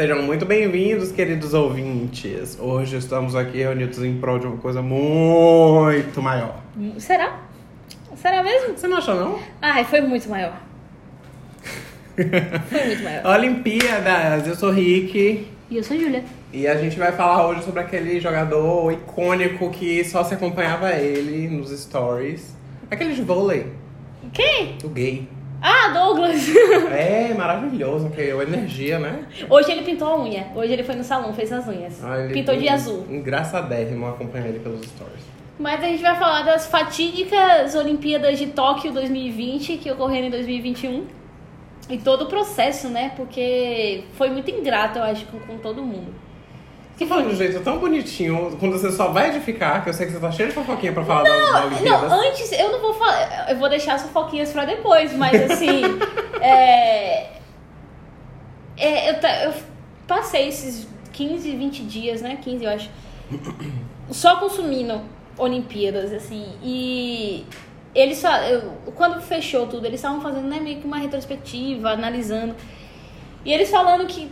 Sejam 0.00 0.22
muito 0.22 0.46
bem-vindos, 0.46 1.12
queridos 1.12 1.52
ouvintes. 1.52 2.56
Hoje 2.58 2.96
estamos 2.96 3.36
aqui 3.36 3.58
reunidos 3.58 4.02
em 4.02 4.18
prol 4.18 4.38
de 4.38 4.46
uma 4.46 4.56
coisa 4.56 4.80
muito 4.80 6.22
maior. 6.22 6.58
Será? 6.96 7.38
Será 8.16 8.42
mesmo? 8.42 8.78
Você 8.78 8.88
não 8.88 8.96
achou, 8.96 9.14
não? 9.14 9.38
Ai, 9.60 9.84
foi 9.84 10.00
muito 10.00 10.26
maior. 10.30 10.58
Foi 12.16 12.86
muito 12.86 13.02
maior. 13.02 13.26
Olimpíadas, 13.26 14.46
eu 14.46 14.54
sou 14.54 14.70
Rick. 14.70 15.46
E 15.68 15.76
eu 15.76 15.84
sou 15.84 15.98
Júlia. 15.98 16.24
E 16.50 16.66
a 16.66 16.76
gente 16.76 16.98
vai 16.98 17.12
falar 17.12 17.48
hoje 17.48 17.62
sobre 17.62 17.80
aquele 17.80 18.18
jogador 18.20 18.90
icônico 18.90 19.68
que 19.68 20.02
só 20.04 20.24
se 20.24 20.32
acompanhava 20.32 20.92
ele 20.92 21.46
nos 21.46 21.78
stories. 21.78 22.56
Aquele 22.90 23.14
de 23.14 23.20
vôlei, 23.20 23.66
Quem? 24.32 24.78
o 24.82 24.88
gay. 24.88 25.28
Ah, 25.62 25.88
Douglas! 25.92 26.46
É 26.90 27.34
maravilhoso, 27.34 28.10
que 28.10 28.20
é 28.20 28.30
energia, 28.42 28.98
né? 28.98 29.24
Hoje 29.48 29.70
ele 29.70 29.82
pintou 29.82 30.08
a 30.08 30.20
unha. 30.22 30.48
Hoje 30.54 30.72
ele 30.72 30.82
foi 30.82 30.94
no 30.94 31.04
salão, 31.04 31.32
fez 31.32 31.52
as 31.52 31.66
unhas. 31.66 32.02
Ah, 32.04 32.28
Pintou 32.32 32.56
de 32.56 32.68
azul. 32.68 33.06
Engraçadérrimo 33.08 34.06
acompanhar 34.06 34.48
ele 34.48 34.58
pelos 34.58 34.84
stories. 34.86 35.24
Mas 35.58 35.82
a 35.84 35.86
gente 35.86 36.02
vai 36.02 36.16
falar 36.16 36.42
das 36.42 36.66
fatídicas 36.66 37.74
Olimpíadas 37.74 38.38
de 38.38 38.46
Tóquio 38.48 38.92
2020 38.92 39.76
que 39.76 39.90
ocorreram 39.90 40.28
em 40.28 40.30
2021. 40.30 41.06
E 41.88 41.98
todo 41.98 42.22
o 42.22 42.26
processo, 42.26 42.88
né? 42.88 43.12
Porque 43.16 44.04
foi 44.14 44.30
muito 44.30 44.50
ingrato, 44.50 44.98
eu 44.98 45.02
acho, 45.04 45.26
com, 45.26 45.38
com 45.40 45.58
todo 45.58 45.82
mundo. 45.82 46.14
Você 47.00 47.06
fala 47.06 47.22
de 47.22 47.28
um 47.28 47.34
jeito 47.34 47.58
tão 47.60 47.78
bonitinho, 47.78 48.58
quando 48.60 48.72
você 48.78 48.92
só 48.92 49.08
vai 49.08 49.30
edificar, 49.30 49.82
que 49.82 49.88
eu 49.88 49.94
sei 49.94 50.04
que 50.04 50.12
você 50.12 50.20
tá 50.20 50.30
cheio 50.30 50.50
de 50.50 50.54
fofoquinha 50.54 50.92
pra 50.92 51.02
falar 51.02 51.24
Não, 51.26 51.66
Olimpíadas. 51.68 52.12
antes, 52.12 52.52
eu 52.52 52.72
não 52.72 52.78
vou 52.78 52.92
falar. 52.92 53.50
Eu 53.50 53.56
vou 53.56 53.70
deixar 53.70 53.94
as 53.94 54.02
fofoquinhas 54.02 54.52
pra 54.52 54.66
depois, 54.66 55.14
mas 55.16 55.50
assim. 55.50 55.80
é, 56.42 57.28
é, 58.76 59.10
eu, 59.12 59.14
eu 59.48 59.54
passei 60.06 60.48
esses 60.48 60.86
15, 61.14 61.50
20 61.56 61.82
dias, 61.84 62.20
né? 62.20 62.36
15, 62.38 62.64
eu 62.64 62.70
acho. 62.70 62.90
Só 64.10 64.36
consumindo 64.36 65.00
Olimpíadas, 65.38 66.12
assim. 66.12 66.52
E 66.62 67.46
eles. 67.94 68.20
fa- 68.20 68.46
eu- 68.46 68.72
Quando 68.94 69.22
fechou 69.22 69.66
tudo, 69.66 69.86
eles 69.86 70.00
estavam 70.00 70.20
fazendo 70.20 70.46
né, 70.46 70.60
meio 70.60 70.80
que 70.80 70.86
uma 70.86 70.98
retrospectiva, 70.98 71.92
analisando. 71.92 72.54
E 73.42 73.50
eles 73.54 73.70
falando 73.70 74.06
que 74.06 74.30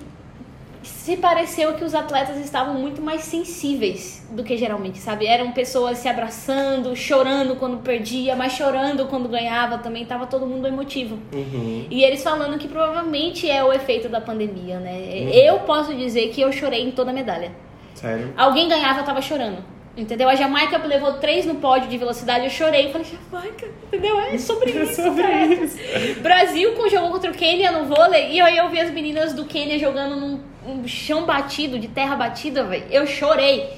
se 0.88 1.16
pareceu 1.16 1.74
que 1.74 1.84
os 1.84 1.94
atletas 1.94 2.36
estavam 2.38 2.74
muito 2.74 3.00
mais 3.00 3.22
sensíveis 3.22 4.26
do 4.30 4.44
que 4.44 4.56
geralmente, 4.56 4.98
sabe? 4.98 5.26
Eram 5.26 5.52
pessoas 5.52 5.98
se 5.98 6.08
abraçando, 6.08 6.94
chorando 6.94 7.56
quando 7.56 7.78
perdia, 7.78 8.34
mas 8.36 8.52
chorando 8.52 9.06
quando 9.06 9.28
ganhava 9.28 9.78
também, 9.78 10.04
tava 10.04 10.26
todo 10.26 10.46
mundo 10.46 10.66
emotivo. 10.66 11.18
Uhum. 11.32 11.86
E 11.90 12.02
eles 12.04 12.22
falando 12.22 12.58
que 12.58 12.68
provavelmente 12.68 13.48
é 13.50 13.62
o 13.64 13.72
efeito 13.72 14.08
da 14.08 14.20
pandemia, 14.20 14.78
né? 14.78 14.98
Eu 15.32 15.60
posso 15.60 15.94
dizer 15.94 16.28
que 16.30 16.40
eu 16.40 16.52
chorei 16.52 16.82
em 16.82 16.90
toda 16.90 17.10
a 17.10 17.14
medalha. 17.14 17.52
Sério? 17.94 18.32
Alguém 18.36 18.68
ganhava, 18.68 19.00
eu 19.00 19.04
tava 19.04 19.20
chorando. 19.22 19.64
Entendeu? 19.96 20.28
A 20.28 20.36
Jamaica 20.36 20.78
levou 20.78 21.14
três 21.14 21.44
no 21.44 21.56
pódio 21.56 21.88
de 21.88 21.98
velocidade, 21.98 22.44
eu 22.44 22.50
chorei. 22.50 22.92
Falei, 22.92 23.04
Jamaica, 23.32 23.66
entendeu? 23.88 24.20
É 24.20 24.38
sobre 24.38 24.70
É 24.78 24.82
isso. 24.84 25.02
sobre 25.02 25.22
cara. 25.22 25.44
isso. 25.46 26.20
Brasil 26.20 26.72
com- 26.74 26.88
jogou 26.88 27.10
contra 27.10 27.32
o 27.32 27.34
Quênia 27.34 27.72
no 27.72 27.84
vôlei 27.86 28.30
e 28.30 28.40
aí 28.40 28.56
eu 28.58 28.68
vi 28.68 28.78
as 28.78 28.92
meninas 28.92 29.32
do 29.32 29.44
Quênia 29.44 29.76
jogando 29.76 30.14
num, 30.14 30.38
num 30.68 30.86
chão 30.86 31.24
batido, 31.24 31.78
de 31.78 31.88
terra 31.88 32.14
batida, 32.16 32.64
velho. 32.64 32.84
Eu 32.90 33.06
chorei, 33.06 33.70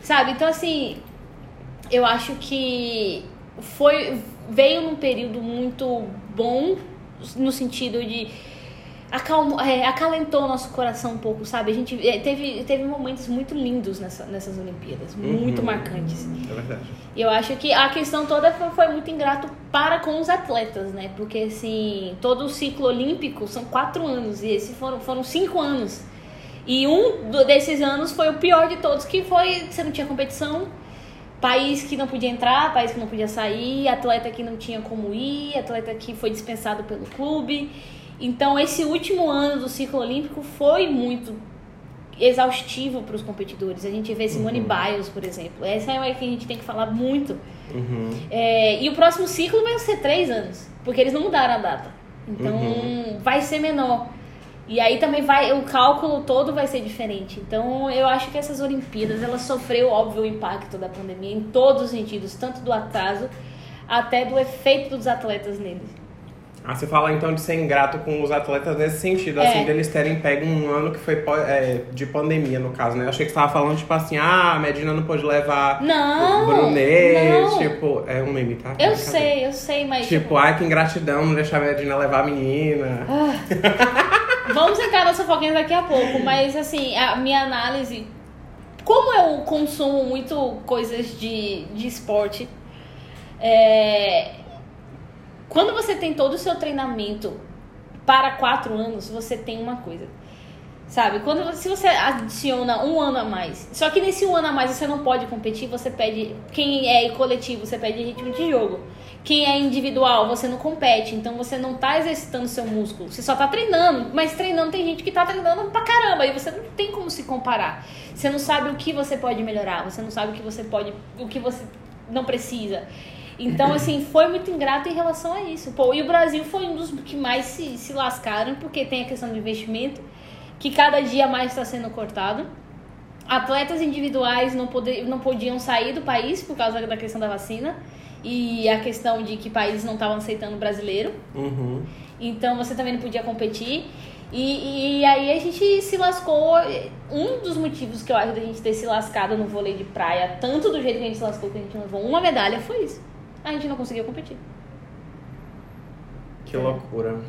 sabe? 0.00 0.32
Então, 0.32 0.48
assim, 0.48 0.96
eu 1.90 2.04
acho 2.06 2.32
que 2.36 3.24
foi 3.60 4.20
veio 4.48 4.82
num 4.82 4.94
período 4.96 5.42
muito 5.42 6.04
bom 6.34 6.76
no 7.34 7.50
sentido 7.50 8.02
de 8.04 8.28
acalmou, 9.10 9.60
é, 9.60 9.84
acalentou 9.86 10.42
o 10.44 10.48
nosso 10.48 10.70
coração 10.70 11.12
um 11.12 11.18
pouco, 11.18 11.44
sabe? 11.44 11.70
A 11.70 11.74
gente 11.74 12.06
é, 12.06 12.18
teve, 12.18 12.64
teve 12.64 12.84
momentos 12.84 13.28
muito 13.28 13.54
lindos 13.54 14.00
nessa, 14.00 14.24
nessas 14.26 14.58
Olimpíadas, 14.58 15.14
muito 15.14 15.60
Uhum. 15.60 15.64
marcantes. 15.64 16.28
É 16.50 16.54
verdade. 16.54 16.80
E 17.14 17.22
eu 17.22 17.30
acho 17.30 17.56
que 17.56 17.72
a 17.72 17.88
questão 17.88 18.26
toda 18.26 18.52
foi, 18.52 18.70
foi 18.70 18.88
muito 18.88 19.10
ingrato 19.10 19.48
para 19.72 20.00
com 20.00 20.20
os 20.20 20.28
atletas, 20.28 20.92
né? 20.92 21.10
Porque, 21.16 21.38
assim, 21.38 22.14
todo 22.20 22.44
o 22.44 22.48
ciclo 22.48 22.86
olímpico 22.86 23.46
são 23.46 23.64
quatro 23.64 24.06
anos 24.06 24.42
e 24.42 24.48
esses 24.48 24.76
foram, 24.76 25.00
foram 25.00 25.22
cinco 25.24 25.60
anos. 25.60 26.02
E 26.66 26.86
um 26.86 27.30
desses 27.46 27.80
anos 27.80 28.12
foi 28.12 28.28
o 28.28 28.34
pior 28.34 28.68
de 28.68 28.76
todos, 28.78 29.04
que 29.04 29.22
foi 29.22 29.66
você 29.70 29.84
não 29.84 29.92
tinha 29.92 30.06
competição, 30.06 30.68
país 31.40 31.82
que 31.84 31.96
não 31.96 32.06
podia 32.08 32.28
entrar, 32.28 32.72
país 32.74 32.92
que 32.92 32.98
não 32.98 33.06
podia 33.06 33.28
sair, 33.28 33.86
atleta 33.88 34.30
que 34.30 34.42
não 34.42 34.56
tinha 34.56 34.80
como 34.80 35.14
ir, 35.14 35.56
atleta 35.56 35.94
que 35.94 36.14
foi 36.14 36.30
dispensado 36.30 36.82
pelo 36.84 37.06
clube. 37.06 37.70
Então, 38.18 38.58
esse 38.58 38.82
último 38.84 39.30
ano 39.30 39.62
do 39.62 39.68
ciclo 39.68 40.00
olímpico 40.00 40.42
foi 40.42 40.88
muito 40.88 41.34
exaustivo 42.18 43.02
para 43.02 43.14
os 43.14 43.22
competidores. 43.22 43.84
A 43.84 43.90
gente 43.90 44.12
vê 44.14 44.26
Simone 44.28 44.60
Uhum. 44.60 44.66
Biles, 44.66 45.08
por 45.08 45.22
exemplo. 45.22 45.64
Essa 45.64 45.92
é 45.92 46.00
uma 46.00 46.14
que 46.14 46.24
a 46.24 46.28
gente 46.28 46.46
tem 46.46 46.56
que 46.56 46.64
falar 46.64 46.86
muito. 46.86 47.38
Uhum. 47.74 48.10
É, 48.30 48.82
e 48.82 48.88
o 48.88 48.94
próximo 48.94 49.28
ciclo 49.28 49.62
vai 49.62 49.78
ser 49.78 49.98
três 49.98 50.30
anos, 50.30 50.66
porque 50.84 51.00
eles 51.00 51.12
não 51.12 51.20
mudaram 51.20 51.54
a 51.54 51.58
data. 51.58 51.90
Então 52.26 52.56
Uhum. 52.56 53.18
vai 53.20 53.42
ser 53.42 53.58
menor. 53.60 54.08
E 54.68 54.80
aí 54.80 54.98
também 54.98 55.22
vai, 55.22 55.52
o 55.52 55.62
cálculo 55.62 56.22
todo 56.22 56.52
vai 56.52 56.66
ser 56.66 56.80
diferente. 56.80 57.40
Então 57.40 57.88
eu 57.90 58.06
acho 58.06 58.30
que 58.30 58.38
essas 58.38 58.60
Olimpíadas, 58.60 59.22
elas 59.22 59.42
sofreu, 59.42 59.88
óbvio, 59.88 60.22
o 60.22 60.26
impacto 60.26 60.76
da 60.76 60.88
pandemia 60.88 61.32
em 61.34 61.40
todos 61.40 61.82
os 61.82 61.90
sentidos, 61.90 62.34
tanto 62.34 62.60
do 62.60 62.72
atraso 62.72 63.28
até 63.88 64.24
do 64.24 64.36
efeito 64.38 64.96
dos 64.96 65.06
atletas 65.06 65.58
neles. 65.60 65.88
Ah, 66.68 66.74
você 66.74 66.84
fala 66.84 67.12
então 67.12 67.32
de 67.32 67.40
ser 67.40 67.54
ingrato 67.54 67.98
com 67.98 68.20
os 68.24 68.32
atletas 68.32 68.76
nesse 68.76 68.98
sentido, 68.98 69.38
É. 69.40 69.46
assim, 69.46 69.64
deles 69.64 69.86
terem 69.86 70.18
pego 70.18 70.44
um 70.44 70.68
ano 70.68 70.90
que 70.90 70.98
foi 70.98 71.14
é, 71.46 71.82
de 71.92 72.04
pandemia, 72.06 72.58
no 72.58 72.70
caso, 72.70 72.96
né? 72.96 73.04
Eu 73.04 73.10
achei 73.10 73.24
que 73.24 73.30
você 73.30 73.36
tava 73.36 73.52
falando, 73.52 73.78
tipo 73.78 73.94
assim, 73.94 74.16
ah, 74.16 74.54
a 74.54 74.58
Medina 74.58 74.92
não 74.92 75.04
pôde 75.04 75.24
levar 75.24 75.80
Não! 75.80 76.42
o 76.42 76.46
Brunet, 76.46 77.30
não. 77.30 77.58
tipo, 77.58 78.02
é 78.08 78.20
um 78.20 78.32
meme, 78.32 78.56
tá? 78.56 78.74
Eu 78.80 78.96
sei, 78.96 79.46
eu 79.46 79.52
sei, 79.52 79.86
mas. 79.86 80.08
Tipo, 80.08 80.36
ai, 80.36 80.58
que 80.58 80.64
ingratidão 80.64 81.24
não 81.24 81.36
deixar 81.36 81.58
a 81.58 81.60
Medina 81.60 81.96
levar 81.96 82.22
a 82.22 82.24
menina. 82.24 83.06
Vamos 84.56 84.78
entrar 84.78 85.04
nessa 85.04 85.22
foquinha 85.22 85.52
daqui 85.52 85.74
a 85.74 85.82
pouco, 85.82 86.18
mas 86.20 86.56
assim, 86.56 86.96
a 86.96 87.14
minha 87.16 87.42
análise. 87.42 88.06
Como 88.86 89.12
eu 89.12 89.42
consumo 89.42 90.04
muito 90.04 90.62
coisas 90.64 91.20
de, 91.20 91.66
de 91.74 91.86
esporte, 91.86 92.48
é, 93.38 94.36
quando 95.46 95.74
você 95.74 95.94
tem 95.94 96.14
todo 96.14 96.32
o 96.32 96.38
seu 96.38 96.54
treinamento 96.54 97.38
para 98.06 98.30
quatro 98.36 98.72
anos, 98.72 99.10
você 99.10 99.36
tem 99.36 99.62
uma 99.62 99.76
coisa. 99.76 100.08
Sabe? 100.88 101.20
Quando 101.20 101.52
se 101.52 101.68
você 101.68 101.88
adiciona 101.88 102.82
um 102.82 102.98
ano 102.98 103.18
a 103.18 103.24
mais, 103.24 103.68
só 103.74 103.90
que 103.90 104.00
nesse 104.00 104.24
um 104.24 104.34
ano 104.34 104.48
a 104.48 104.52
mais 104.52 104.70
você 104.70 104.86
não 104.86 105.00
pode 105.00 105.26
competir, 105.26 105.68
você 105.68 105.90
pede. 105.90 106.34
Quem 106.50 106.88
é 106.88 107.10
coletivo, 107.10 107.66
você 107.66 107.78
pede 107.78 108.02
ritmo 108.02 108.30
de 108.30 108.50
jogo. 108.50 108.80
Quem 109.26 109.44
é 109.44 109.58
individual, 109.58 110.28
você 110.28 110.46
não 110.46 110.56
compete, 110.56 111.16
então 111.16 111.36
você 111.36 111.58
não 111.58 111.74
tá 111.74 111.98
exercitando 111.98 112.46
seu 112.46 112.64
músculo, 112.64 113.10
você 113.10 113.20
só 113.20 113.34
tá 113.34 113.48
treinando, 113.48 114.14
mas 114.14 114.34
treinando 114.34 114.70
tem 114.70 114.84
gente 114.84 115.02
que 115.02 115.10
tá 115.10 115.26
treinando 115.26 115.68
pra 115.72 115.80
caramba, 115.80 116.24
e 116.24 116.32
você 116.32 116.48
não 116.52 116.62
tem 116.76 116.92
como 116.92 117.10
se 117.10 117.24
comparar. 117.24 117.84
Você 118.14 118.30
não 118.30 118.38
sabe 118.38 118.70
o 118.70 118.76
que 118.76 118.92
você 118.92 119.16
pode 119.16 119.42
melhorar, 119.42 119.82
você 119.82 120.00
não 120.00 120.12
sabe 120.12 120.30
o 120.30 120.34
que 120.36 120.42
você 120.42 120.62
pode, 120.62 120.94
o 121.18 121.26
que 121.26 121.40
você 121.40 121.64
não 122.08 122.24
precisa. 122.24 122.86
Então, 123.36 123.72
assim, 123.74 124.06
foi 124.12 124.28
muito 124.28 124.48
ingrato 124.48 124.88
em 124.88 124.94
relação 124.94 125.32
a 125.32 125.42
isso. 125.42 125.72
Pô, 125.72 125.92
e 125.92 126.02
o 126.02 126.06
Brasil 126.06 126.44
foi 126.44 126.64
um 126.64 126.76
dos 126.76 126.92
que 127.00 127.16
mais 127.16 127.46
se, 127.46 127.76
se 127.76 127.92
lascaram, 127.92 128.54
porque 128.54 128.84
tem 128.84 129.02
a 129.02 129.08
questão 129.08 129.28
do 129.28 129.36
investimento, 129.36 130.00
que 130.60 130.70
cada 130.70 131.00
dia 131.00 131.26
mais 131.26 131.50
está 131.50 131.64
sendo 131.64 131.90
cortado. 131.90 132.46
Atletas 133.28 133.80
individuais 133.82 134.54
não, 134.54 134.68
poder, 134.68 135.04
não 135.04 135.18
podiam 135.18 135.58
sair 135.58 135.92
do 135.92 136.02
país 136.02 136.44
por 136.44 136.56
causa 136.56 136.80
da 136.86 136.96
questão 136.96 137.20
da 137.20 137.26
vacina 137.26 137.74
e 138.22 138.68
a 138.68 138.80
questão 138.80 139.22
de 139.22 139.36
que 139.36 139.48
países 139.50 139.84
não 139.84 139.94
estavam 139.94 140.16
aceitando 140.16 140.56
brasileiro. 140.56 141.12
Uhum. 141.34 141.82
Então 142.20 142.56
você 142.56 142.74
também 142.74 142.94
não 142.94 143.00
podia 143.00 143.22
competir. 143.22 143.84
E, 144.32 145.00
e 145.00 145.04
aí 145.04 145.32
a 145.32 145.40
gente 145.40 145.82
se 145.82 145.96
lascou. 145.96 146.54
Um 147.10 147.40
dos 147.40 147.56
motivos 147.56 148.02
que 148.02 148.10
eu 148.10 148.16
acho 148.16 148.32
da 148.32 148.40
gente 148.40 148.60
ter 148.60 148.74
se 148.74 148.86
lascado 148.86 149.36
no 149.36 149.46
vôlei 149.46 149.74
de 149.74 149.84
praia, 149.84 150.36
tanto 150.40 150.70
do 150.70 150.82
jeito 150.82 150.98
que 150.98 151.04
a 151.04 151.06
gente 151.06 151.18
se 151.18 151.22
lascou 151.22 151.50
que 151.50 151.58
a 151.58 151.60
gente 151.60 151.78
levou 151.78 152.02
uma 152.02 152.20
medalha, 152.20 152.58
foi 152.60 152.84
isso. 152.84 153.00
A 153.44 153.52
gente 153.52 153.68
não 153.68 153.76
conseguiu 153.76 154.04
competir. 154.04 154.36
Que 156.44 156.56
loucura. 156.56 157.20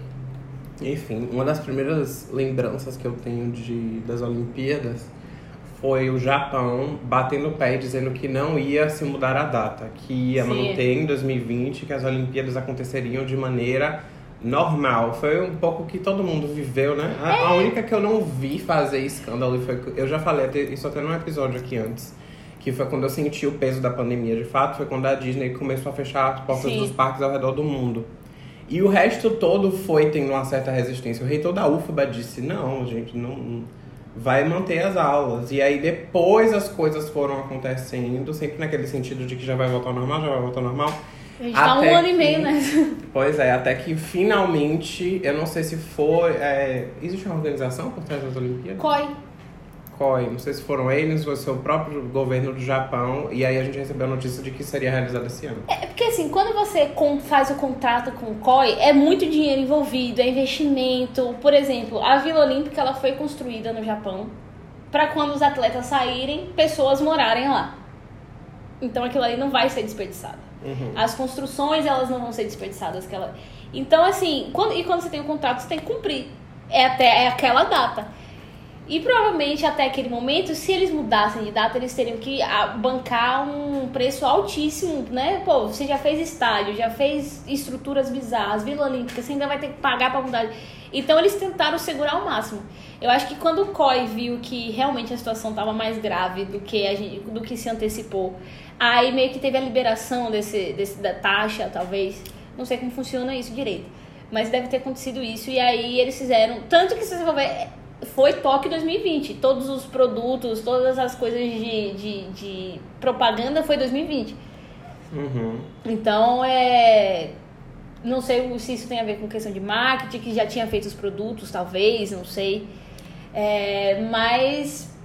Enfim, 0.81 1.29
uma 1.31 1.43
das 1.43 1.59
primeiras 1.59 2.29
lembranças 2.31 2.97
que 2.97 3.05
eu 3.05 3.13
tenho 3.13 3.51
de, 3.51 3.99
das 4.01 4.21
Olimpíadas 4.21 5.07
foi 5.79 6.09
o 6.09 6.17
Japão 6.17 6.99
batendo 7.03 7.49
o 7.49 7.51
pé 7.51 7.75
e 7.75 7.77
dizendo 7.77 8.11
que 8.11 8.27
não 8.27 8.57
ia 8.57 8.89
se 8.89 9.05
mudar 9.05 9.35
a 9.35 9.43
data, 9.43 9.89
que 9.95 10.13
ia 10.13 10.43
Sim. 10.43 10.49
manter 10.49 10.93
em 10.97 11.05
2020, 11.05 11.85
que 11.85 11.93
as 11.93 12.03
Olimpíadas 12.03 12.57
aconteceriam 12.57 13.25
de 13.25 13.37
maneira 13.37 14.03
normal. 14.41 15.13
Foi 15.13 15.41
um 15.41 15.55
pouco 15.55 15.85
que 15.85 15.99
todo 15.99 16.23
mundo 16.23 16.47
viveu, 16.47 16.95
né? 16.95 17.15
A, 17.21 17.49
a 17.49 17.53
única 17.53 17.83
que 17.83 17.93
eu 17.93 17.99
não 17.99 18.21
vi 18.21 18.57
fazer 18.57 18.99
escândalo 18.99 19.61
foi. 19.61 19.93
Eu 19.95 20.07
já 20.07 20.19
falei 20.19 20.47
isso 20.71 20.87
até 20.87 20.99
num 20.99 21.13
episódio 21.13 21.59
aqui 21.59 21.77
antes. 21.77 22.15
Que 22.59 22.71
foi 22.71 22.87
quando 22.87 23.03
eu 23.03 23.09
senti 23.09 23.45
o 23.45 23.53
peso 23.53 23.79
da 23.79 23.89
pandemia 23.89 24.35
de 24.35 24.43
fato, 24.43 24.77
foi 24.77 24.87
quando 24.87 25.05
a 25.05 25.13
Disney 25.13 25.51
começou 25.51 25.91
a 25.91 25.95
fechar 25.95 26.33
as 26.33 26.39
portas 26.41 26.71
Sim. 26.71 26.79
dos 26.79 26.91
parques 26.91 27.21
ao 27.21 27.31
redor 27.31 27.51
do 27.51 27.63
mundo. 27.63 28.05
E 28.67 28.81
o 28.81 28.89
resto 28.89 29.29
todo 29.29 29.71
foi 29.71 30.09
tendo 30.09 30.31
uma 30.31 30.43
certa 30.43 30.71
resistência. 30.71 31.23
O 31.23 31.27
reitor 31.27 31.53
da 31.53 31.67
UFBA 31.67 32.07
disse, 32.07 32.41
não, 32.41 32.85
gente, 32.85 33.15
não, 33.15 33.63
vai 34.19 34.43
manter 34.43 34.79
as 34.79 34.97
aulas. 34.97 35.51
E 35.51 35.61
aí 35.61 35.79
depois 35.79 36.53
as 36.53 36.67
coisas 36.67 37.09
foram 37.09 37.39
acontecendo, 37.39 38.33
sempre 38.33 38.57
naquele 38.57 38.87
sentido 38.87 39.25
de 39.25 39.35
que 39.35 39.45
já 39.45 39.55
vai 39.55 39.69
voltar 39.69 39.89
ao 39.89 39.95
normal, 39.95 40.21
já 40.21 40.29
vai 40.29 40.41
voltar 40.41 40.59
ao 40.59 40.65
normal. 40.65 40.93
A 41.39 41.43
gente 41.43 41.55
tá 41.55 41.79
um 41.79 41.95
ano 41.95 42.07
e 42.07 42.13
meio, 42.13 42.39
né? 42.39 42.59
Pois 43.13 43.39
é, 43.39 43.51
até 43.51 43.73
que 43.75 43.95
finalmente, 43.95 45.21
eu 45.23 45.33
não 45.35 45.45
sei 45.45 45.63
se 45.63 45.75
foi. 45.75 46.31
É, 46.31 46.87
existe 47.01 47.25
uma 47.25 47.35
organização 47.35 47.91
por 47.91 48.03
trás 48.03 48.23
das 48.23 48.35
Olimpíadas? 48.35 48.79
COI. 48.79 49.07
COI, 49.97 50.29
não 50.29 50.37
sei 50.37 50.53
se 50.53 50.61
foram 50.61 50.91
eles 50.91 51.25
ou 51.25 51.35
se 51.35 51.49
o 51.49 51.57
próprio 51.57 52.03
governo 52.03 52.53
do 52.53 52.59
Japão, 52.59 53.29
e 53.31 53.45
aí 53.45 53.57
a 53.57 53.63
gente 53.63 53.77
recebeu 53.77 54.05
a 54.05 54.09
notícia 54.09 54.43
de 54.43 54.51
que 54.51 54.63
seria 54.63 54.91
realizado 54.91 55.25
esse 55.25 55.45
ano. 55.45 55.63
É 55.67 55.87
porque 55.87 56.03
assim, 56.03 56.29
quando 56.29 56.53
você 56.53 56.91
faz 57.27 57.49
o 57.49 57.55
contrato 57.55 58.11
com 58.11 58.31
o 58.31 58.35
COI, 58.35 58.73
é 58.79 58.93
muito 58.93 59.25
dinheiro 59.25 59.61
envolvido, 59.61 60.21
é 60.21 60.27
investimento. 60.29 61.35
Por 61.41 61.53
exemplo, 61.53 61.99
a 61.99 62.17
Vila 62.17 62.45
Olímpica 62.45 62.81
ela 62.81 62.93
foi 62.93 63.13
construída 63.13 63.73
no 63.73 63.83
Japão 63.83 64.27
para 64.91 65.07
quando 65.07 65.33
os 65.33 65.41
atletas 65.41 65.87
saírem, 65.87 66.47
pessoas 66.55 67.01
morarem 67.01 67.49
lá. 67.49 67.75
Então 68.81 69.03
aquilo 69.03 69.23
ali 69.23 69.37
não 69.37 69.49
vai 69.49 69.69
ser 69.69 69.83
desperdiçado. 69.83 70.37
Uhum. 70.63 70.93
As 70.95 71.15
construções 71.15 71.85
elas 71.85 72.09
não 72.09 72.19
vão 72.19 72.31
ser 72.31 72.43
desperdiçadas. 72.43 73.05
Aquela... 73.05 73.33
Então 73.73 74.03
assim, 74.05 74.49
quando, 74.53 74.73
e 74.73 74.83
quando 74.83 75.01
você 75.01 75.09
tem 75.09 75.21
o 75.21 75.25
contrato, 75.25 75.61
você 75.61 75.67
tem 75.67 75.79
que 75.79 75.85
cumprir. 75.85 76.27
É 76.69 76.85
até 76.85 77.23
é 77.23 77.27
aquela 77.29 77.63
data. 77.63 78.07
E 78.89 79.01
provavelmente 79.01 79.65
até 79.65 79.85
aquele 79.85 80.07
momento, 80.07 80.55
se 80.55 80.71
eles 80.71 80.91
mudassem 80.91 81.43
de 81.43 81.51
data, 81.51 81.77
eles 81.77 81.93
teriam 81.93 82.17
que 82.17 82.41
ah, 82.41 82.67
bancar 82.67 83.45
um 83.49 83.89
preço 83.89 84.25
altíssimo, 84.25 85.05
né? 85.11 85.41
Pô, 85.43 85.67
você 85.67 85.85
já 85.85 85.97
fez 85.97 86.19
estádio, 86.21 86.73
já 86.73 86.89
fez 86.89 87.43
estruturas 87.45 88.09
bizarras, 88.09 88.63
Vila 88.63 88.85
Olímpica, 88.85 89.21
você 89.21 89.33
ainda 89.33 89.45
vai 89.45 89.59
ter 89.59 89.67
que 89.67 89.81
pagar 89.81 90.11
para 90.11 90.21
mudar. 90.21 90.49
Então 90.93 91.19
eles 91.19 91.35
tentaram 91.35 91.77
segurar 91.77 92.13
ao 92.13 92.23
máximo. 92.23 92.61
Eu 93.01 93.09
acho 93.09 93.27
que 93.27 93.35
quando 93.35 93.61
o 93.63 93.67
COI 93.67 94.07
viu 94.07 94.39
que 94.41 94.71
realmente 94.71 95.13
a 95.13 95.17
situação 95.17 95.49
estava 95.49 95.73
mais 95.73 95.97
grave 95.97 96.45
do 96.45 96.61
que, 96.61 96.87
a 96.87 96.95
gente, 96.95 97.19
do 97.29 97.41
que 97.41 97.57
se 97.57 97.69
antecipou, 97.69 98.37
aí 98.79 99.11
meio 99.11 99.31
que 99.31 99.39
teve 99.39 99.57
a 99.57 99.61
liberação 99.61 100.31
desse, 100.31 100.71
desse, 100.71 101.01
da 101.01 101.13
taxa, 101.13 101.69
talvez. 101.71 102.23
Não 102.57 102.63
sei 102.63 102.77
como 102.77 102.91
funciona 102.91 103.35
isso 103.35 103.53
direito. 103.53 103.85
Mas 104.31 104.49
deve 104.49 104.69
ter 104.69 104.77
acontecido 104.77 105.21
isso. 105.21 105.49
E 105.49 105.59
aí 105.59 105.99
eles 105.99 106.17
fizeram. 106.17 106.61
Tanto 106.69 106.95
que 106.95 107.03
se 107.03 107.17
você 107.17 107.25
for 107.25 107.35
ver 107.35 107.67
foi 108.15 108.33
Tóquio 108.33 108.69
2020. 108.69 109.35
Todos 109.35 109.69
os 109.69 109.85
produtos, 109.85 110.61
todas 110.61 110.97
as 110.97 111.15
coisas 111.15 111.39
de, 111.39 111.93
de, 111.93 112.29
de 112.31 112.81
propaganda 112.99 113.63
foi 113.63 113.77
2020. 113.77 114.35
Uhum. 115.13 115.59
Então, 115.85 116.43
é. 116.43 117.31
Não 118.03 118.21
sei 118.21 118.57
se 118.59 118.73
isso 118.73 118.87
tem 118.87 118.99
a 118.99 119.03
ver 119.03 119.17
com 119.19 119.27
questão 119.27 119.51
de 119.51 119.59
marketing, 119.59 120.19
que 120.19 120.33
já 120.33 120.45
tinha 120.45 120.67
feito 120.67 120.85
os 120.85 120.93
produtos, 120.93 121.51
talvez, 121.51 122.11
não 122.11 122.23
sei. 122.23 122.67
É, 123.33 124.01
mas 124.09 124.96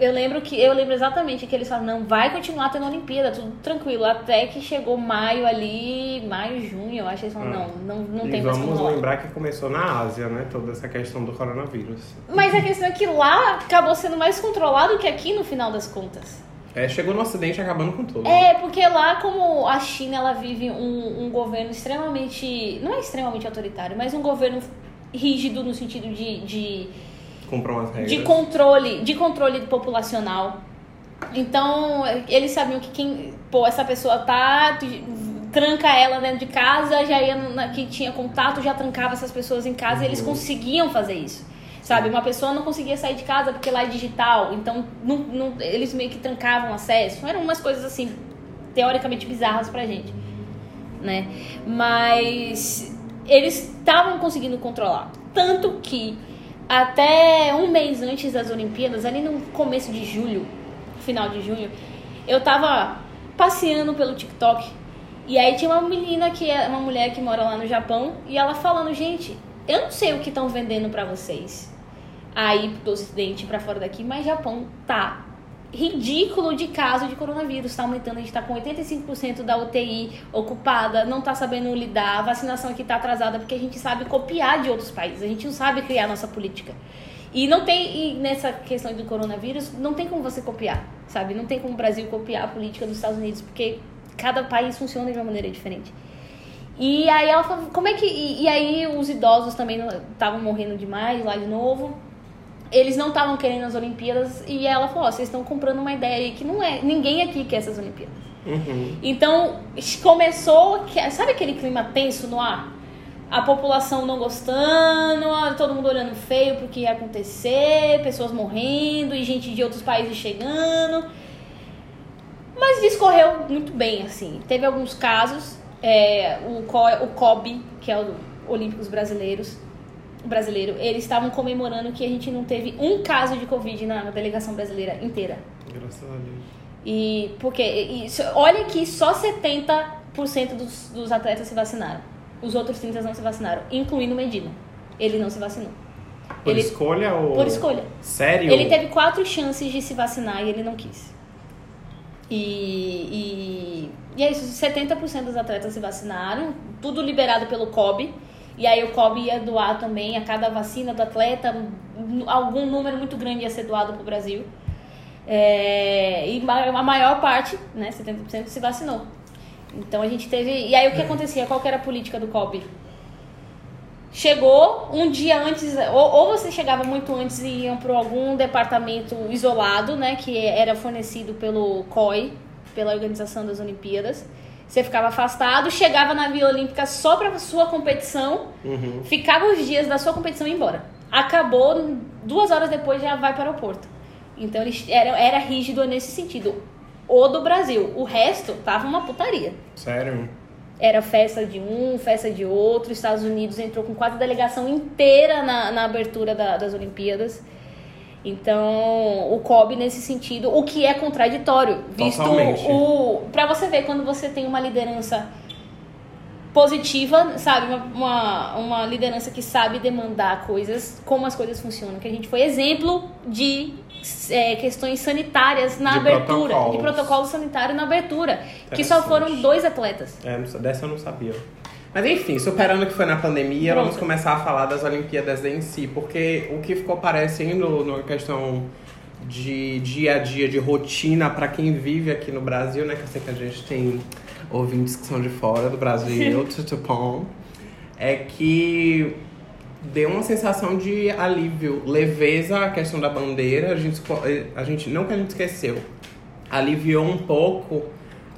eu 0.00 0.12
lembro 0.12 0.40
que 0.40 0.60
eu 0.60 0.72
lembro 0.72 0.94
exatamente 0.94 1.46
que 1.46 1.54
eles 1.54 1.68
falaram, 1.68 1.86
não, 1.86 2.04
vai 2.04 2.32
continuar 2.32 2.70
tendo 2.70 2.86
Olimpíada, 2.86 3.30
tudo 3.30 3.52
tranquilo. 3.62 4.04
Até 4.04 4.46
que 4.46 4.60
chegou 4.60 4.96
maio 4.96 5.46
ali, 5.46 6.24
maio, 6.26 6.60
junho, 6.68 7.00
eu 7.00 7.06
acho 7.06 7.18
que 7.18 7.24
eles 7.26 7.34
falaram, 7.34 7.62
ah. 7.62 7.68
não, 7.84 7.96
não, 7.96 8.04
não 8.04 8.26
e 8.26 8.30
tem 8.30 8.42
mais 8.42 8.58
como 8.58 8.74
Vamos 8.74 8.92
lembrar 8.92 9.18
que 9.18 9.28
começou 9.28 9.70
na 9.70 10.00
Ásia, 10.00 10.28
né? 10.28 10.46
Toda 10.50 10.72
essa 10.72 10.88
questão 10.88 11.24
do 11.24 11.32
coronavírus. 11.32 12.00
Mas 12.28 12.54
a 12.54 12.60
questão 12.60 12.88
é 12.88 12.90
que 12.90 13.06
lá 13.06 13.56
acabou 13.56 13.94
sendo 13.94 14.16
mais 14.16 14.40
controlado 14.40 14.98
que 14.98 15.06
aqui 15.06 15.34
no 15.34 15.44
final 15.44 15.70
das 15.70 15.86
contas. 15.86 16.42
É, 16.74 16.88
chegou 16.88 17.12
no 17.12 17.20
Ocidente 17.20 17.60
acabando 17.60 17.92
com 17.92 18.04
tudo. 18.04 18.26
É, 18.26 18.54
porque 18.54 18.80
lá, 18.88 19.16
como 19.16 19.68
a 19.68 19.78
China 19.78 20.16
ela 20.16 20.32
vive 20.32 20.70
um, 20.70 21.26
um 21.26 21.30
governo 21.30 21.70
extremamente. 21.70 22.80
Não 22.82 22.94
é 22.94 23.00
extremamente 23.00 23.46
autoritário, 23.46 23.96
mas 23.96 24.14
um 24.14 24.22
governo 24.22 24.60
rígido 25.12 25.62
no 25.62 25.74
sentido 25.74 26.08
de, 26.14 26.40
de 26.40 26.88
compram 27.52 27.80
as 27.80 27.90
regras. 27.90 28.10
De 28.10 28.22
controle, 28.22 29.02
de 29.02 29.14
controle 29.14 29.60
populacional. 29.66 30.62
Então, 31.34 32.04
eles 32.26 32.50
sabiam 32.50 32.80
que 32.80 32.88
quem, 32.88 33.34
pô, 33.50 33.66
essa 33.66 33.84
pessoa 33.84 34.18
tá, 34.18 34.78
tranca 35.52 35.86
ela 35.88 36.18
dentro 36.18 36.46
de 36.46 36.46
casa, 36.46 37.04
já 37.04 37.20
ia 37.20 37.36
na, 37.36 37.68
que 37.68 37.86
tinha 37.86 38.10
contato, 38.10 38.62
já 38.62 38.72
trancava 38.72 39.12
essas 39.12 39.30
pessoas 39.30 39.66
em 39.66 39.74
casa, 39.74 39.98
uhum. 39.98 40.02
e 40.02 40.06
eles 40.06 40.20
uhum. 40.20 40.26
conseguiam 40.26 40.90
fazer 40.90 41.14
isso. 41.14 41.52
Sabe, 41.82 42.08
uma 42.08 42.22
pessoa 42.22 42.54
não 42.54 42.62
conseguia 42.62 42.96
sair 42.96 43.16
de 43.16 43.24
casa 43.24 43.52
porque 43.52 43.68
lá 43.68 43.82
é 43.82 43.86
digital, 43.86 44.54
então 44.54 44.84
não, 45.02 45.18
não, 45.18 45.54
eles 45.60 45.92
meio 45.92 46.10
que 46.10 46.18
trancavam 46.18 46.72
acesso. 46.72 47.26
Eram 47.26 47.42
umas 47.42 47.60
coisas 47.60 47.84
assim, 47.84 48.14
teoricamente 48.72 49.26
bizarras 49.26 49.68
pra 49.68 49.84
gente, 49.84 50.14
né? 51.02 51.26
Mas 51.66 52.96
eles 53.26 53.68
estavam 53.78 54.20
conseguindo 54.20 54.58
controlar. 54.58 55.10
Tanto 55.34 55.80
que 55.82 56.16
até 56.68 57.54
um 57.54 57.68
mês 57.70 58.02
antes 58.02 58.32
das 58.32 58.50
Olimpíadas, 58.50 59.04
ali 59.04 59.20
no 59.20 59.40
começo 59.52 59.92
de 59.92 60.04
julho, 60.04 60.46
final 61.00 61.28
de 61.28 61.42
junho, 61.42 61.70
eu 62.26 62.40
tava 62.40 62.98
passeando 63.36 63.94
pelo 63.94 64.14
TikTok. 64.14 64.70
E 65.26 65.38
aí 65.38 65.56
tinha 65.56 65.70
uma 65.70 65.88
menina 65.88 66.30
que 66.30 66.50
é 66.50 66.66
uma 66.68 66.80
mulher 66.80 67.12
que 67.12 67.20
mora 67.20 67.42
lá 67.42 67.56
no 67.56 67.66
Japão 67.66 68.14
e 68.26 68.36
ela 68.36 68.54
falando, 68.54 68.92
gente, 68.92 69.36
eu 69.68 69.82
não 69.82 69.90
sei 69.90 70.14
o 70.14 70.20
que 70.20 70.28
estão 70.28 70.48
vendendo 70.48 70.90
para 70.90 71.04
vocês. 71.04 71.72
Aí 72.34 72.68
do 72.84 72.90
ocidente 72.90 73.46
para 73.46 73.60
fora 73.60 73.78
daqui, 73.78 74.02
mas 74.02 74.24
Japão 74.24 74.66
tá 74.86 75.31
ridículo 75.72 76.54
de 76.54 76.68
caso 76.68 77.08
de 77.08 77.16
coronavírus. 77.16 77.70
Está 77.70 77.82
aumentando, 77.82 78.16
a 78.16 78.20
gente 78.20 78.28
está 78.28 78.42
com 78.42 78.54
85% 78.54 79.42
da 79.42 79.56
UTI 79.56 80.20
ocupada, 80.32 81.04
não 81.04 81.20
está 81.20 81.34
sabendo 81.34 81.74
lidar, 81.74 82.18
a 82.18 82.22
vacinação 82.22 82.70
aqui 82.70 82.82
está 82.82 82.96
atrasada 82.96 83.38
porque 83.38 83.54
a 83.54 83.58
gente 83.58 83.78
sabe 83.78 84.04
copiar 84.04 84.62
de 84.62 84.68
outros 84.68 84.90
países, 84.90 85.22
a 85.22 85.26
gente 85.26 85.46
não 85.46 85.52
sabe 85.52 85.82
criar 85.82 86.06
nossa 86.06 86.28
política. 86.28 86.74
E 87.34 87.48
não 87.48 87.64
tem, 87.64 88.12
e 88.12 88.14
nessa 88.14 88.52
questão 88.52 88.92
do 88.92 89.04
coronavírus, 89.04 89.72
não 89.78 89.94
tem 89.94 90.06
como 90.06 90.22
você 90.22 90.42
copiar, 90.42 90.86
sabe? 91.08 91.32
Não 91.32 91.46
tem 91.46 91.58
como 91.58 91.72
o 91.72 91.76
Brasil 91.76 92.06
copiar 92.08 92.44
a 92.44 92.48
política 92.48 92.86
dos 92.86 92.96
Estados 92.96 93.16
Unidos, 93.16 93.40
porque 93.40 93.78
cada 94.18 94.44
país 94.44 94.76
funciona 94.76 95.10
de 95.10 95.16
uma 95.16 95.24
maneira 95.24 95.50
diferente. 95.50 95.92
E 96.78 97.08
aí 97.08 97.30
ela 97.30 97.42
falou, 97.42 97.70
como 97.70 97.88
é 97.88 97.94
que. 97.94 98.04
E, 98.04 98.42
e 98.42 98.48
aí 98.48 98.86
os 98.86 99.08
idosos 99.08 99.54
também 99.54 99.80
estavam 100.12 100.40
morrendo 100.40 100.76
demais 100.76 101.24
lá 101.24 101.36
de 101.36 101.46
novo 101.46 101.96
eles 102.72 102.96
não 102.96 103.08
estavam 103.08 103.36
querendo 103.36 103.64
as 103.64 103.74
Olimpíadas 103.74 104.42
e 104.48 104.66
ela 104.66 104.88
falou: 104.88 105.08
oh, 105.08 105.12
vocês 105.12 105.28
estão 105.28 105.44
comprando 105.44 105.78
uma 105.78 105.92
ideia 105.92 106.16
aí 106.16 106.32
que 106.32 106.44
não 106.44 106.62
é. 106.62 106.80
Ninguém 106.82 107.22
aqui 107.22 107.44
quer 107.44 107.56
essas 107.56 107.78
Olimpíadas. 107.78 108.14
Uhum. 108.44 108.96
Então 109.02 109.60
começou, 110.02 110.84
sabe 111.10 111.32
aquele 111.32 111.54
clima 111.54 111.84
tenso 111.92 112.26
no 112.26 112.40
ar? 112.40 112.72
A 113.30 113.40
população 113.42 114.04
não 114.04 114.18
gostando, 114.18 115.24
todo 115.56 115.74
mundo 115.74 115.88
olhando 115.88 116.14
feio 116.14 116.56
porque 116.56 116.80
ia 116.80 116.92
acontecer, 116.92 118.00
pessoas 118.02 118.30
morrendo 118.30 119.14
e 119.14 119.24
gente 119.24 119.54
de 119.54 119.62
outros 119.62 119.80
países 119.80 120.16
chegando. 120.16 121.06
Mas 122.58 122.82
discorreu 122.82 123.46
muito 123.48 123.72
bem, 123.72 124.02
assim. 124.02 124.40
Teve 124.46 124.66
alguns 124.66 124.92
casos, 124.92 125.58
é, 125.82 126.40
o, 126.46 126.62
Co 126.64 126.86
o 127.02 127.08
COB, 127.08 127.62
que 127.80 127.90
é 127.90 127.98
o 127.98 128.14
Olímpicos 128.46 128.88
Brasileiros, 128.88 129.56
brasileiro, 130.24 130.76
eles 130.78 131.02
estavam 131.02 131.30
comemorando 131.30 131.92
que 131.92 132.04
a 132.04 132.08
gente 132.08 132.30
não 132.30 132.44
teve 132.44 132.74
um 132.78 133.02
caso 133.02 133.36
de 133.36 133.46
Covid 133.46 133.86
na 133.86 134.10
delegação 134.10 134.54
brasileira 134.54 134.98
inteira. 135.02 135.38
Graças 135.72 136.02
a 136.04 136.16
Deus. 136.16 136.62
E 136.84 137.34
porque, 137.38 137.62
e, 137.62 138.06
olha 138.34 138.64
que 138.64 138.84
só 138.86 139.14
70% 139.14 140.56
dos, 140.56 140.90
dos 140.92 141.12
atletas 141.12 141.46
se 141.46 141.54
vacinaram. 141.54 142.00
Os 142.40 142.54
outros 142.54 142.78
30 142.80 143.02
não 143.02 143.14
se 143.14 143.22
vacinaram, 143.22 143.62
incluindo 143.70 144.14
Medina. 144.14 144.50
Ele 144.98 145.18
não 145.18 145.30
se 145.30 145.38
vacinou. 145.38 145.70
Por 146.42 146.50
ele, 146.50 146.60
escolha 146.60 147.14
ou. 147.14 147.34
Por 147.34 147.46
escolha. 147.46 147.84
Sério? 148.00 148.50
Ele 148.50 148.66
teve 148.66 148.86
quatro 148.86 149.24
chances 149.24 149.70
de 149.70 149.80
se 149.80 149.94
vacinar 149.94 150.44
e 150.44 150.48
ele 150.48 150.62
não 150.62 150.74
quis. 150.74 151.12
E, 152.28 152.36
e, 152.36 153.90
e 154.16 154.22
é 154.24 154.30
isso, 154.30 154.40
70% 154.60 155.24
dos 155.24 155.36
atletas 155.36 155.72
se 155.72 155.80
vacinaram, 155.80 156.54
tudo 156.80 157.02
liberado 157.02 157.46
pelo 157.46 157.68
COB. 157.68 158.12
E 158.62 158.66
aí 158.68 158.84
o 158.84 158.92
COB 158.92 159.22
ia 159.22 159.40
doar 159.40 159.76
também 159.80 160.16
a 160.16 160.20
cada 160.20 160.48
vacina 160.48 160.94
do 160.94 161.02
atleta, 161.02 161.66
algum 162.28 162.64
número 162.64 162.96
muito 162.96 163.16
grande 163.16 163.42
ia 163.42 163.50
ser 163.50 163.64
doado 163.64 163.92
para 163.94 164.02
o 164.02 164.04
Brasil. 164.04 164.44
É, 165.26 166.28
e 166.28 166.40
a 166.48 166.82
maior 166.84 167.20
parte, 167.20 167.58
né, 167.74 167.90
70% 167.90 168.46
se 168.46 168.60
vacinou. 168.60 169.00
Então 169.74 170.00
a 170.00 170.08
gente 170.08 170.28
teve. 170.28 170.68
E 170.68 170.76
aí 170.76 170.86
o 170.86 170.92
que 170.92 171.02
acontecia? 171.02 171.44
Qual 171.44 171.58
que 171.58 171.66
era 171.66 171.78
a 171.78 171.80
política 171.80 172.20
do 172.20 172.28
COB? 172.28 172.62
Chegou 174.12 174.90
um 174.92 175.10
dia 175.10 175.42
antes, 175.42 175.76
ou, 175.92 176.12
ou 176.12 176.26
você 176.28 176.52
chegava 176.52 176.84
muito 176.84 177.12
antes 177.16 177.40
e 177.40 177.64
iam 177.64 177.78
para 177.78 177.92
algum 177.96 178.36
departamento 178.36 179.16
isolado, 179.28 179.96
né, 179.96 180.14
que 180.14 180.38
era 180.38 180.76
fornecido 180.76 181.34
pelo 181.34 181.82
COI, 181.90 182.32
pela 182.76 182.94
Organização 182.94 183.44
das 183.44 183.58
Olimpíadas 183.58 184.24
você 184.72 184.82
ficava 184.82 185.08
afastado, 185.08 185.70
chegava 185.70 186.14
na 186.14 186.28
Vila 186.28 186.48
Olímpica 186.48 186.86
só 186.86 187.16
para 187.16 187.38
sua 187.38 187.66
competição, 187.66 188.46
uhum. 188.64 189.02
ficava 189.04 189.44
os 189.52 189.66
dias 189.66 189.86
da 189.86 189.98
sua 189.98 190.14
competição 190.14 190.46
e 190.46 190.50
ia 190.50 190.56
embora. 190.56 190.86
Acabou, 191.10 191.94
duas 192.24 192.50
horas 192.50 192.70
depois 192.70 193.02
já 193.02 193.14
vai 193.16 193.34
para 193.34 193.44
o 193.44 193.46
aeroporto. 193.48 193.86
Então 194.34 194.62
ele 194.62 194.74
era, 194.88 195.10
era 195.10 195.38
rígido 195.40 195.84
nesse 195.84 196.12
sentido. 196.12 196.62
O 197.06 197.28
do 197.28 197.42
Brasil. 197.42 197.92
O 197.94 198.04
resto 198.04 198.54
tava 198.64 198.88
uma 198.88 199.04
putaria. 199.04 199.52
Sério? 199.74 200.26
Era 200.80 201.02
festa 201.02 201.44
de 201.44 201.60
um, 201.60 201.98
festa 201.98 202.30
de 202.30 202.46
outro. 202.46 202.94
Estados 202.94 203.24
Unidos 203.24 203.58
entrou 203.58 203.84
com 203.84 203.94
quase 203.94 204.14
a 204.14 204.18
delegação 204.18 204.66
inteira 204.66 205.42
na, 205.42 205.70
na 205.70 205.84
abertura 205.84 206.34
da, 206.34 206.56
das 206.56 206.72
Olimpíadas. 206.72 207.42
Então, 208.24 209.32
o 209.32 209.40
COB 209.40 209.74
nesse 209.74 210.00
sentido, 210.00 210.54
o 210.56 210.62
que 210.62 210.86
é 210.86 210.94
contraditório, 210.94 211.84
visto 211.96 212.18
Totalmente. 212.18 212.64
o 212.68 213.22
para 213.32 213.46
você 213.46 213.66
ver 213.66 213.84
quando 213.84 214.04
você 214.04 214.28
tem 214.28 214.46
uma 214.46 214.60
liderança 214.60 215.28
positiva, 216.52 217.38
sabe, 217.38 217.74
uma, 217.94 218.56
uma, 218.56 218.86
liderança 218.86 219.30
que 219.30 219.42
sabe 219.42 219.78
demandar 219.78 220.46
coisas, 220.46 221.02
como 221.04 221.26
as 221.26 221.34
coisas 221.34 221.60
funcionam, 221.60 221.98
que 221.98 222.06
a 222.06 222.10
gente 222.10 222.28
foi 222.28 222.42
exemplo 222.42 223.10
de 223.26 223.72
é, 224.30 224.56
questões 224.56 225.00
sanitárias 225.00 225.80
na 225.80 225.92
De 225.92 225.98
abertura, 225.98 226.54
protocolos. 226.54 226.72
de 226.72 226.78
protocolo 226.78 227.26
sanitário 227.26 227.74
na 227.74 227.84
abertura, 227.84 228.44
que 228.74 228.84
só 228.84 229.02
foram 229.02 229.40
dois 229.40 229.64
atletas. 229.64 230.18
É, 230.24 230.38
dessa 230.58 230.84
eu 230.84 230.90
não 230.90 230.98
sabia. 230.98 231.34
Mas 231.94 232.06
enfim, 232.06 232.38
superando 232.38 232.84
o 232.84 232.86
que 232.86 232.94
foi 232.94 233.04
na 233.04 233.16
pandemia, 233.16 233.72
Pronto. 233.72 233.84
vamos 233.84 234.00
começar 234.00 234.32
a 234.32 234.40
falar 234.40 234.64
das 234.66 234.82
Olimpíadas 234.82 235.44
em 235.44 235.60
si, 235.60 235.86
porque 235.86 236.48
o 236.50 236.58
que 236.60 236.74
ficou 236.74 236.96
parecendo 236.96 237.84
numa 237.84 238.02
questão 238.02 238.64
de 239.28 239.78
dia 239.80 240.16
a 240.16 240.18
dia, 240.18 240.48
de 240.48 240.58
rotina 240.58 241.28
para 241.28 241.48
quem 241.48 241.72
vive 241.74 242.10
aqui 242.10 242.32
no 242.32 242.40
Brasil, 242.40 242.86
né? 242.86 242.96
Que 242.96 243.02
eu 243.02 243.06
sei 243.06 243.20
que 243.20 243.30
a 243.30 243.34
gente 243.34 243.62
tem 243.64 244.00
ouvintes 244.50 244.96
que 244.96 245.06
são 245.06 245.20
de 245.20 245.28
fora 245.28 245.68
do 245.68 245.76
Brasil, 245.76 246.44
tutupom, 246.54 247.26
é 247.98 248.16
que 248.16 249.14
deu 249.82 250.08
uma 250.08 250.22
sensação 250.22 250.78
de 250.78 251.10
alívio, 251.10 251.82
leveza 251.86 252.64
a 252.64 252.70
questão 252.70 253.00
da 253.00 253.10
bandeira. 253.10 253.72
A 253.72 253.76
gente, 253.76 254.00
a 254.56 254.64
gente 254.64 254.88
não 254.88 255.04
que 255.04 255.12
a 255.12 255.16
gente 255.16 255.28
esqueceu, 255.28 255.78
aliviou 256.50 257.04
um 257.04 257.18
pouco 257.18 257.84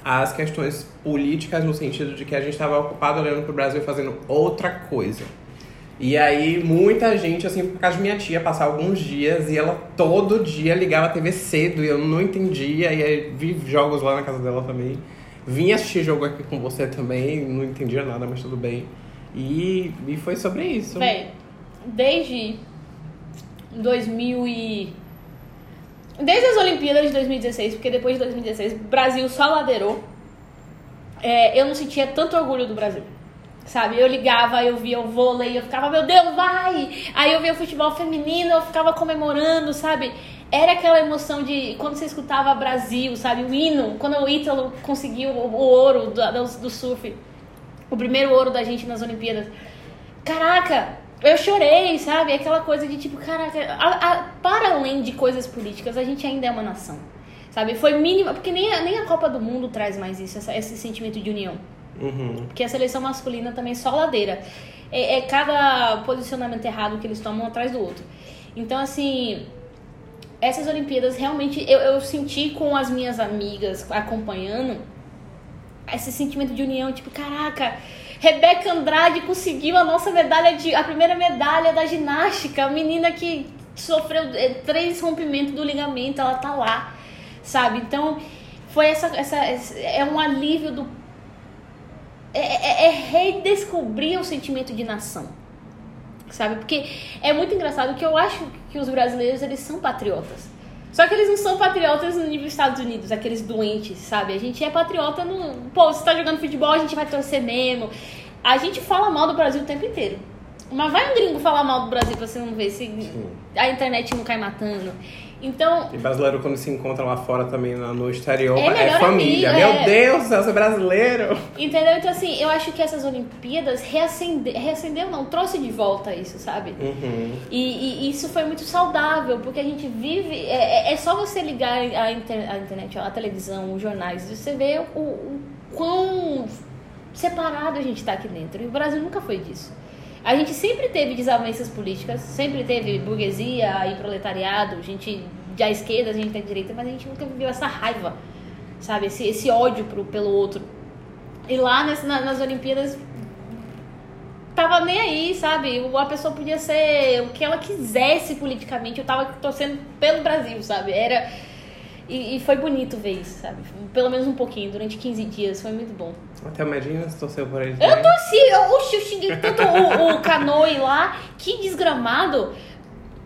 as 0.05 0.31
questões 0.33 0.87
políticas 1.03 1.63
no 1.63 1.73
sentido 1.73 2.13
de 2.13 2.23
que 2.25 2.35
a 2.35 2.39
gente 2.39 2.53
estava 2.53 2.77
ocupado 2.77 3.19
olhando 3.19 3.41
para 3.41 3.51
o 3.51 3.55
Brasil 3.55 3.81
e 3.81 3.83
fazendo 3.83 4.13
outra 4.27 4.69
coisa. 4.69 5.23
E 5.99 6.15
aí, 6.15 6.63
muita 6.63 7.17
gente, 7.17 7.47
assim, 7.47 7.65
por 7.65 7.79
causa 7.79 7.97
de 7.97 8.03
minha 8.03 8.15
tia, 8.15 8.39
passar 8.39 8.65
alguns 8.65 8.99
dias 8.99 9.49
e 9.49 9.57
ela 9.57 9.73
todo 9.97 10.43
dia 10.43 10.75
ligava 10.75 11.07
a 11.07 11.09
TV 11.09 11.31
cedo 11.31 11.83
e 11.83 11.87
eu 11.87 11.97
não 11.97 12.21
entendia. 12.21 12.93
E 12.93 13.01
aí, 13.01 13.33
vi 13.35 13.59
jogos 13.65 14.03
lá 14.03 14.17
na 14.17 14.21
casa 14.21 14.37
dela 14.37 14.61
também. 14.61 14.99
Vim 15.47 15.71
assistir 15.71 16.03
jogo 16.03 16.23
aqui 16.23 16.43
com 16.43 16.59
você 16.59 16.85
também, 16.85 17.43
não 17.43 17.63
entendia 17.63 18.03
nada, 18.03 18.27
mas 18.27 18.43
tudo 18.43 18.55
bem. 18.55 18.85
E, 19.33 19.91
e 20.07 20.17
foi 20.17 20.35
sobre 20.35 20.65
isso. 20.65 20.99
Véi, 20.99 21.31
desde 21.83 22.59
2000 23.75 24.47
e... 24.47 24.93
Desde 26.19 26.45
as 26.47 26.57
Olimpíadas 26.57 27.07
de 27.07 27.11
2016, 27.11 27.75
porque 27.75 27.91
depois 27.91 28.17
de 28.17 28.23
2016 28.23 28.73
o 28.73 28.77
Brasil 28.85 29.27
só 29.27 29.47
ladeirou, 29.47 30.03
é, 31.21 31.59
eu 31.59 31.65
não 31.65 31.75
sentia 31.75 32.07
tanto 32.07 32.37
orgulho 32.37 32.67
do 32.67 32.73
Brasil. 32.73 33.03
Sabe, 33.65 33.99
eu 33.99 34.07
ligava, 34.07 34.63
eu 34.63 34.77
via 34.77 34.99
o 34.99 35.07
vôlei, 35.07 35.57
eu 35.57 35.63
ficava, 35.63 35.89
meu 35.89 36.05
Deus, 36.05 36.35
vai! 36.35 37.11
Aí 37.15 37.33
eu 37.33 37.41
via 37.41 37.51
o 37.51 37.55
futebol 37.55 37.91
feminino, 37.91 38.51
eu 38.51 38.61
ficava 38.61 38.93
comemorando, 38.93 39.73
sabe? 39.73 40.13
Era 40.51 40.73
aquela 40.73 40.99
emoção 40.99 41.41
de 41.41 41.75
quando 41.79 41.95
você 41.95 42.05
escutava 42.05 42.53
Brasil, 42.53 43.15
sabe? 43.15 43.43
O 43.43 43.51
hino, 43.51 43.95
quando 43.97 44.21
o 44.23 44.29
Ítalo 44.29 44.71
conseguiu 44.83 45.31
o, 45.31 45.47
o 45.47 45.57
ouro 45.57 46.11
do, 46.11 46.21
do, 46.31 46.59
do 46.59 46.69
surf, 46.69 47.15
o 47.89 47.97
primeiro 47.97 48.31
ouro 48.31 48.51
da 48.51 48.63
gente 48.63 48.85
nas 48.85 49.01
Olimpíadas. 49.01 49.47
Caraca, 50.23 50.99
eu 51.25 51.37
chorei, 51.37 51.97
sabe? 51.99 52.33
Aquela 52.33 52.61
coisa 52.61 52.87
de 52.87 52.97
tipo, 52.97 53.17
caraca, 53.17 53.59
a- 53.59 54.11
a- 54.11 54.23
para 54.41 54.73
além 54.75 55.01
de 55.01 55.11
coisas 55.13 55.45
políticas, 55.47 55.97
a 55.97 56.03
gente 56.03 56.25
ainda 56.25 56.47
é 56.47 56.51
uma 56.51 56.63
nação. 56.63 56.97
Sabe? 57.51 57.75
Foi 57.75 57.93
mínima, 57.97 58.33
porque 58.33 58.51
nem 58.51 58.73
a, 58.73 58.81
nem 58.81 58.97
a 58.99 59.05
Copa 59.05 59.29
do 59.29 59.39
Mundo 59.39 59.69
traz 59.69 59.97
mais 59.97 60.19
isso, 60.19 60.37
essa- 60.37 60.55
esse 60.55 60.77
sentimento 60.77 61.19
de 61.19 61.29
união. 61.29 61.53
Uhum. 62.01 62.45
Porque 62.47 62.63
a 62.63 62.67
seleção 62.69 62.99
masculina 63.01 63.51
também 63.53 63.71
é 63.71 63.75
só 63.75 63.91
ladeira. 63.91 64.41
É, 64.91 65.17
é 65.19 65.21
cada 65.21 65.97
posicionamento 66.05 66.65
errado 66.65 66.97
que 66.99 67.07
eles 67.07 67.19
tomam 67.21 67.47
atrás 67.47 67.71
do 67.71 67.79
outro. 67.79 68.03
Então, 68.55 68.77
assim, 68.77 69.45
essas 70.41 70.67
Olimpíadas 70.67 71.15
realmente 71.15 71.63
eu, 71.69 71.79
eu 71.79 72.01
senti 72.01 72.49
com 72.51 72.75
as 72.75 72.89
minhas 72.89 73.19
amigas 73.19 73.89
acompanhando 73.89 74.81
esse 75.93 76.11
sentimento 76.11 76.53
de 76.53 76.61
união, 76.63 76.91
tipo, 76.91 77.09
caraca, 77.09 77.77
Rebeca 78.19 78.71
Andrade 78.71 79.21
conseguiu 79.21 79.77
a 79.77 79.83
nossa 79.83 80.11
medalha 80.11 80.55
de. 80.57 80.73
a 80.73 80.83
primeira 80.83 81.15
medalha 81.15 81.73
da 81.73 81.85
ginástica, 81.85 82.65
a 82.65 82.69
menina 82.69 83.11
que 83.11 83.45
sofreu 83.75 84.23
eh, 84.33 84.61
três 84.65 85.01
rompimentos 85.01 85.53
do 85.53 85.63
ligamento, 85.63 86.21
ela 86.21 86.35
tá 86.35 86.53
lá, 86.55 86.93
sabe? 87.43 87.79
Então, 87.79 88.19
foi 88.69 88.87
essa. 88.87 89.07
essa 89.15 89.35
é 89.35 90.03
um 90.05 90.19
alívio 90.19 90.71
do. 90.71 90.87
É, 92.33 92.39
é- 92.39 92.85
é 92.87 92.89
redescobrir 92.89 94.19
o 94.19 94.23
sentimento 94.23 94.73
de 94.73 94.83
nação. 94.83 95.27
Sabe? 96.29 96.55
Porque 96.55 96.85
é 97.21 97.31
muito 97.31 97.53
engraçado 97.53 97.95
que 97.95 98.03
eu 98.03 98.17
acho 98.17 98.45
que 98.71 98.77
os 98.79 98.89
brasileiros 98.89 99.41
eles 99.41 99.59
são 99.59 99.79
patriotas. 99.79 100.49
Só 100.95 101.05
que 101.09 101.13
eles 101.13 101.27
não 101.27 101.35
são 101.35 101.57
patriotas 101.57 102.15
no 102.15 102.25
nível 102.25 102.47
Estados 102.47 102.79
Unidos, 102.79 103.11
aqueles 103.11 103.41
doentes, 103.41 103.97
sabe? 103.97 104.31
A 104.31 104.39
gente 104.39 104.63
é 104.63 104.69
patriota 104.69 105.25
no. 105.25 105.69
Pô, 105.71 105.91
você 105.91 106.05
tá 106.05 106.15
jogando 106.15 106.39
futebol, 106.39 106.71
a 106.71 106.77
gente 106.77 106.95
vai 106.95 107.05
torcer 107.05 107.41
mesmo. 107.41 107.89
A 108.41 108.55
gente 108.57 108.79
fala 108.79 109.09
mal 109.09 109.27
do 109.27 109.33
Brasil 109.33 109.61
o 109.61 109.65
tempo 109.65 109.85
inteiro. 109.85 110.17
Mas 110.71 110.93
vai 110.93 111.11
um 111.11 111.13
gringo 111.13 111.39
falar 111.39 111.65
mal 111.65 111.81
do 111.81 111.89
Brasil 111.89 112.15
pra 112.15 112.25
você 112.25 112.39
não 112.39 112.55
ver 112.55 112.69
se 112.69 112.89
a 113.57 113.69
internet 113.69 114.15
não 114.15 114.23
cai 114.23 114.37
matando. 114.37 114.93
Então, 115.45 115.89
E 115.93 115.97
brasileiro, 115.97 116.39
quando 116.39 116.57
se 116.57 116.69
encontra 116.69 117.03
lá 117.05 117.15
fora 117.17 117.45
também 117.45 117.75
no 117.75 118.09
exterior, 118.09 118.57
É 118.57 118.87
é, 118.87 118.99
família. 118.99 119.51
amigo, 119.51 119.67
Meu 119.67 119.75
é. 119.81 119.85
Deus 119.85 120.23
você 120.23 120.49
é 120.49 120.53
brasileiro! 120.53 121.37
entendeu? 121.57 121.97
Então, 121.97 122.09
assim, 122.11 122.41
eu 122.41 122.49
acho 122.49 122.71
que 122.71 122.81
essas 122.81 123.05
Olimpíadas 123.05 123.81
reacende... 123.81 124.49
reacendeu, 124.51 125.09
não, 125.09 125.25
trouxe 125.25 125.57
de 125.57 125.71
volta 125.71 126.13
isso, 126.15 126.39
sabe? 126.39 126.71
Uhum. 126.79 127.35
E, 127.51 128.05
e 128.07 128.09
isso 128.09 128.27
foi 128.29 128.43
muito 128.43 128.61
saudável, 128.63 129.39
porque 129.39 129.59
a 129.59 129.63
gente 129.63 129.87
vive. 129.87 130.35
É, 130.45 130.89
é- 130.89 130.93
é 130.93 130.97
só 130.97 131.15
você 131.15 131.41
ligar 131.41 131.73
a, 131.79 132.11
inter- 132.11 132.49
a 132.51 132.57
internet, 132.57 132.97
a 132.97 133.11
televisão, 133.11 133.73
os 133.73 133.81
jornais, 133.81 134.29
você 134.29 134.53
vê 134.53 134.81
o, 134.95 134.99
o 134.99 135.39
quão 135.73 136.45
separado 137.13 137.77
a 137.77 137.81
gente 137.81 137.97
está 137.97 138.13
aqui 138.13 138.27
dentro. 138.27 138.61
E 138.61 138.65
o 138.67 138.71
Brasil 138.71 139.01
nunca 139.01 139.21
foi 139.21 139.37
disso. 139.37 139.71
A 140.25 140.35
gente 140.35 140.53
sempre 140.53 140.89
teve 140.89 141.13
desavenças 141.13 141.69
políticas, 141.69 142.19
sempre 142.21 142.63
teve 142.63 142.97
burguesia 142.97 143.87
e 143.87 143.95
proletariado, 143.95 144.81
gente 144.81 145.23
da 145.55 145.69
esquerda, 145.69 146.09
a 146.09 146.13
gente 146.13 146.29
da 146.29 146.39
direita, 146.39 146.73
mas 146.75 146.87
a 146.87 146.89
gente 146.89 147.07
nunca 147.07 147.23
viveu 147.25 147.47
essa 147.47 147.67
raiva, 147.67 148.17
sabe? 148.79 149.05
Esse, 149.05 149.25
esse 149.27 149.49
ódio 149.51 149.85
pro, 149.85 150.03
pelo 150.03 150.29
outro. 150.31 150.61
E 151.47 151.55
lá 151.57 151.83
nas, 151.83 152.03
na- 152.03 152.21
nas 152.21 152.41
Olimpíadas 152.41 152.97
tava 154.55 154.79
nem 154.83 154.99
aí, 154.99 155.35
sabe? 155.35 155.85
A 155.95 156.05
pessoa 156.05 156.33
podia 156.33 156.57
ser 156.57 157.21
o 157.21 157.27
que 157.29 157.43
ela 157.43 157.57
quisesse 157.59 158.35
politicamente. 158.35 158.99
Eu 158.99 159.05
tava 159.05 159.25
torcendo 159.41 159.79
pelo 159.99 160.23
Brasil, 160.23 160.61
sabe? 160.63 160.91
Era. 160.91 161.29
E, 162.07 162.35
e 162.35 162.39
foi 162.39 162.55
bonito 162.55 162.97
ver 162.97 163.21
isso, 163.21 163.41
sabe? 163.41 163.57
Pelo 163.91 164.09
menos 164.09 164.27
um 164.27 164.33
pouquinho, 164.33 164.71
durante 164.71 164.97
15 164.97 165.25
dias, 165.25 165.61
foi 165.61 165.71
muito 165.71 165.95
bom. 165.97 166.13
Até 166.45 166.63
o 166.63 166.67
Medina 166.67 167.09
se 167.09 167.19
torceu 167.19 167.47
por 167.47 167.61
ele. 167.61 167.71
Eu 167.73 168.01
torci, 168.01 168.37
eu, 168.51 168.61
oxi, 168.75 168.95
eu 168.95 169.01
xinguei 169.01 169.35
tanto 169.37 169.63
o, 169.63 170.15
o 170.15 170.21
Canoe 170.21 170.77
lá, 170.77 171.17
que 171.37 171.57
desgramado. 171.57 172.53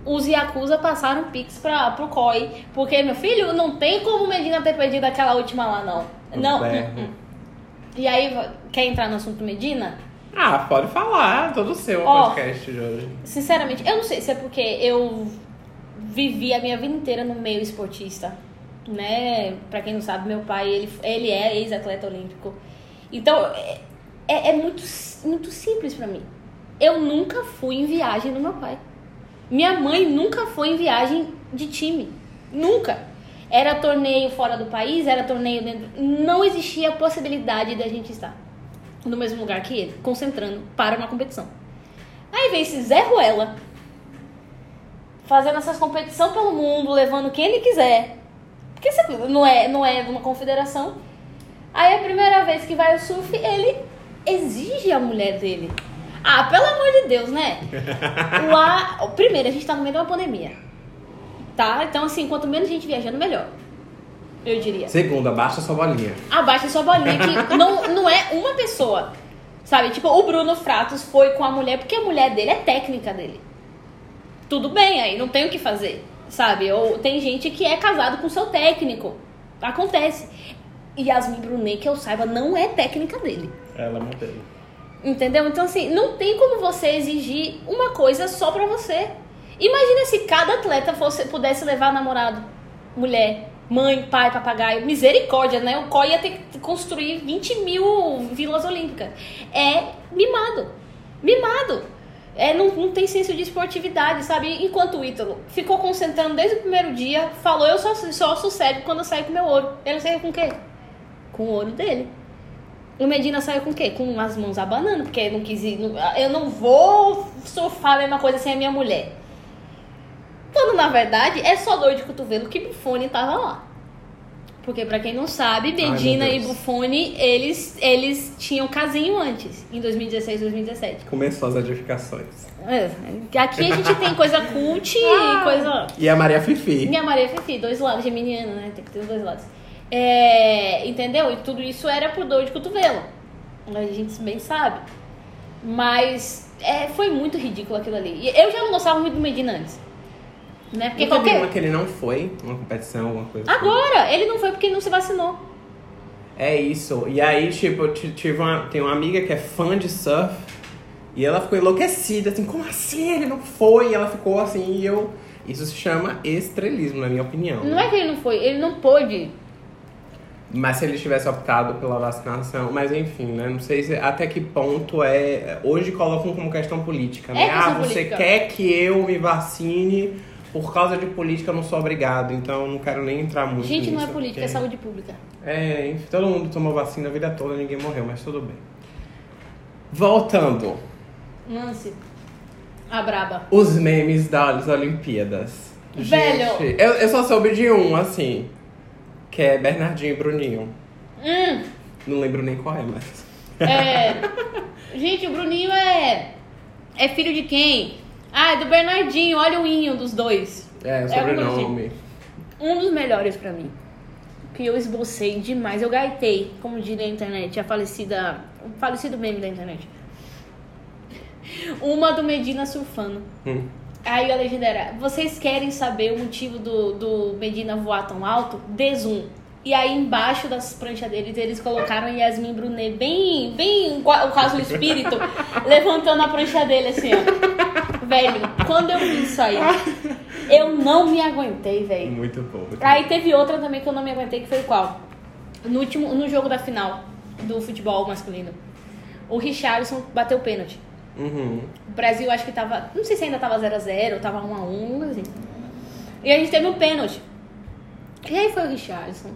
Os 0.05 0.25
Yakuza 0.25 0.77
passaram 0.77 1.25
pix 1.25 1.57
pra, 1.57 1.91
pro 1.91 2.07
COI. 2.07 2.65
Porque, 2.74 3.03
meu 3.03 3.15
filho, 3.15 3.51
não 3.51 3.75
tem 3.75 4.00
como 4.00 4.24
o 4.24 4.27
Medina 4.27 4.62
ter 4.62 4.74
perdido 4.74 5.03
aquela 5.03 5.36
última 5.36 5.65
lá, 5.65 5.83
não. 5.83 6.05
Não. 6.39 6.63
Hum, 6.63 6.86
hum. 6.98 7.09
E 7.98 8.07
aí, 8.07 8.50
quer 8.71 8.86
entrar 8.86 9.09
no 9.09 9.17
assunto 9.17 9.43
Medina? 9.43 9.98
Ah, 10.36 10.59
pode 10.69 10.88
falar, 10.88 11.53
todo 11.53 11.75
seu 11.75 12.05
Ó. 12.05 12.29
podcast 12.29 12.71
de 12.71 12.79
hoje. 12.79 13.09
Sinceramente, 13.25 13.86
eu 13.86 13.98
não 13.98 14.03
sei 14.03 14.21
se 14.21 14.31
é 14.31 14.36
porque 14.36 14.62
eu 14.62 15.27
vivi 15.98 16.53
a 16.53 16.59
minha 16.59 16.77
vida 16.77 16.93
inteira 16.93 17.24
no 17.24 17.36
meio 17.36 17.62
esportista, 17.62 18.36
né? 18.91 19.58
Pra 19.69 19.81
quem 19.81 19.93
não 19.93 20.01
sabe, 20.01 20.27
meu 20.27 20.41
pai, 20.41 20.69
ele, 20.69 20.89
ele 21.03 21.29
é 21.29 21.58
ex-atleta 21.58 22.08
olímpico. 22.08 22.53
Então, 23.12 23.46
é, 23.48 23.79
é, 24.27 24.50
é 24.50 24.53
muito, 24.53 24.84
muito 25.25 25.51
simples 25.51 25.93
pra 25.93 26.08
mim. 26.08 26.22
Eu 26.79 27.00
nunca 27.00 27.43
fui 27.43 27.75
em 27.75 27.86
viagem 27.86 28.34
do 28.34 28.39
meu 28.39 28.53
pai. 28.53 28.77
Minha 29.50 29.79
mãe 29.79 30.05
nunca 30.08 30.46
foi 30.48 30.69
em 30.69 30.77
viagem 30.77 31.34
de 31.53 31.67
time. 31.67 32.12
Nunca. 32.51 33.08
Era 33.50 33.75
torneio 33.75 34.29
fora 34.29 34.55
do 34.55 34.65
país, 34.65 35.08
era 35.08 35.24
torneio 35.24 35.63
dentro. 35.63 35.89
Não 35.98 36.43
existia 36.46 36.89
a 36.89 36.96
possibilidade 36.96 37.75
da 37.75 37.88
gente 37.88 38.12
estar 38.12 38.36
no 39.05 39.17
mesmo 39.17 39.39
lugar 39.39 39.62
que 39.62 39.77
ele, 39.77 39.96
concentrando 40.03 40.62
para 40.75 40.98
uma 40.98 41.08
competição. 41.08 41.48
Aí 42.31 42.51
vem 42.51 42.62
esse 42.62 42.81
Zé 42.84 43.01
Ruela 43.01 43.55
fazendo 45.25 45.58
essas 45.58 45.77
competições 45.77 46.31
pelo 46.31 46.51
mundo, 46.51 46.91
levando 46.91 47.31
quem 47.31 47.46
ele 47.46 47.60
quiser. 47.62 48.19
Porque 48.79 48.93
você 48.93 49.03
não 49.27 49.45
é, 49.45 49.67
não 49.67 49.86
é 49.86 50.01
uma 50.03 50.21
confederação. 50.21 50.95
Aí 51.74 51.95
a 51.95 52.00
primeira 52.00 52.45
vez 52.45 52.63
que 52.63 52.75
vai 52.75 52.95
o 52.95 53.00
surf, 53.00 53.36
ele 53.36 53.75
exige 54.25 54.89
a 54.91 55.00
mulher 55.00 55.38
dele. 55.38 55.69
Ah, 56.24 56.45
pelo 56.45 56.65
amor 56.65 56.91
de 56.93 57.07
Deus, 57.09 57.29
né? 57.29 57.59
Lá, 58.50 59.05
primeiro, 59.15 59.50
a 59.50 59.51
gente 59.51 59.65
tá 59.65 59.75
no 59.75 59.81
meio 59.81 59.93
de 59.93 60.00
uma 60.00 60.07
pandemia. 60.07 60.53
Tá? 61.57 61.83
Então, 61.83 62.05
assim, 62.05 62.27
quanto 62.29 62.48
menos 62.48 62.69
gente 62.69 62.88
viajando, 62.88 63.17
melhor. 63.17 63.48
Eu 64.45 64.62
diria. 64.62 64.88
Segunda, 64.88 65.31
baixa 65.31 65.59
sua 65.59 65.75
bolinha. 65.75 66.15
Abaixa 66.31 66.69
sua 66.69 66.83
bolinha, 66.83 67.17
que 67.17 67.55
não, 67.55 67.86
não 67.89 68.09
é 68.09 68.29
uma 68.31 68.53
pessoa. 68.53 69.12
Sabe? 69.65 69.89
Tipo, 69.89 70.07
o 70.07 70.24
Bruno 70.24 70.55
Fratos 70.55 71.03
foi 71.03 71.31
com 71.31 71.43
a 71.43 71.51
mulher, 71.51 71.79
porque 71.79 71.95
a 71.95 72.01
mulher 72.01 72.33
dele 72.33 72.51
é 72.51 72.55
técnica 72.55 73.13
dele. 73.13 73.41
Tudo 74.48 74.69
bem, 74.69 75.01
aí 75.01 75.17
não 75.17 75.27
tem 75.27 75.45
o 75.45 75.50
que 75.50 75.59
fazer. 75.59 76.03
Sabe? 76.29 76.71
Ou 76.71 76.98
tem 77.00 77.19
gente 77.19 77.50
que 77.50 77.65
é 77.65 77.77
casado 77.77 78.21
com 78.21 78.29
seu 78.29 78.45
técnico. 78.48 79.15
Acontece. 79.62 80.29
E 80.95 81.03
Yasmin 81.03 81.41
Brunet, 81.41 81.77
que 81.77 81.89
eu 81.89 81.95
saiba, 81.95 82.25
não 82.25 82.55
é 82.55 82.67
técnica 82.69 83.19
dele. 83.19 83.51
Ela 83.75 84.00
é 84.00 84.01
modelo. 84.01 84.41
Entendeu? 85.03 85.48
Então, 85.48 85.65
assim, 85.65 85.89
não 85.89 86.17
tem 86.17 86.38
como 86.38 86.59
você 86.59 86.89
exigir 86.89 87.55
uma 87.67 87.91
coisa 87.91 88.27
só 88.27 88.51
pra 88.51 88.65
você. 88.65 89.09
Imagina 89.59 90.05
se 90.05 90.19
cada 90.19 90.55
atleta 90.55 90.93
fosse, 90.93 91.27
pudesse 91.27 91.65
levar 91.65 91.93
namorado, 91.93 92.43
mulher, 92.95 93.50
mãe, 93.69 94.07
pai, 94.09 94.31
papagaio. 94.31 94.86
Misericórdia, 94.86 95.59
né? 95.59 95.77
O 95.77 95.88
COI 95.88 96.12
ia 96.12 96.19
ter 96.19 96.41
que 96.51 96.59
construir 96.59 97.19
20 97.19 97.59
mil 97.59 98.19
vilas 98.31 98.65
olímpicas. 98.65 99.09
É 99.53 99.83
mimado. 100.12 100.71
Mimado. 101.21 101.83
É, 102.39 102.53
não, 102.53 102.69
não 102.69 102.91
tem 102.91 103.05
senso 103.05 103.34
de 103.34 103.41
esportividade, 103.41 104.24
sabe? 104.24 104.63
Enquanto 104.65 104.98
o 104.98 105.03
Ítalo 105.03 105.39
ficou 105.50 105.77
concentrando 105.77 106.36
desde 106.36 106.55
o 106.55 106.60
primeiro 106.62 106.93
dia, 106.93 107.29
falou: 107.43 107.67
Eu 107.67 107.77
só, 107.77 107.93
só 107.93 108.36
sossego 108.38 108.84
quando 108.84 109.00
eu 109.00 109.03
saio 109.03 109.25
com 109.25 109.34
meu 109.34 109.43
ouro. 109.43 109.74
Ele 109.86 110.00
saiu 110.00 110.22
com 110.22 110.29
o 110.29 110.34
quê? 110.34 110.53
Com 111.34 111.43
o 111.43 111.50
ouro 111.50 111.72
dele. 111.72 112.08
O 112.98 113.05
Medina 113.05 113.41
saiu 113.41 113.62
com 113.62 113.72
o 113.72 113.74
quê? 113.74 113.89
Com 113.91 114.17
as 114.19 114.38
mãos 114.38 114.58
abanando, 114.58 115.03
porque 115.03 115.29
não 115.29 115.41
quis 115.41 115.63
ir. 115.65 115.77
não- 115.79 115.98
eu 116.15 116.29
não 116.29 116.50
vou 116.50 117.27
surfar 117.46 117.96
a 117.96 117.98
mesma 117.98 118.19
coisa 118.19 118.38
sem 118.38 118.53
a 118.53 118.55
minha 118.55 118.72
mulher. 118.72 119.12
Quando 120.53 120.75
na 120.77 120.88
verdade 120.88 121.41
é 121.41 121.58
só 121.58 121.75
dor 121.75 121.93
de 121.96 122.03
cotovelo 122.03 122.48
que 122.48 122.60
Buffoni 122.62 123.10
tava 123.10 123.36
lá. 123.36 123.63
Porque 124.70 124.86
pra 124.86 125.00
quem 125.00 125.16
não 125.16 125.26
sabe, 125.26 125.72
Medina 125.72 126.30
e 126.30 126.38
Deus. 126.38 126.46
Buffoni, 126.46 127.16
eles, 127.20 127.76
eles 127.82 128.36
tinham 128.38 128.68
casinho 128.68 129.18
antes, 129.18 129.66
em 129.74 129.82
2016, 129.82 130.42
2017. 130.42 131.06
Começou 131.06 131.50
as 131.50 131.56
edificações. 131.56 132.46
É, 132.68 132.92
aqui 133.40 133.64
a 133.64 133.76
gente 133.76 133.96
tem 133.96 134.14
coisa 134.14 134.40
cult 134.42 134.96
e 134.96 135.02
coisa. 135.44 135.88
E 135.98 136.08
a 136.08 136.16
Maria 136.16 136.40
Fifi. 136.40 136.86
Minha 136.86 137.02
Maria 137.02 137.30
Fifi, 137.30 137.58
dois 137.58 137.80
lados, 137.80 138.04
geminiana, 138.04 138.54
né? 138.54 138.72
Tem 138.76 138.84
que 138.86 138.92
ter 138.92 139.00
os 139.00 139.08
dois 139.08 139.24
lados. 139.24 139.44
É, 139.90 140.88
entendeu? 140.88 141.34
E 141.34 141.38
tudo 141.38 141.64
isso 141.64 141.90
era 141.90 142.10
por 142.10 142.26
dor 142.26 142.46
de 142.46 142.52
cotovelo. 142.52 143.02
A 143.74 143.82
gente 143.86 144.22
bem 144.22 144.38
sabe. 144.38 144.82
Mas 145.64 146.48
é, 146.62 146.90
foi 146.90 147.10
muito 147.10 147.40
ridículo 147.40 147.80
aquilo 147.80 147.96
ali. 147.96 148.20
E 148.22 148.40
eu 148.40 148.52
já 148.52 148.60
não 148.60 148.70
gostava 148.70 149.00
muito 149.00 149.16
do 149.16 149.20
Medina 149.20 149.54
antes. 149.54 149.80
Né? 150.72 150.90
Porque 150.90 151.06
Não 151.06 151.18
qualquer. 151.18 151.38
uma 151.38 151.48
que 151.48 151.58
ele 151.58 151.70
não 151.70 151.86
foi, 151.88 152.32
uma 152.44 152.56
competição, 152.56 153.08
alguma 153.08 153.26
coisa 153.26 153.52
assim? 153.52 153.60
Agora, 153.60 154.14
ele 154.14 154.26
não 154.26 154.38
foi 154.38 154.52
porque 154.52 154.68
ele 154.68 154.74
não 154.74 154.82
se 154.82 154.90
vacinou. 154.90 155.36
É 156.38 156.56
isso. 156.56 157.06
E 157.08 157.20
aí, 157.20 157.50
tipo, 157.50 157.84
eu 157.84 157.94
ti- 157.94 158.12
tive 158.12 158.40
uma, 158.40 158.68
tem 158.68 158.80
uma 158.80 158.92
amiga 158.94 159.22
que 159.22 159.34
é 159.34 159.38
fã 159.38 159.78
de 159.78 159.90
surf 159.90 160.34
e 161.16 161.26
ela 161.26 161.42
ficou 161.42 161.58
enlouquecida, 161.58 162.30
assim, 162.30 162.46
como 162.46 162.64
assim 162.64 163.16
ele 163.16 163.26
não 163.26 163.40
foi? 163.40 163.92
E 163.92 163.96
ela 163.96 164.08
ficou 164.08 164.40
assim, 164.40 164.74
e 164.76 164.86
eu. 164.86 165.10
Isso 165.48 165.66
se 165.66 165.74
chama 165.76 166.20
estrelismo, 166.24 167.02
na 167.02 167.10
minha 167.10 167.24
opinião. 167.24 167.64
Não 167.64 167.80
é 167.80 167.90
que 167.90 167.96
ele 167.96 168.10
não 168.12 168.18
foi, 168.18 168.38
ele 168.38 168.60
não 168.60 168.76
pôde. 168.76 169.32
Mas 170.52 170.78
se 170.78 170.86
ele 170.86 170.98
tivesse 170.98 171.28
optado 171.28 171.76
pela 171.76 172.00
vacinação, 172.00 172.72
mas 172.72 172.92
enfim, 172.92 173.26
né? 173.34 173.50
Não 173.50 173.60
sei 173.60 173.84
se, 173.84 173.96
até 173.96 174.26
que 174.28 174.40
ponto 174.40 175.04
é. 175.04 175.60
Hoje 175.64 175.92
colocam 175.92 176.34
como 176.34 176.52
questão 176.52 176.84
política, 176.84 177.34
né? 177.34 177.44
É 177.44 177.50
questão 177.50 177.72
ah, 177.72 177.74
você 177.76 177.94
política. 177.94 178.18
quer 178.18 178.48
que 178.48 178.72
eu 178.72 179.04
me 179.04 179.18
vacine 179.18 180.14
por 180.53 180.74
causa 180.74 180.98
de 180.98 181.06
política, 181.08 181.51
eu 181.51 181.56
não 181.56 181.63
sou 181.63 181.79
obrigado, 181.79 182.34
então 182.34 182.65
eu 182.65 182.72
não 182.72 182.79
quero 182.79 183.03
nem 183.03 183.20
entrar 183.22 183.46
muito 183.46 183.68
Gente, 183.68 183.91
não 183.91 184.00
é 184.00 184.01
nisso, 184.01 184.13
política, 184.13 184.39
é 184.39 184.44
porque- 184.44 184.53
saúde 184.60 184.77
pública. 184.77 185.15
É, 185.46 185.91
enfim, 185.91 186.06
todo 186.12 186.27
mundo 186.27 186.50
tomou 186.51 186.74
vacina 186.74 187.08
a 187.08 187.12
vida 187.12 187.29
toda, 187.32 187.56
ninguém 187.56 187.77
morreu, 187.77 188.06
mas 188.06 188.22
tudo 188.24 188.41
bem. 188.41 188.56
Voltando, 189.91 190.77
Lance. 191.50 191.94
A 192.91 193.01
braba. 193.01 193.48
os 193.51 193.75
memes 193.77 194.27
das 194.27 194.68
Olimpíadas. 194.68 195.70
Velho. 195.96 196.58
Gente, 196.60 196.82
eu, 196.82 196.91
eu 196.94 197.10
só 197.10 197.24
soube 197.24 197.53
de 197.53 197.70
um, 197.72 197.96
assim, 197.96 198.50
que 199.32 199.41
é 199.41 199.57
Bernardinho 199.57 200.14
e 200.14 200.16
Bruninho. 200.16 200.70
Hum, 201.24 201.64
Não 202.07 202.20
lembro 202.20 202.42
nem 202.44 202.55
qual 202.57 202.75
é, 202.75 202.83
mas. 202.83 203.25
é. 203.59 204.16
Gente, 204.98 205.27
o 205.27 205.31
Bruninho 205.31 205.72
é. 205.72 206.33
É 206.98 207.07
filho 207.09 207.33
de 207.33 207.44
quem? 207.44 207.96
Ah, 208.31 208.53
é 208.53 208.57
do 208.57 208.65
Bernardinho, 208.65 209.37
olha 209.37 209.59
o 209.59 209.65
inho 209.65 209.96
dos 209.98 210.13
dois. 210.13 210.70
É, 210.83 211.03
o 211.03 211.05
É 211.05 211.07
sobrenome. 211.07 211.92
Um 212.59 212.79
dos 212.79 212.92
melhores 212.92 213.35
pra 213.35 213.51
mim. 213.51 213.72
Que 214.53 214.65
eu 214.65 214.75
esbocei 214.75 215.39
demais. 215.39 215.81
Eu 215.81 215.89
gaitei, 215.89 216.51
como 216.61 216.79
diria 216.79 217.05
a 217.05 217.09
internet, 217.09 217.59
a 217.59 217.63
falecida. 217.63 218.42
O 218.65 218.77
falecido 218.79 219.18
meme 219.18 219.39
da 219.39 219.48
internet. 219.48 219.87
Uma 221.81 222.11
do 222.11 222.24
Medina 222.24 222.65
surfando. 222.65 223.22
Hum. 223.46 223.68
Aí 224.05 224.31
a 224.31 224.35
legenda 224.35 224.65
era: 224.65 224.94
Vocês 224.94 225.39
querem 225.39 225.72
saber 225.72 226.13
o 226.13 226.20
motivo 226.20 226.57
do, 226.57 226.94
do 226.94 227.37
Medina 227.37 227.75
voar 227.75 228.07
tão 228.07 228.25
alto? 228.25 228.61
Zoom. 228.96 229.24
E 229.63 229.74
aí 229.74 229.93
embaixo 229.93 230.48
das 230.48 230.74
pranchas 230.74 231.09
deles, 231.11 231.35
eles 231.37 231.59
colocaram 231.59 232.07
Yasmin 232.07 232.53
Brunet 232.53 232.95
bem, 232.95 233.53
bem 233.55 234.01
o 234.01 234.31
caso 234.31 234.55
do 234.55 234.61
espírito, 234.61 235.17
levantando 235.67 236.22
a 236.22 236.29
prancha 236.29 236.65
dele 236.65 236.89
assim, 236.89 237.11
ó. 237.13 238.05
Velho, 238.05 238.41
quando 238.65 238.89
eu 238.89 239.00
vi 239.00 239.24
isso 239.24 239.41
aí, 239.41 239.57
eu 240.50 240.75
não 240.75 241.07
me 241.07 241.22
aguentei, 241.22 241.83
velho. 241.83 242.11
Muito 242.11 242.41
bom. 242.43 242.59
muito 242.59 242.83
Aí 242.83 243.03
teve 243.03 243.33
outra 243.33 243.57
também 243.59 243.81
que 243.81 243.87
eu 243.87 243.93
não 243.93 244.01
me 244.01 244.11
aguentei, 244.11 244.39
que 244.39 244.48
foi 244.48 244.63
qual? 244.63 245.01
No 245.65 245.79
último, 245.79 246.13
no 246.15 246.27
jogo 246.27 246.48
da 246.48 246.57
final 246.57 247.03
do 247.43 247.61
futebol 247.61 248.07
masculino. 248.07 248.53
O 249.27 249.37
Richarlison 249.37 250.03
bateu 250.13 250.37
o 250.37 250.41
pênalti. 250.41 250.79
Uhum. 251.17 251.61
O 251.87 251.91
Brasil 251.91 252.31
acho 252.31 252.45
que 252.45 252.51
tava. 252.51 252.89
Não 252.95 253.03
sei 253.03 253.17
se 253.17 253.25
ainda 253.25 253.37
tava 253.37 253.59
0x0, 253.59 254.19
tava 254.22 254.41
1x1, 254.41 255.09
assim. 255.11 255.24
E 256.24 256.31
a 256.31 256.37
gente 256.37 256.50
teve 256.50 256.65
um 256.65 256.74
pênalti. 256.74 257.22
E 258.29 258.37
aí 258.37 258.51
foi 258.51 258.65
o 258.65 258.69
Richardson. 258.69 259.31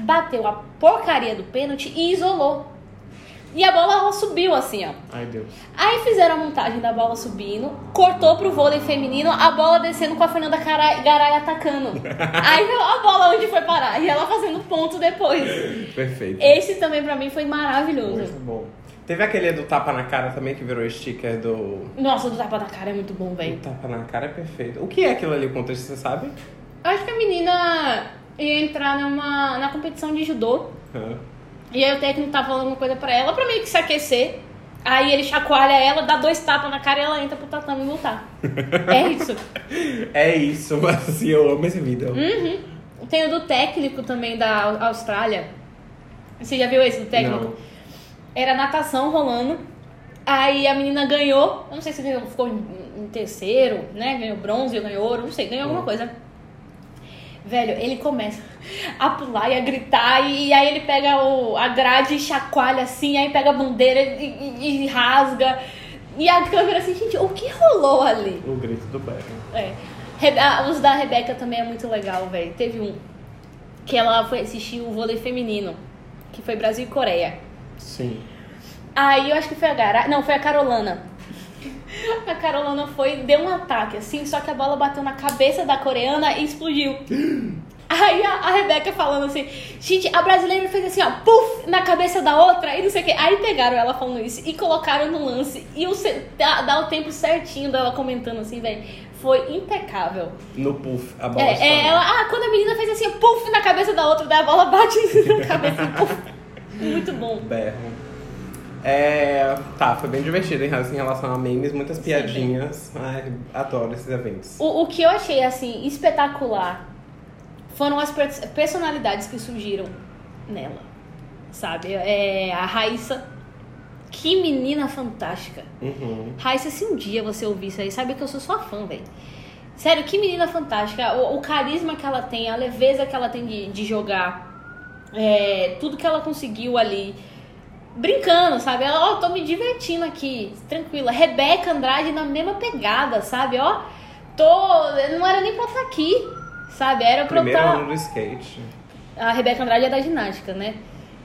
Bateu 0.00 0.46
a 0.46 0.52
porcaria 0.78 1.34
do 1.34 1.44
pênalti 1.44 1.92
e 1.94 2.12
isolou. 2.12 2.66
E 3.52 3.64
a 3.64 3.72
bola 3.72 4.12
subiu 4.12 4.54
assim, 4.54 4.86
ó. 4.86 4.92
Ai, 5.12 5.26
Deus. 5.26 5.48
Aí 5.76 5.98
fizeram 6.04 6.36
a 6.36 6.38
montagem 6.38 6.78
da 6.78 6.92
bola 6.92 7.16
subindo, 7.16 7.68
cortou 7.92 8.36
pro 8.36 8.52
vôlei 8.52 8.78
feminino, 8.78 9.28
a 9.28 9.50
bola 9.50 9.80
descendo 9.80 10.14
com 10.14 10.22
a 10.22 10.28
Fernanda 10.28 10.56
Garay 10.56 11.34
atacando. 11.36 11.88
Aí 12.44 12.64
a 12.70 13.02
bola 13.02 13.34
onde 13.34 13.48
foi 13.48 13.60
parar? 13.62 14.00
E 14.00 14.08
ela 14.08 14.24
fazendo 14.26 14.60
ponto 14.68 14.98
depois. 15.00 15.42
Perfeito. 15.94 16.38
Esse 16.40 16.76
também 16.76 17.02
pra 17.02 17.16
mim 17.16 17.28
foi 17.28 17.44
maravilhoso. 17.44 18.12
Muito 18.18 18.40
bom. 18.44 18.64
Teve 19.04 19.24
aquele 19.24 19.52
do 19.52 19.64
tapa 19.64 19.92
na 19.92 20.04
cara 20.04 20.30
também 20.30 20.54
que 20.54 20.62
virou 20.62 20.88
sticker 20.88 21.40
do. 21.40 21.84
Nossa, 21.98 22.28
o 22.28 22.30
do 22.30 22.36
tapa 22.36 22.56
na 22.56 22.66
cara 22.66 22.90
é 22.90 22.92
muito 22.92 23.12
bom, 23.14 23.32
O 23.32 23.34
velho. 23.34 23.58
tapa 23.58 23.88
na 23.88 24.04
cara 24.04 24.26
é 24.26 24.28
perfeito. 24.28 24.80
O 24.80 24.86
que 24.86 25.04
é 25.04 25.10
aquilo 25.10 25.32
ali, 25.32 25.46
o 25.46 25.52
contexto, 25.52 25.82
você 25.82 25.96
sabe? 25.96 26.30
Acho 26.84 27.04
que 27.04 27.10
a 27.10 27.16
menina 27.16 28.06
ia 28.40 28.64
entrar 28.64 28.98
numa, 28.98 29.58
na 29.58 29.68
competição 29.68 30.14
de 30.14 30.24
judô. 30.24 30.66
Hã? 30.94 31.18
E 31.72 31.84
aí 31.84 31.96
o 31.96 32.00
técnico 32.00 32.30
tá 32.30 32.44
falando 32.44 32.66
uma 32.66 32.76
coisa 32.76 32.96
pra 32.96 33.12
ela, 33.12 33.32
pra 33.32 33.46
meio 33.46 33.60
que 33.60 33.68
se 33.68 33.76
aquecer. 33.76 34.40
Aí 34.84 35.12
ele 35.12 35.22
chacoalha 35.22 35.74
ela, 35.74 36.02
dá 36.02 36.16
dois 36.16 36.40
tapas 36.40 36.70
na 36.70 36.80
cara 36.80 37.00
e 37.00 37.02
ela 37.02 37.22
entra 37.22 37.36
pro 37.36 37.46
tatame 37.46 37.84
lutar. 37.84 38.26
é 38.88 39.08
isso. 39.08 39.36
É 40.14 40.34
isso, 40.34 40.78
mas 40.78 41.08
assim, 41.08 41.28
eu 41.28 41.50
amo 41.50 41.64
esse 41.66 41.80
vídeo. 41.80 42.12
Uhum. 42.12 43.06
Tem 43.08 43.26
o 43.26 43.30
do 43.30 43.40
técnico 43.40 44.02
também 44.02 44.38
da 44.38 44.86
Austrália. 44.88 45.48
Você 46.40 46.56
já 46.56 46.66
viu 46.66 46.82
esse 46.82 47.00
do 47.00 47.10
técnico? 47.10 47.44
Não. 47.44 47.54
Era 48.34 48.54
natação 48.54 49.10
rolando. 49.10 49.58
Aí 50.24 50.66
a 50.66 50.74
menina 50.74 51.04
ganhou. 51.06 51.66
Eu 51.68 51.74
não 51.74 51.82
sei 51.82 51.92
se 51.92 52.02
ganhou, 52.02 52.22
ficou 52.22 52.48
em, 52.48 53.08
terceiro, 53.12 53.86
né? 53.94 54.18
Ganhou 54.18 54.36
bronze 54.36 54.76
ou 54.76 54.82
ganhou 54.82 55.04
ouro, 55.04 55.22
não 55.22 55.32
sei, 55.32 55.48
ganhou 55.48 55.64
alguma 55.64 55.82
coisa. 55.82 56.10
Velho, 57.44 57.72
ele 57.72 57.96
começa 57.96 58.42
a 58.98 59.10
pular 59.10 59.48
e 59.50 59.56
a 59.56 59.60
gritar, 59.60 60.20
e, 60.28 60.52
aí 60.52 60.68
ele 60.68 60.80
pega 60.80 61.24
o, 61.24 61.56
a 61.56 61.68
grade 61.68 62.14
e 62.14 62.18
chacoalha 62.18 62.82
assim, 62.82 63.16
aí 63.16 63.30
pega 63.30 63.50
a 63.50 63.52
bandeira 63.54 63.98
e, 64.00 64.56
e- 64.60 64.84
e 64.84 64.86
rasga. 64.86 65.58
E 66.18 66.28
a 66.28 66.42
câmera 66.42 66.78
assim, 66.78 66.94
gente, 66.94 67.16
o 67.16 67.28
que 67.30 67.48
rolou 67.48 68.02
ali? 68.02 68.42
O 68.46 68.56
grito 68.56 68.86
do 68.88 68.98
Berro. 68.98 69.18
É. 69.54 69.72
Rebe- 70.18 70.38
ah, 70.38 70.66
Os 70.68 70.80
da 70.80 70.92
Rebeca 70.94 71.34
também 71.34 71.60
é 71.60 71.64
muito 71.64 71.88
legal, 71.88 72.26
velho. 72.26 72.52
Teve 72.58 72.78
um 72.80 72.94
que 73.86 73.96
ela 73.96 74.24
foi 74.28 74.40
assistir 74.40 74.80
o 74.82 74.90
vôlei 74.92 75.16
feminino, 75.16 75.74
que 76.32 76.42
foi 76.42 76.56
Brasil 76.56 76.84
e 76.84 76.88
Coreia. 76.88 77.38
Sim. 77.78 78.20
Aí 78.94 79.30
eu 79.30 79.36
acho 79.36 79.48
que 79.48 79.54
foi 79.54 79.70
a 79.70 79.74
Gara... 79.74 80.08
Não, 80.08 80.22
foi 80.22 80.34
a 80.34 80.38
Carolana. 80.38 81.02
A 82.26 82.34
Carolana 82.34 82.86
foi, 82.88 83.16
deu 83.16 83.40
um 83.40 83.48
ataque, 83.48 83.96
assim, 83.96 84.24
só 84.26 84.40
que 84.40 84.50
a 84.50 84.54
bola 84.54 84.76
bateu 84.76 85.02
na 85.02 85.12
cabeça 85.12 85.64
da 85.64 85.76
coreana 85.76 86.38
e 86.38 86.44
explodiu. 86.44 86.96
Aí 87.90 88.24
a, 88.24 88.34
a 88.34 88.50
Rebeca 88.52 88.92
falando 88.92 89.26
assim, 89.26 89.48
gente, 89.80 90.08
a 90.14 90.22
brasileira 90.22 90.68
fez 90.68 90.84
assim, 90.84 91.02
ó, 91.02 91.10
puf, 91.24 91.68
na 91.68 91.82
cabeça 91.82 92.22
da 92.22 92.40
outra 92.40 92.76
e 92.76 92.84
não 92.84 92.90
sei 92.90 93.02
o 93.02 93.04
que. 93.04 93.10
Aí 93.10 93.38
pegaram 93.38 93.76
ela 93.76 93.92
falando 93.92 94.24
isso 94.24 94.48
e 94.48 94.54
colocaram 94.54 95.10
no 95.10 95.24
lance. 95.24 95.66
E 95.74 95.88
o, 95.88 95.92
dá, 96.38 96.62
dá 96.62 96.80
o 96.82 96.86
tempo 96.86 97.10
certinho 97.10 97.72
dela 97.72 97.90
comentando 97.90 98.38
assim, 98.38 98.60
velho. 98.60 98.84
Foi 99.20 99.54
impecável. 99.54 100.30
No 100.54 100.74
puff, 100.74 101.14
a 101.18 101.28
bola 101.28 101.44
É, 101.44 101.58
é, 101.60 101.86
ela, 101.88 102.00
ah, 102.00 102.26
quando 102.30 102.44
a 102.44 102.50
menina 102.52 102.76
fez 102.76 102.90
assim, 102.90 103.10
puf, 103.10 103.50
na 103.50 103.60
cabeça 103.60 103.92
da 103.92 104.08
outra, 104.08 104.24
daí 104.24 104.38
a 104.38 104.44
bola 104.44 104.66
bate 104.66 104.96
na 105.26 105.46
cabeça, 105.46 105.86
puf. 105.98 106.14
Muito 106.74 107.12
bom. 107.12 107.38
Berro. 107.38 107.89
É, 108.82 109.56
tá, 109.78 109.94
foi 109.96 110.08
bem 110.08 110.22
divertido 110.22 110.64
em 110.64 110.68
relação- 110.68 111.32
a 111.34 111.38
memes, 111.38 111.72
muitas 111.72 111.98
piadinhas. 111.98 112.90
Ai, 112.96 113.32
adoro 113.52 113.92
esses 113.92 114.08
eventos. 114.08 114.56
O, 114.58 114.82
o 114.82 114.86
que 114.86 115.02
eu 115.02 115.10
achei, 115.10 115.44
assim, 115.44 115.86
espetacular 115.86 116.88
foram 117.74 117.98
as 117.98 118.10
pers- 118.10 118.40
personalidades 118.54 119.26
que 119.26 119.38
surgiram 119.38 119.84
nela, 120.48 120.80
sabe? 121.52 121.92
É, 121.92 122.52
a 122.54 122.64
Raíssa, 122.64 123.24
que 124.10 124.40
menina 124.40 124.88
fantástica. 124.88 125.62
Uhum. 125.82 126.32
Raíssa, 126.38 126.70
se 126.70 126.84
um 126.84 126.96
dia 126.96 127.22
você 127.22 127.44
ouvir 127.44 127.66
isso 127.68 127.80
aí, 127.80 127.92
sabe 127.92 128.14
que 128.14 128.22
eu 128.22 128.28
sou 128.28 128.40
sua 128.40 128.58
fã, 128.60 128.86
velho. 128.86 129.02
Sério, 129.76 130.04
que 130.04 130.18
menina 130.18 130.46
fantástica. 130.48 131.14
O, 131.16 131.36
o 131.36 131.40
carisma 131.40 131.96
que 131.96 132.04
ela 132.04 132.22
tem, 132.22 132.48
a 132.50 132.56
leveza 132.56 133.06
que 133.06 133.14
ela 133.14 133.28
tem 133.28 133.46
de, 133.46 133.68
de 133.68 133.84
jogar, 133.84 135.08
é, 135.14 135.76
tudo 135.80 135.96
que 135.98 136.06
ela 136.06 136.20
conseguiu 136.20 136.76
ali. 136.78 137.14
Brincando, 138.00 138.58
sabe? 138.60 138.84
Ela, 138.84 138.98
ó, 139.12 139.16
tô 139.16 139.28
me 139.28 139.44
divertindo 139.44 140.06
aqui, 140.06 140.54
tranquila. 140.70 141.10
Rebeca 141.12 141.70
Andrade 141.72 142.12
na 142.12 142.22
mesma 142.24 142.54
pegada, 142.54 143.20
sabe? 143.20 143.58
Ó, 143.58 143.80
tô. 144.34 144.48
Não 145.18 145.26
era 145.26 145.42
nem 145.42 145.54
pra 145.54 145.66
estar 145.66 145.82
aqui, 145.82 146.14
sabe? 146.70 147.04
Era 147.04 147.26
pra 147.26 147.42
Primeiro 147.42 147.58
estar. 147.60 147.74
ano 147.74 147.86
do 147.88 147.92
skate. 147.92 148.58
A 149.18 149.32
Rebeca 149.32 149.62
Andrade 149.62 149.84
é 149.84 149.90
da 149.90 150.00
ginástica, 150.00 150.54
né? 150.54 150.76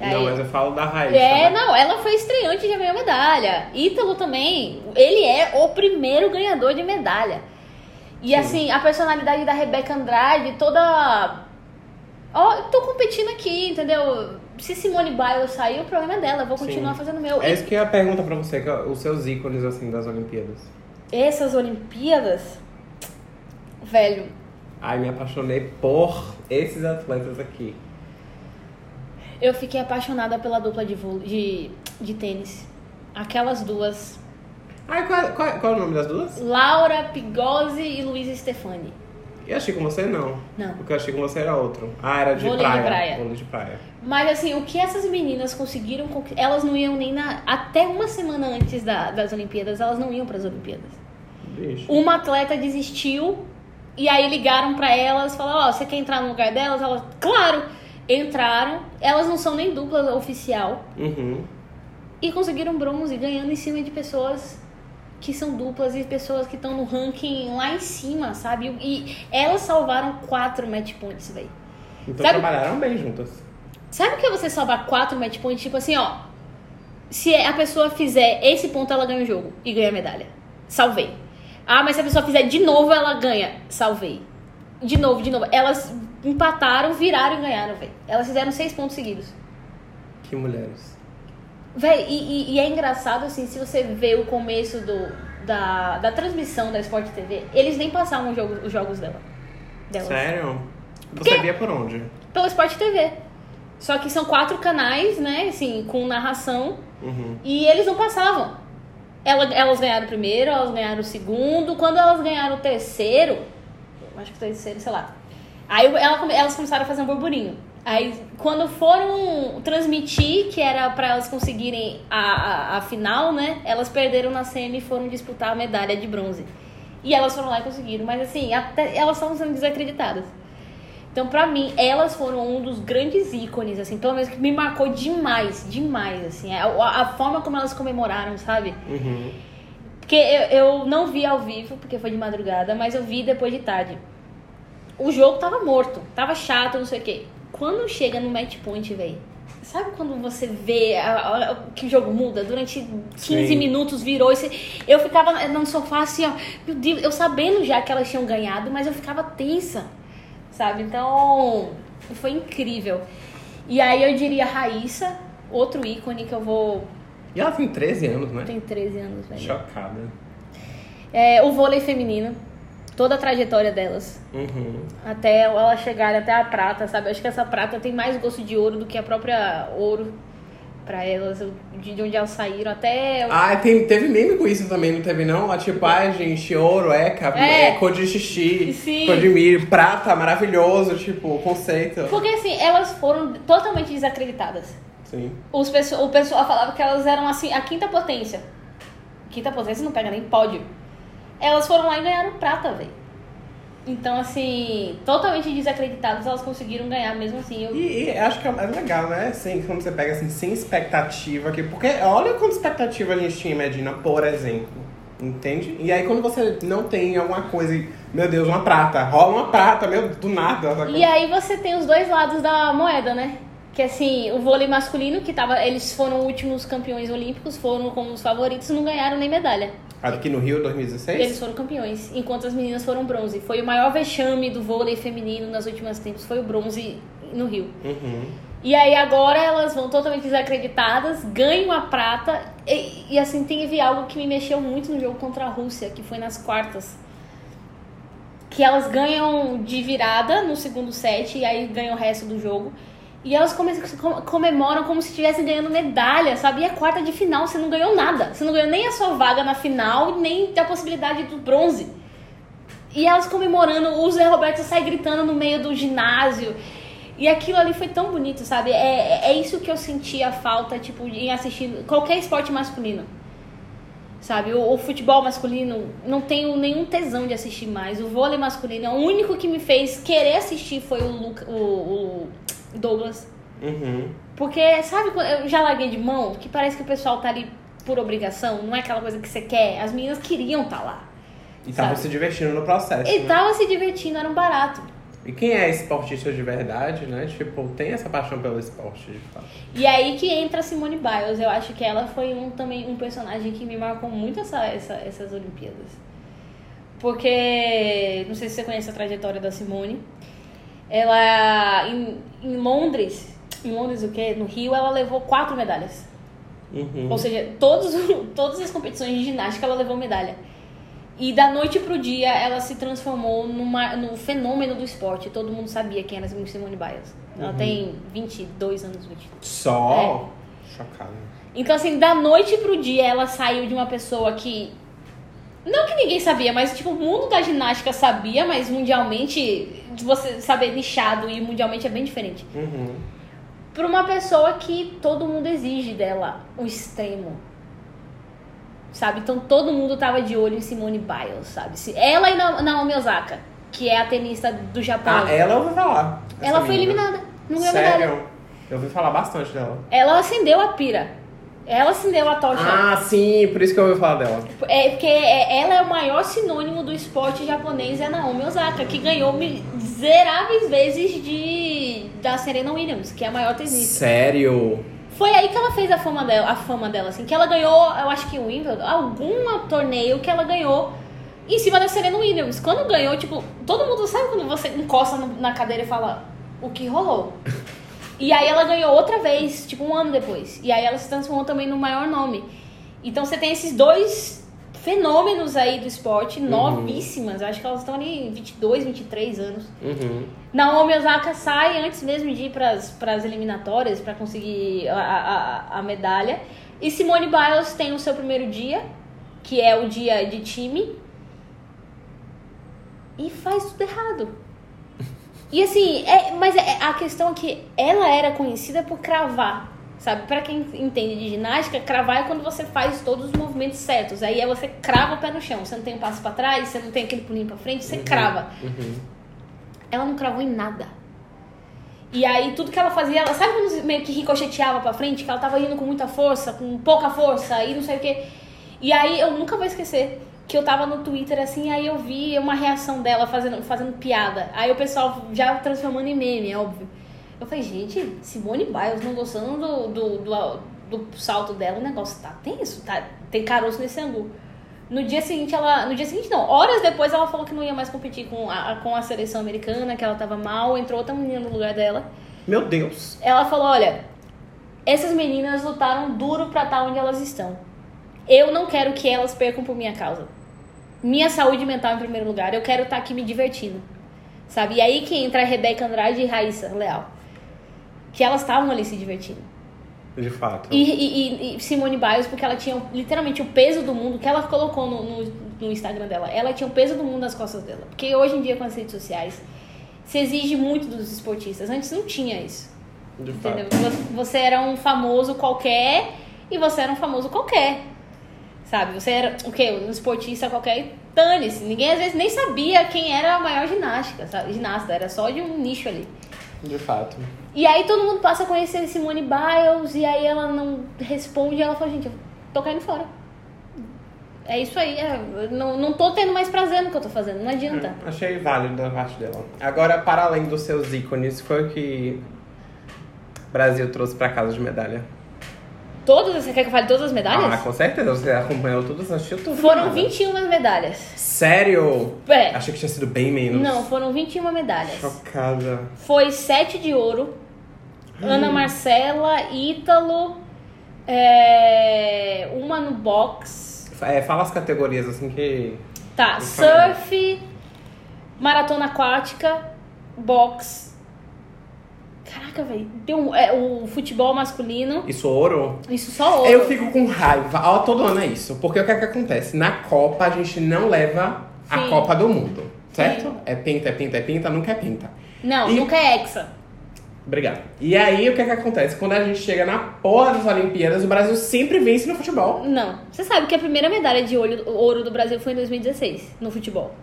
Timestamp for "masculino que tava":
224.67-225.63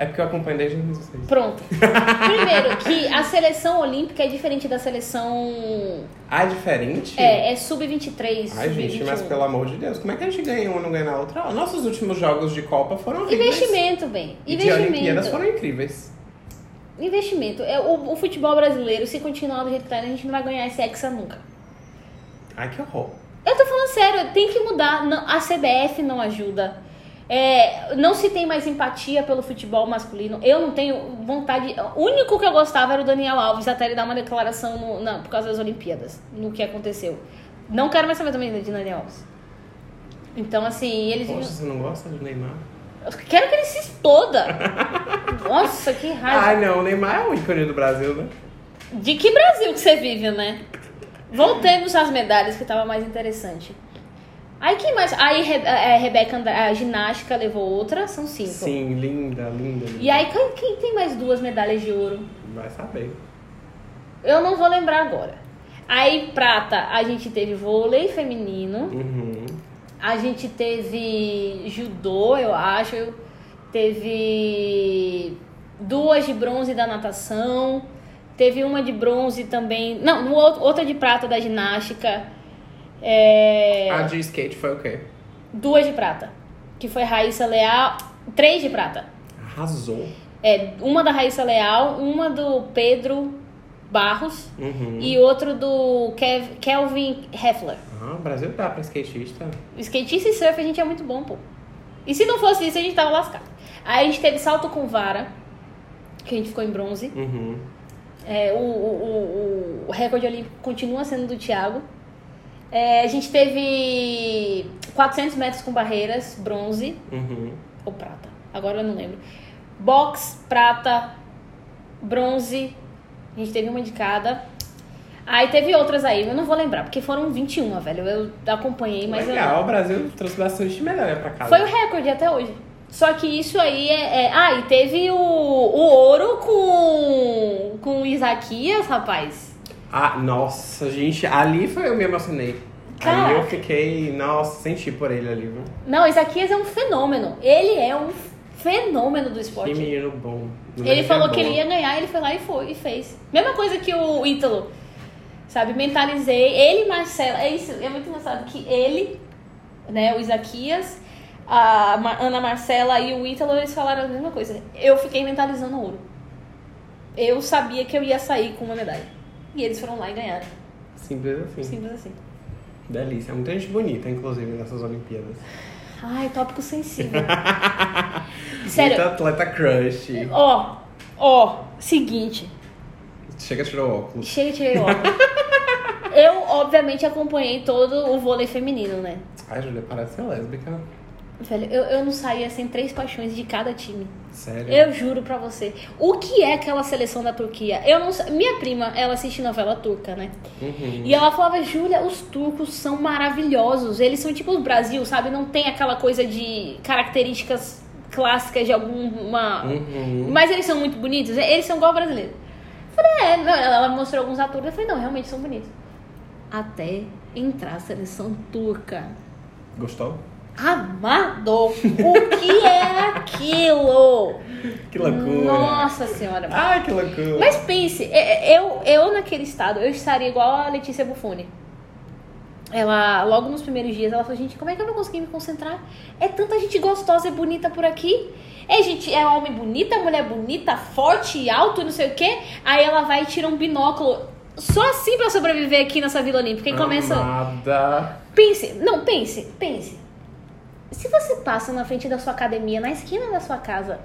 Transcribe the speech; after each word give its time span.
É 0.00 0.06
porque 0.06 0.18
eu 0.18 0.24
acompanho 0.24 0.56
desde 0.56 0.76
2016. 0.78 1.26
Pronto. 1.26 1.62
Primeiro, 1.68 2.76
que 2.78 3.06
a 3.12 3.22
seleção 3.22 3.82
olímpica 3.82 4.22
é 4.24 4.28
diferente 4.28 4.66
da 4.66 4.78
seleção. 4.78 5.52
Ah, 6.30 6.44
é 6.44 6.46
diferente? 6.46 7.20
É, 7.20 7.52
é 7.52 7.56
sub-23. 7.56 8.50
Ai, 8.56 8.72
gente, 8.72 8.92
sub-21. 8.92 9.06
mas 9.06 9.20
pelo 9.20 9.42
amor 9.42 9.66
de 9.66 9.76
Deus, 9.76 9.98
como 9.98 10.10
é 10.12 10.16
que 10.16 10.24
a 10.24 10.30
gente 10.30 10.40
ganha 10.42 10.70
uma 10.70 10.80
e 10.80 10.82
não 10.82 10.90
ganha 10.90 11.04
na 11.04 11.18
outra? 11.18 11.52
Nossos 11.52 11.84
últimos 11.84 12.16
jogos 12.18 12.54
de 12.54 12.62
Copa 12.62 12.96
foram 12.96 13.24
horríveis. 13.24 13.56
Investimento, 13.58 14.06
bem. 14.06 14.38
E 14.46 14.56
de 14.56 14.72
Olimpíadas 14.72 14.96
Investimento. 15.26 15.30
foram 15.30 15.44
incríveis. 15.46 16.12
Investimento. 16.98 17.62
É, 17.62 17.78
o, 17.80 18.12
o 18.12 18.16
futebol 18.16 18.56
brasileiro, 18.56 19.06
se 19.06 19.20
continuar 19.20 19.64
do 19.64 19.68
jeito 19.68 19.82
que 19.82 19.88
tá, 19.90 19.98
a 19.98 20.02
gente 20.06 20.24
não 20.24 20.32
vai 20.32 20.42
ganhar 20.42 20.66
esse 20.66 20.80
Hexa 20.80 21.10
nunca. 21.10 21.38
Ai, 22.56 22.70
que 22.70 22.80
horror. 22.80 23.10
Eu 23.44 23.54
tô 23.54 23.66
falando 23.66 23.88
sério, 23.88 24.32
tem 24.32 24.48
que 24.48 24.60
mudar. 24.60 25.04
Não- 25.04 25.28
A 25.28 25.38
CBF 25.40 26.02
não 26.02 26.22
ajuda. 26.22 26.88
É, 27.32 27.94
não 27.94 28.12
se 28.12 28.28
tem 28.30 28.44
mais 28.44 28.66
empatia 28.66 29.22
pelo 29.22 29.40
futebol 29.40 29.86
masculino. 29.86 30.40
Eu 30.42 30.60
não 30.60 30.72
tenho 30.72 31.16
vontade. 31.24 31.76
O 31.94 32.02
único 32.06 32.36
que 32.40 32.44
eu 32.44 32.50
gostava 32.50 32.94
era 32.94 33.02
o 33.02 33.04
Daniel 33.04 33.38
Alves, 33.38 33.68
até 33.68 33.84
ele 33.86 33.94
dar 33.94 34.04
uma 34.04 34.16
declaração 34.16 34.76
no- 34.76 35.00
na- 35.00 35.20
por 35.20 35.28
causa 35.28 35.48
das 35.48 35.58
Olimpíadas, 35.60 36.20
no 36.32 36.50
que 36.50 36.60
aconteceu. 36.60 37.20
Não 37.68 37.88
quero 37.88 38.06
mais 38.08 38.18
saber 38.18 38.32
também 38.32 38.52
de 38.60 38.68
Daniel 38.72 38.98
Alves. 38.98 39.24
Então, 40.36 40.66
assim, 40.66 41.10
eles. 41.12 41.28
Poxa, 41.28 41.42
você 41.48 41.64
não 41.64 41.78
gosta 41.78 42.08
do 42.08 42.20
Neymar? 42.22 42.54
Eu 43.06 43.12
quero 43.12 43.48
que 43.48 43.54
ele 43.54 43.64
se 43.64 43.78
exploda. 43.78 44.46
Nossa, 45.48 45.92
que 45.92 46.08
raiva. 46.12 46.46
Ai, 46.46 46.60
não, 46.66 46.80
o 46.80 46.82
Neymar 46.82 47.20
é 47.20 47.28
o 47.28 47.34
ícone 47.34 47.64
do 47.64 47.74
Brasil, 47.74 48.12
né? 48.14 48.26
De 48.92 49.14
que 49.14 49.30
Brasil 49.30 49.72
que 49.72 49.78
você 49.78 49.94
vive, 49.96 50.30
né? 50.32 50.62
Voltemos 51.32 51.94
às 51.94 52.10
medalhas, 52.10 52.56
que 52.56 52.64
tava 52.64 52.84
mais 52.84 53.04
interessante. 53.06 53.72
Aí 54.60 54.76
quem 54.76 54.94
mais? 54.94 55.12
Aí 55.14 55.42
Re 55.42 55.66
a 55.66 55.96
Rebeca 55.96 56.36
Andra 56.36 56.66
a 56.66 56.74
ginástica 56.74 57.34
levou 57.34 57.62
outra, 57.62 58.06
são 58.06 58.26
cinco. 58.26 58.50
Sim, 58.50 58.94
linda, 58.94 59.48
linda. 59.48 59.86
linda. 59.86 59.98
E 60.02 60.10
aí 60.10 60.26
quem, 60.26 60.50
quem 60.52 60.76
tem 60.76 60.94
mais 60.94 61.16
duas 61.16 61.40
medalhas 61.40 61.80
de 61.80 61.90
ouro? 61.90 62.20
Vai 62.54 62.68
saber. 62.68 63.10
Eu 64.22 64.42
não 64.42 64.56
vou 64.56 64.68
lembrar 64.68 65.00
agora. 65.06 65.34
Aí 65.88 66.30
prata, 66.34 66.88
a 66.92 67.02
gente 67.02 67.30
teve 67.30 67.54
vôlei 67.54 68.08
feminino, 68.08 68.90
Uhum. 68.92 69.46
a 70.00 70.16
gente 70.18 70.46
teve 70.46 71.64
judô, 71.66 72.36
eu 72.36 72.54
acho, 72.54 73.12
teve 73.72 75.36
duas 75.80 76.26
de 76.26 76.34
bronze 76.34 76.74
da 76.74 76.86
natação, 76.86 77.82
teve 78.36 78.62
uma 78.62 78.82
de 78.82 78.92
bronze 78.92 79.44
também, 79.44 79.98
não, 79.98 80.32
outra 80.32 80.84
de 80.84 80.94
prata 80.94 81.26
da 81.26 81.40
ginástica. 81.40 82.24
É... 83.02 83.90
A 83.90 84.02
de 84.02 84.18
skate 84.20 84.56
foi 84.56 84.74
o 84.74 84.78
quê? 84.78 85.00
Duas 85.52 85.86
de 85.86 85.92
prata. 85.92 86.30
Que 86.78 86.88
foi 86.88 87.02
Raíssa 87.02 87.46
Leal. 87.46 87.96
Três 88.36 88.62
de 88.62 88.68
prata. 88.68 89.06
Arrasou. 89.44 90.06
É, 90.42 90.70
uma 90.80 91.02
da 91.04 91.10
Raíssa 91.10 91.42
Leal, 91.44 91.96
uma 91.96 92.30
do 92.30 92.62
Pedro 92.72 93.34
Barros 93.90 94.48
Uhum. 94.58 94.98
e 95.00 95.18
outro 95.18 95.54
do 95.54 96.12
Kev, 96.16 96.56
Kelvin 96.60 97.24
Heffler. 97.32 97.76
Ah, 98.00 98.14
o 98.14 98.18
Brasil 98.22 98.50
dá 98.50 98.70
pra 98.70 98.80
skatista. 98.80 99.46
Skatista 99.76 100.28
e 100.28 100.32
surf 100.32 100.58
a 100.60 100.62
gente 100.64 100.80
é 100.80 100.84
muito 100.84 101.02
bom, 101.04 101.22
pô. 101.24 101.36
E 102.06 102.14
se 102.14 102.24
não 102.24 102.38
fosse 102.38 102.66
isso, 102.66 102.78
a 102.78 102.80
gente 102.80 102.94
tava 102.94 103.10
lascado. 103.10 103.44
Aí 103.84 104.04
a 104.06 104.06
gente 104.10 104.20
teve 104.20 104.38
salto 104.38 104.68
com 104.70 104.86
vara, 104.86 105.28
que 106.24 106.34
a 106.34 106.38
gente 106.38 106.48
ficou 106.48 106.64
em 106.64 106.70
bronze. 106.70 107.12
Uhum. 107.14 107.58
É, 108.26 108.52
o, 108.52 108.58
o, 108.58 109.84
o, 109.84 109.84
o 109.88 109.92
recorde 109.92 110.26
olímpico 110.26 110.54
continua 110.62 111.04
sendo 111.04 111.26
do 111.26 111.36
Thiago. 111.36 111.82
É, 112.72 113.02
a 113.02 113.06
gente 113.06 113.30
teve 113.30 114.66
400 114.94 115.36
metros 115.36 115.62
com 115.62 115.72
barreiras, 115.72 116.36
bronze. 116.38 116.96
Uhum. 117.10 117.52
ou 117.84 117.92
prata, 117.92 118.28
agora 118.54 118.78
eu 118.78 118.84
não 118.84 118.94
lembro. 118.94 119.18
Box, 119.78 120.44
prata, 120.48 121.10
bronze, 122.02 122.76
a 123.36 123.40
gente 123.40 123.52
teve 123.52 123.68
uma 123.68 123.80
de 123.80 123.92
cada. 123.92 124.44
Aí 125.26 125.48
teve 125.48 125.74
outras 125.74 126.04
aí, 126.04 126.26
eu 126.28 126.34
não 126.34 126.44
vou 126.44 126.56
lembrar, 126.56 126.82
porque 126.84 127.00
foram 127.00 127.30
21, 127.30 127.78
velho. 127.80 128.06
Eu 128.08 128.30
acompanhei, 128.52 129.06
mas 129.06 129.26
eu- 129.28 129.34
Legal, 129.34 129.62
o 129.62 129.66
Brasil 129.66 130.10
trouxe 130.16 130.36
bastante 130.36 130.82
medalha 130.82 131.16
pra 131.16 131.30
casa. 131.30 131.48
foi 131.56 131.62
o 131.62 131.66
recorde 131.72 132.08
até 132.08 132.30
hoje. 132.30 132.52
Só 132.88 133.12
que 133.12 133.26
isso 133.26 133.60
aí 133.60 133.88
é. 133.88 134.24
é- 134.24 134.32
Ah, 134.32 134.54
e 134.54 134.62
teve 134.62 135.08
o, 135.10 135.14
o 135.16 135.80
ouro 135.80 136.38
com, 136.38 137.78
com 137.80 138.02
o 138.02 138.06
Isaquias, 138.06 138.86
rapaz. 138.86 139.49
Ah, 139.92 140.16
nossa, 140.18 140.90
gente, 140.90 141.26
ali 141.26 141.66
foi 141.66 141.88
eu 141.88 141.96
me 141.96 142.04
emocionei. 142.04 142.60
Cara. 143.00 143.26
Ali 143.26 143.34
eu 143.36 143.44
fiquei, 143.44 144.12
nossa, 144.12 144.60
senti 144.62 144.92
por 144.92 145.10
ele 145.10 145.28
ali, 145.28 145.46
viu? 145.46 145.64
Não, 145.86 146.04
o 146.04 146.06
Isaquias 146.06 146.50
é 146.50 146.56
um 146.56 146.64
fenômeno. 146.64 147.36
Ele 147.42 147.78
é 147.80 147.96
um 147.96 148.10
fenômeno 148.56 149.30
do 149.30 149.36
Que 149.36 149.40
esporte. 149.40 149.74
menino 149.74 150.10
bom. 150.10 150.48
Ele 150.76 151.02
falou 151.04 151.30
que 151.30 151.40
ele 151.40 151.54
ia 151.54 151.64
ganhar, 151.66 151.96
ele 151.96 152.06
foi 152.06 152.20
lá 152.20 152.34
e 152.34 152.38
foi 152.38 152.70
e 152.72 152.74
fez. 152.74 153.18
Mesma 153.32 153.54
coisa 153.54 153.78
que 153.78 153.92
o 153.94 154.24
Ítalo. 154.24 154.70
Sabe, 155.48 155.72
mentalizei. 155.72 156.52
Ele 156.54 156.84
e 156.84 156.88
Marcela. 156.88 157.40
É 157.40 157.48
isso, 157.48 157.72
é 157.72 157.88
muito 157.88 158.08
engraçado 158.08 158.44
que 158.44 158.68
ele, 158.68 159.18
né, 159.88 160.14
o 160.16 160.20
Isaquias, 160.20 161.00
a 161.48 161.94
Ana 162.20 162.40
Marcela 162.40 163.00
e 163.00 163.14
o 163.20 163.26
Ítalo, 163.26 163.54
eles 163.56 163.74
falaram 163.74 164.04
a 164.04 164.08
mesma 164.08 164.30
coisa. 164.30 164.62
Eu 164.76 164.96
fiquei 164.98 165.24
mentalizando 165.24 165.76
ouro. 165.80 165.98
Eu 167.16 167.42
sabia 167.42 167.84
que 167.84 167.96
eu 167.96 168.02
ia 168.02 168.18
sair 168.18 168.52
com 168.52 168.66
uma 168.66 168.76
medalha. 168.76 169.19
E 169.54 169.64
eles 169.64 169.80
foram 169.80 169.98
lá 169.98 170.10
e 170.10 170.14
ganharam. 170.14 170.46
Simples 170.96 171.38
assim. 171.40 171.62
Simples 171.62 171.92
assim. 171.92 172.12
Delícia. 172.88 173.34
Muita 173.34 173.52
gente 173.52 173.68
bonita, 173.68 174.08
inclusive, 174.08 174.50
nessas 174.52 174.82
Olimpíadas. 174.82 175.36
Ai, 176.02 176.28
tópico 176.30 176.62
sensível. 176.62 177.20
Sério. 178.66 178.96
Muita 178.96 179.12
atleta 179.12 179.46
crush. 179.46 180.28
Ó, 180.30 180.76
ó, 181.18 181.64
seguinte. 181.78 182.48
Chega, 183.38 183.64
tirou 183.64 183.90
o 183.90 183.98
óculos. 184.00 184.26
Chega, 184.26 184.52
tirei 184.52 184.78
o 184.78 184.82
óculos. 184.82 185.16
Eu, 186.12 186.42
obviamente, 186.42 187.06
acompanhei 187.06 187.62
todo 187.62 187.94
o 188.12 188.18
vôlei 188.18 188.46
feminino, 188.46 189.00
né? 189.00 189.18
Ai, 189.48 189.62
Júlia, 189.62 189.82
parece 189.88 190.16
ser 190.16 190.22
lésbica. 190.22 190.80
Velho, 191.40 191.72
eu, 191.72 191.84
eu 191.84 192.04
não 192.04 192.12
saía 192.12 192.50
sem 192.50 192.68
três 192.68 192.92
paixões 192.92 193.34
de 193.34 193.44
cada 193.44 193.72
time. 193.72 194.06
Sério. 194.30 194.72
Eu 194.72 194.92
juro 194.92 195.22
pra 195.22 195.38
você. 195.38 195.74
O 195.98 196.18
que 196.18 196.42
é 196.42 196.54
aquela 196.54 196.82
seleção 196.82 197.22
da 197.22 197.32
Turquia? 197.32 197.82
Eu 197.86 197.98
não. 197.98 198.10
Minha 198.30 198.58
prima, 198.58 198.86
ela 198.94 199.14
assiste 199.14 199.40
novela 199.40 199.74
turca, 199.76 200.14
né? 200.14 200.30
Uhum. 200.60 201.02
E 201.04 201.14
ela 201.14 201.30
falava, 201.32 201.62
Júlia, 201.62 202.02
os 202.02 202.20
turcos 202.20 202.72
são 202.74 203.00
maravilhosos. 203.00 204.00
Eles 204.00 204.20
são 204.20 204.32
tipo 204.34 204.52
o 204.52 204.60
Brasil, 204.60 205.04
sabe? 205.06 205.30
Não 205.30 205.46
tem 205.46 205.66
aquela 205.66 205.96
coisa 205.96 206.24
de 206.24 206.76
características 206.82 207.82
clássicas 208.10 208.66
de 208.66 208.72
alguma. 208.72 209.64
Uhum. 209.64 210.28
Mas 210.30 210.50
eles 210.50 210.66
são 210.66 210.78
muito 210.78 210.98
bonitos. 210.98 211.36
Eles 211.36 211.64
são 211.64 211.76
igual 211.76 211.94
brasileiro. 211.94 212.30
Eu 212.30 212.94
falei, 212.94 213.32
é, 213.32 213.36
não, 213.38 213.54
ela 213.54 213.88
mostrou 213.88 214.22
alguns 214.22 214.38
atores. 214.38 214.66
Eu 214.66 214.72
falei, 214.72 214.86
não, 214.86 214.98
realmente 214.98 215.26
são 215.26 215.40
bonitos. 215.40 215.68
Até 216.50 217.04
entrar 217.34 217.76
a 217.76 217.80
seleção 217.80 218.36
turca. 218.52 219.08
Gostou? 219.78 220.18
Amado! 220.56 221.66
O 221.66 222.38
que 222.38 222.66
é 222.66 223.08
aquilo? 223.14 224.40
Que 224.90 224.98
loucura. 224.98 225.44
Nossa 225.44 226.06
senhora. 226.06 226.48
Ai, 226.52 226.82
que 226.82 226.90
loucura. 226.90 227.38
Mas 227.38 227.56
pense, 227.58 228.04
é, 228.04 228.52
é, 228.52 228.58
eu, 228.58 228.82
eu 228.84 229.12
naquele 229.12 229.44
estado, 229.44 229.80
eu 229.80 229.90
estaria 229.90 230.28
igual 230.28 230.50
a 230.50 230.68
Letícia 230.68 231.04
Buffoni. 231.04 231.48
Ela, 232.72 233.24
logo 233.24 233.48
nos 233.48 233.62
primeiros 233.62 233.96
dias, 233.96 234.12
ela 234.12 234.22
falou, 234.22 234.38
gente, 234.38 234.56
como 234.56 234.70
é 234.70 234.76
que 234.76 234.82
eu 234.82 234.86
não 234.86 234.94
consegui 234.94 235.20
me 235.20 235.26
concentrar? 235.26 235.82
É 236.20 236.28
tanta 236.28 236.58
gente 236.60 236.78
gostosa 236.78 237.28
e 237.28 237.30
bonita 237.30 237.68
por 237.68 237.84
aqui. 237.84 238.30
É 238.68 238.82
gente, 238.82 239.12
é 239.12 239.26
homem 239.26 239.52
bonita, 239.52 239.98
mulher 239.98 240.24
bonita, 240.24 240.76
forte 240.76 241.38
e 241.38 241.50
alto, 241.50 241.82
não 241.82 241.90
sei 241.90 242.08
o 242.08 242.14
quê. 242.14 242.38
Aí 242.64 242.84
ela 242.84 243.02
vai 243.02 243.22
e 243.22 243.26
tira 243.26 243.48
um 243.48 243.56
binóculo. 243.56 244.20
Só 244.56 244.88
assim 244.90 245.16
pra 245.16 245.30
sobreviver 245.30 245.84
aqui 245.84 246.00
nessa 246.00 246.22
Vila 246.22 246.38
Olímpica. 246.38 246.70
E 246.70 246.76
começa. 246.76 247.14
Amada. 247.14 248.20
Pense, 248.34 248.74
não, 248.74 249.04
pense, 249.04 249.52
pense. 249.58 249.99
Se 250.90 251.08
você 251.08 251.36
passa 251.36 251.72
na 251.72 251.84
frente 251.84 252.08
da 252.08 252.18
sua 252.18 252.32
academia, 252.32 252.80
na 252.80 252.90
esquina 252.90 253.30
da 253.30 253.40
sua 253.40 253.56
casa, 253.58 254.00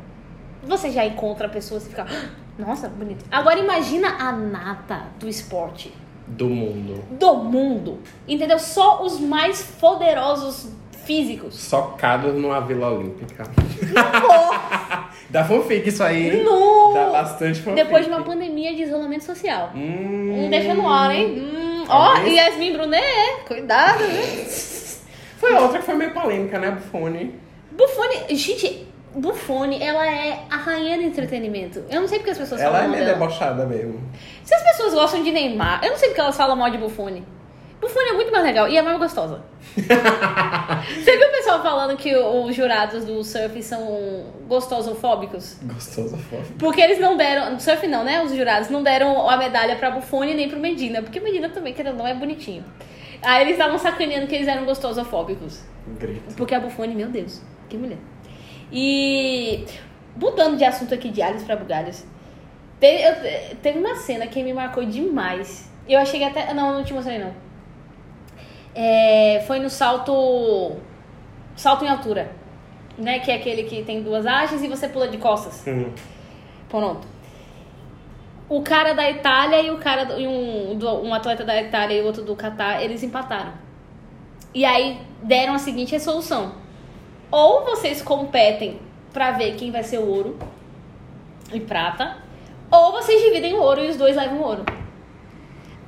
você 0.63 0.89
já 0.91 1.05
encontra 1.05 1.49
pessoas 1.49 1.86
e 1.86 1.89
fica, 1.89 2.05
"Ah, 2.09 2.29
nossa, 2.57 2.88
bonito. 2.88 3.25
Agora 3.31 3.59
imagina 3.59 4.15
a 4.19 4.31
nata 4.31 5.03
do 5.19 5.27
esporte, 5.27 5.93
Do 6.27 6.47
mundo. 6.47 7.03
do 7.11 7.36
mundo, 7.36 7.99
entendeu? 8.27 8.57
Só 8.59 9.03
os 9.03 9.19
mais 9.19 9.61
poderosos 9.79 10.69
físicos. 11.05 11.55
Socados 11.55 12.33
numa 12.33 12.59
Vila 12.61 12.89
Olímpica. 12.91 13.43
Dá 15.29 15.43
fanfic 15.43 15.88
isso 15.89 16.03
aí. 16.03 16.43
No... 16.43 16.93
Dá 16.93 17.09
bastante 17.11 17.61
fanfic. 17.61 17.83
Depois 17.83 18.05
de 18.05 18.11
uma 18.11 18.23
pandemia 18.23 18.73
de 18.75 18.83
isolamento 18.83 19.23
social. 19.23 19.71
Hum, 19.75 20.45
Hum, 20.45 20.49
deixa 20.49 20.73
no 20.73 20.88
ar, 20.89 21.11
hein? 21.11 21.39
Hum, 21.39 21.83
ó, 21.88 22.13
Talvez. 22.15 22.36
Yasmin 22.36 22.73
Brunet, 22.73 23.43
cuidado, 23.47 23.99
né? 24.03 24.45
Foi 25.38 25.53
outra 25.53 25.79
que 25.79 25.86
foi 25.86 25.95
meio 25.95 26.13
polêmica, 26.13 26.57
né, 26.59 26.71
Bufone? 26.71 27.39
Buffoni, 27.71 28.36
gente, 28.36 28.88
Buffoni, 29.13 29.81
ela 29.81 30.05
é 30.05 30.43
a 30.49 30.55
rainha 30.57 30.97
do 30.97 31.03
entretenimento. 31.03 31.83
Eu 31.89 32.01
não 32.01 32.07
sei 32.07 32.19
porque 32.19 32.31
as 32.31 32.38
pessoas 32.38 32.61
Ela 32.61 32.69
é 32.69 32.81
falam 32.81 32.88
mal 32.89 32.97
meio 32.97 33.05
dela. 33.05 33.17
debochada 33.19 33.65
mesmo. 33.65 34.01
Se 34.43 34.53
as 34.55 34.63
pessoas 34.63 34.93
gostam 34.93 35.23
de 35.23 35.31
Neymar, 35.31 35.81
eu 35.83 35.91
não 35.91 35.97
sei 35.97 36.09
porque 36.09 36.21
elas 36.21 36.36
falam 36.38 36.55
mal 36.55 36.69
de 36.69 36.77
Buffoni. 36.77 37.23
Buffoni 37.81 38.09
é 38.09 38.13
muito 38.13 38.31
mais 38.31 38.43
legal 38.43 38.67
e 38.69 38.77
é 38.77 38.81
mais 38.81 38.97
gostosa. 38.97 39.41
Você 39.75 41.17
viu 41.17 41.27
o 41.27 41.31
pessoal 41.31 41.61
falando 41.61 41.97
que 41.97 42.15
os 42.15 42.55
jurados 42.55 43.03
do 43.05 43.23
surf 43.23 43.61
são 43.61 44.23
gostosofóbicos? 44.47 45.57
Gostosa 45.61 46.17
fofa. 46.17 46.53
Porque 46.57 46.81
eles 46.81 46.99
não 46.99 47.17
deram. 47.17 47.59
Surf 47.59 47.86
não, 47.88 48.03
né? 48.03 48.23
Os 48.23 48.33
jurados 48.33 48.69
não 48.69 48.81
deram 48.81 49.29
a 49.29 49.38
medalha 49.38 49.75
pra 49.75 49.91
Buffoni 49.91 50.33
nem 50.33 50.49
pro 50.49 50.59
Medina. 50.59 51.01
Porque 51.01 51.19
Medina 51.19 51.49
também, 51.49 51.73
querendo 51.73 51.93
ou 51.93 51.99
não, 51.99 52.07
é 52.07 52.13
bonitinho. 52.13 52.63
Aí 53.26 53.41
eles 53.41 53.53
estavam 53.53 53.78
sacaneando 53.78 54.28
que 54.28 54.36
eles 54.36 54.47
eram 54.47 54.65
gostosofóbicos. 54.65 55.63
Grito. 55.99 56.36
Porque 56.36 56.53
a 56.55 56.59
Buffoni, 56.59 56.93
meu 56.95 57.07
Deus, 57.09 57.41
que 57.69 57.78
mulher. 57.78 57.97
E 58.71 59.65
mudando 60.15 60.57
de 60.57 60.63
assunto 60.63 60.93
aqui 60.93 61.09
de 61.09 61.21
Alice 61.21 61.45
pra 61.45 61.55
Bugalhos, 61.55 62.03
teve, 62.80 63.03
eu- 63.03 63.55
teve 63.61 63.80
uma 63.80 63.95
cena 63.95 64.28
que 64.28 64.41
me 64.43 64.53
marcou 64.53 64.84
demais. 64.86 65.69
Eu 65.88 65.99
achei 65.99 66.19
que 66.19 66.26
até. 66.26 66.53
Não, 66.53 66.73
não 66.73 66.84
te 66.84 66.93
mostrei 66.93 67.19
não. 67.19 67.32
É, 68.73 69.43
foi 69.47 69.59
no 69.59 69.69
salto. 69.69 70.76
Salto 71.55 71.86
em 71.86 71.88
altura. 71.89 72.32
Né? 72.97 73.19
Que 73.19 73.32
é 73.32 73.36
aquele 73.36 73.63
que 73.63 73.84
tem 73.84 74.01
duas 74.01 74.26
hastes 74.26 74.61
e 74.63 74.67
você 74.67 74.88
pula 74.88 75.07
de 75.07 75.17
costas. 75.17 75.63
Hum. 75.67 75.91
Pronto. 76.69 77.07
O 78.48 78.62
cara 78.62 78.93
da 78.93 79.10
Itália 79.10 79.60
e 79.62 79.72
o 79.72 79.78
cara 79.78 80.04
do- 80.06 80.20
e 80.20 80.28
um, 80.28 80.78
do- 80.78 81.02
um 81.02 81.14
atleta 81.14 81.43
da 81.43 81.60
Itália 81.62 81.98
e 82.00 82.02
outro 82.04 82.24
do 82.24 82.36
Catar, 82.36 82.82
eles 82.84 83.02
empataram. 83.02 83.54
E 84.54 84.64
aí 84.64 85.00
deram 85.24 85.54
a 85.56 85.60
seguinte 85.60 85.91
resolução: 85.93 86.54
ou 87.32 87.64
vocês 87.66 88.02
competem 88.02 88.80
pra 89.12 89.32
ver 89.32 89.56
quem 89.56 89.72
vai 89.72 89.84
ser 89.84 89.98
o 89.98 90.08
ouro 90.08 90.38
e 91.52 91.60
prata, 91.60 92.18
ou 92.70 92.91
vocês 92.91 93.22
dividem 93.24 93.54
o 93.56 93.62
ouro 93.62 93.84
e 93.84 93.89
os 93.89 93.98
dois 93.98 94.16
levam 94.16 94.38
o 94.39 94.43
ouro. 94.43 94.66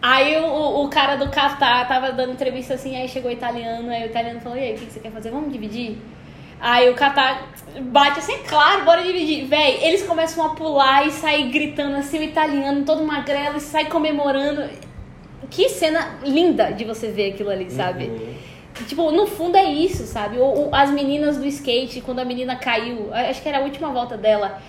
Aí 0.02 0.38
o, 0.38 0.46
o- 0.46 0.84
o 0.86 0.90
cara 0.90 1.16
do 1.16 1.30
Catar 1.30 1.88
tava 1.88 2.12
dando 2.12 2.32
entrevista 2.34 2.74
assim, 2.74 2.96
aí 2.96 3.08
chegou 3.08 3.30
o 3.30 3.34
italiano, 3.34 3.90
aí 3.90 4.04
o 4.04 4.08
italiano 4.08 4.40
falou: 4.40 4.58
E 4.58 4.62
aí, 4.62 4.74
o 4.76 4.78
que 4.78 4.86
que 4.88 4.94
você 4.94 5.00
quer 5.00 5.12
fazer? 5.12 5.30
Vamos 5.32 5.52
dividir? 5.52 5.98
Aí 6.60 6.90
o 6.90 6.96
Catar 6.96 7.48
bate 7.82 8.20
assim, 8.20 8.38
claro, 8.48 8.84
bora 8.84 9.04
dividir. 9.04 9.46
Véi, 9.46 9.80
eles 9.84 10.04
começam 10.04 10.44
a 10.46 10.50
pular 10.56 11.06
e 11.08 11.12
sair 11.12 11.50
gritando 11.52 11.96
assim, 11.98 12.20
o 12.20 12.24
italiano 12.24 12.84
todo 12.84 13.04
magrelo 13.04 13.58
e 13.58 13.62
sai 13.62 13.86
comemorando. 13.86 14.64
Que 15.50 15.70
cena 15.70 16.18
linda 16.24 16.72
de 16.72 16.84
você 16.84 17.08
ver 17.10 17.34
aquilo 17.34 17.50
ali, 17.50 17.70
sabe? 17.70 18.06
Uhum. 18.06 18.34
Tipo, 18.88 19.12
no 19.12 19.26
fundo 19.26 19.56
é 19.56 19.66
isso, 19.66 20.04
sabe? 20.06 20.38
O, 20.38 20.68
o- 20.68 20.70
as 20.76 20.90
meninas 20.92 21.38
do 21.38 21.46
skate, 21.48 22.02
quando 22.02 22.20
a 22.20 22.26
menina 22.26 22.56
caiu, 22.56 23.10
acho 23.14 23.42
que 23.42 23.48
era 23.50 23.60
a 23.60 23.62
última 23.62 23.90
volta 23.90 24.18
dela, 24.18 24.60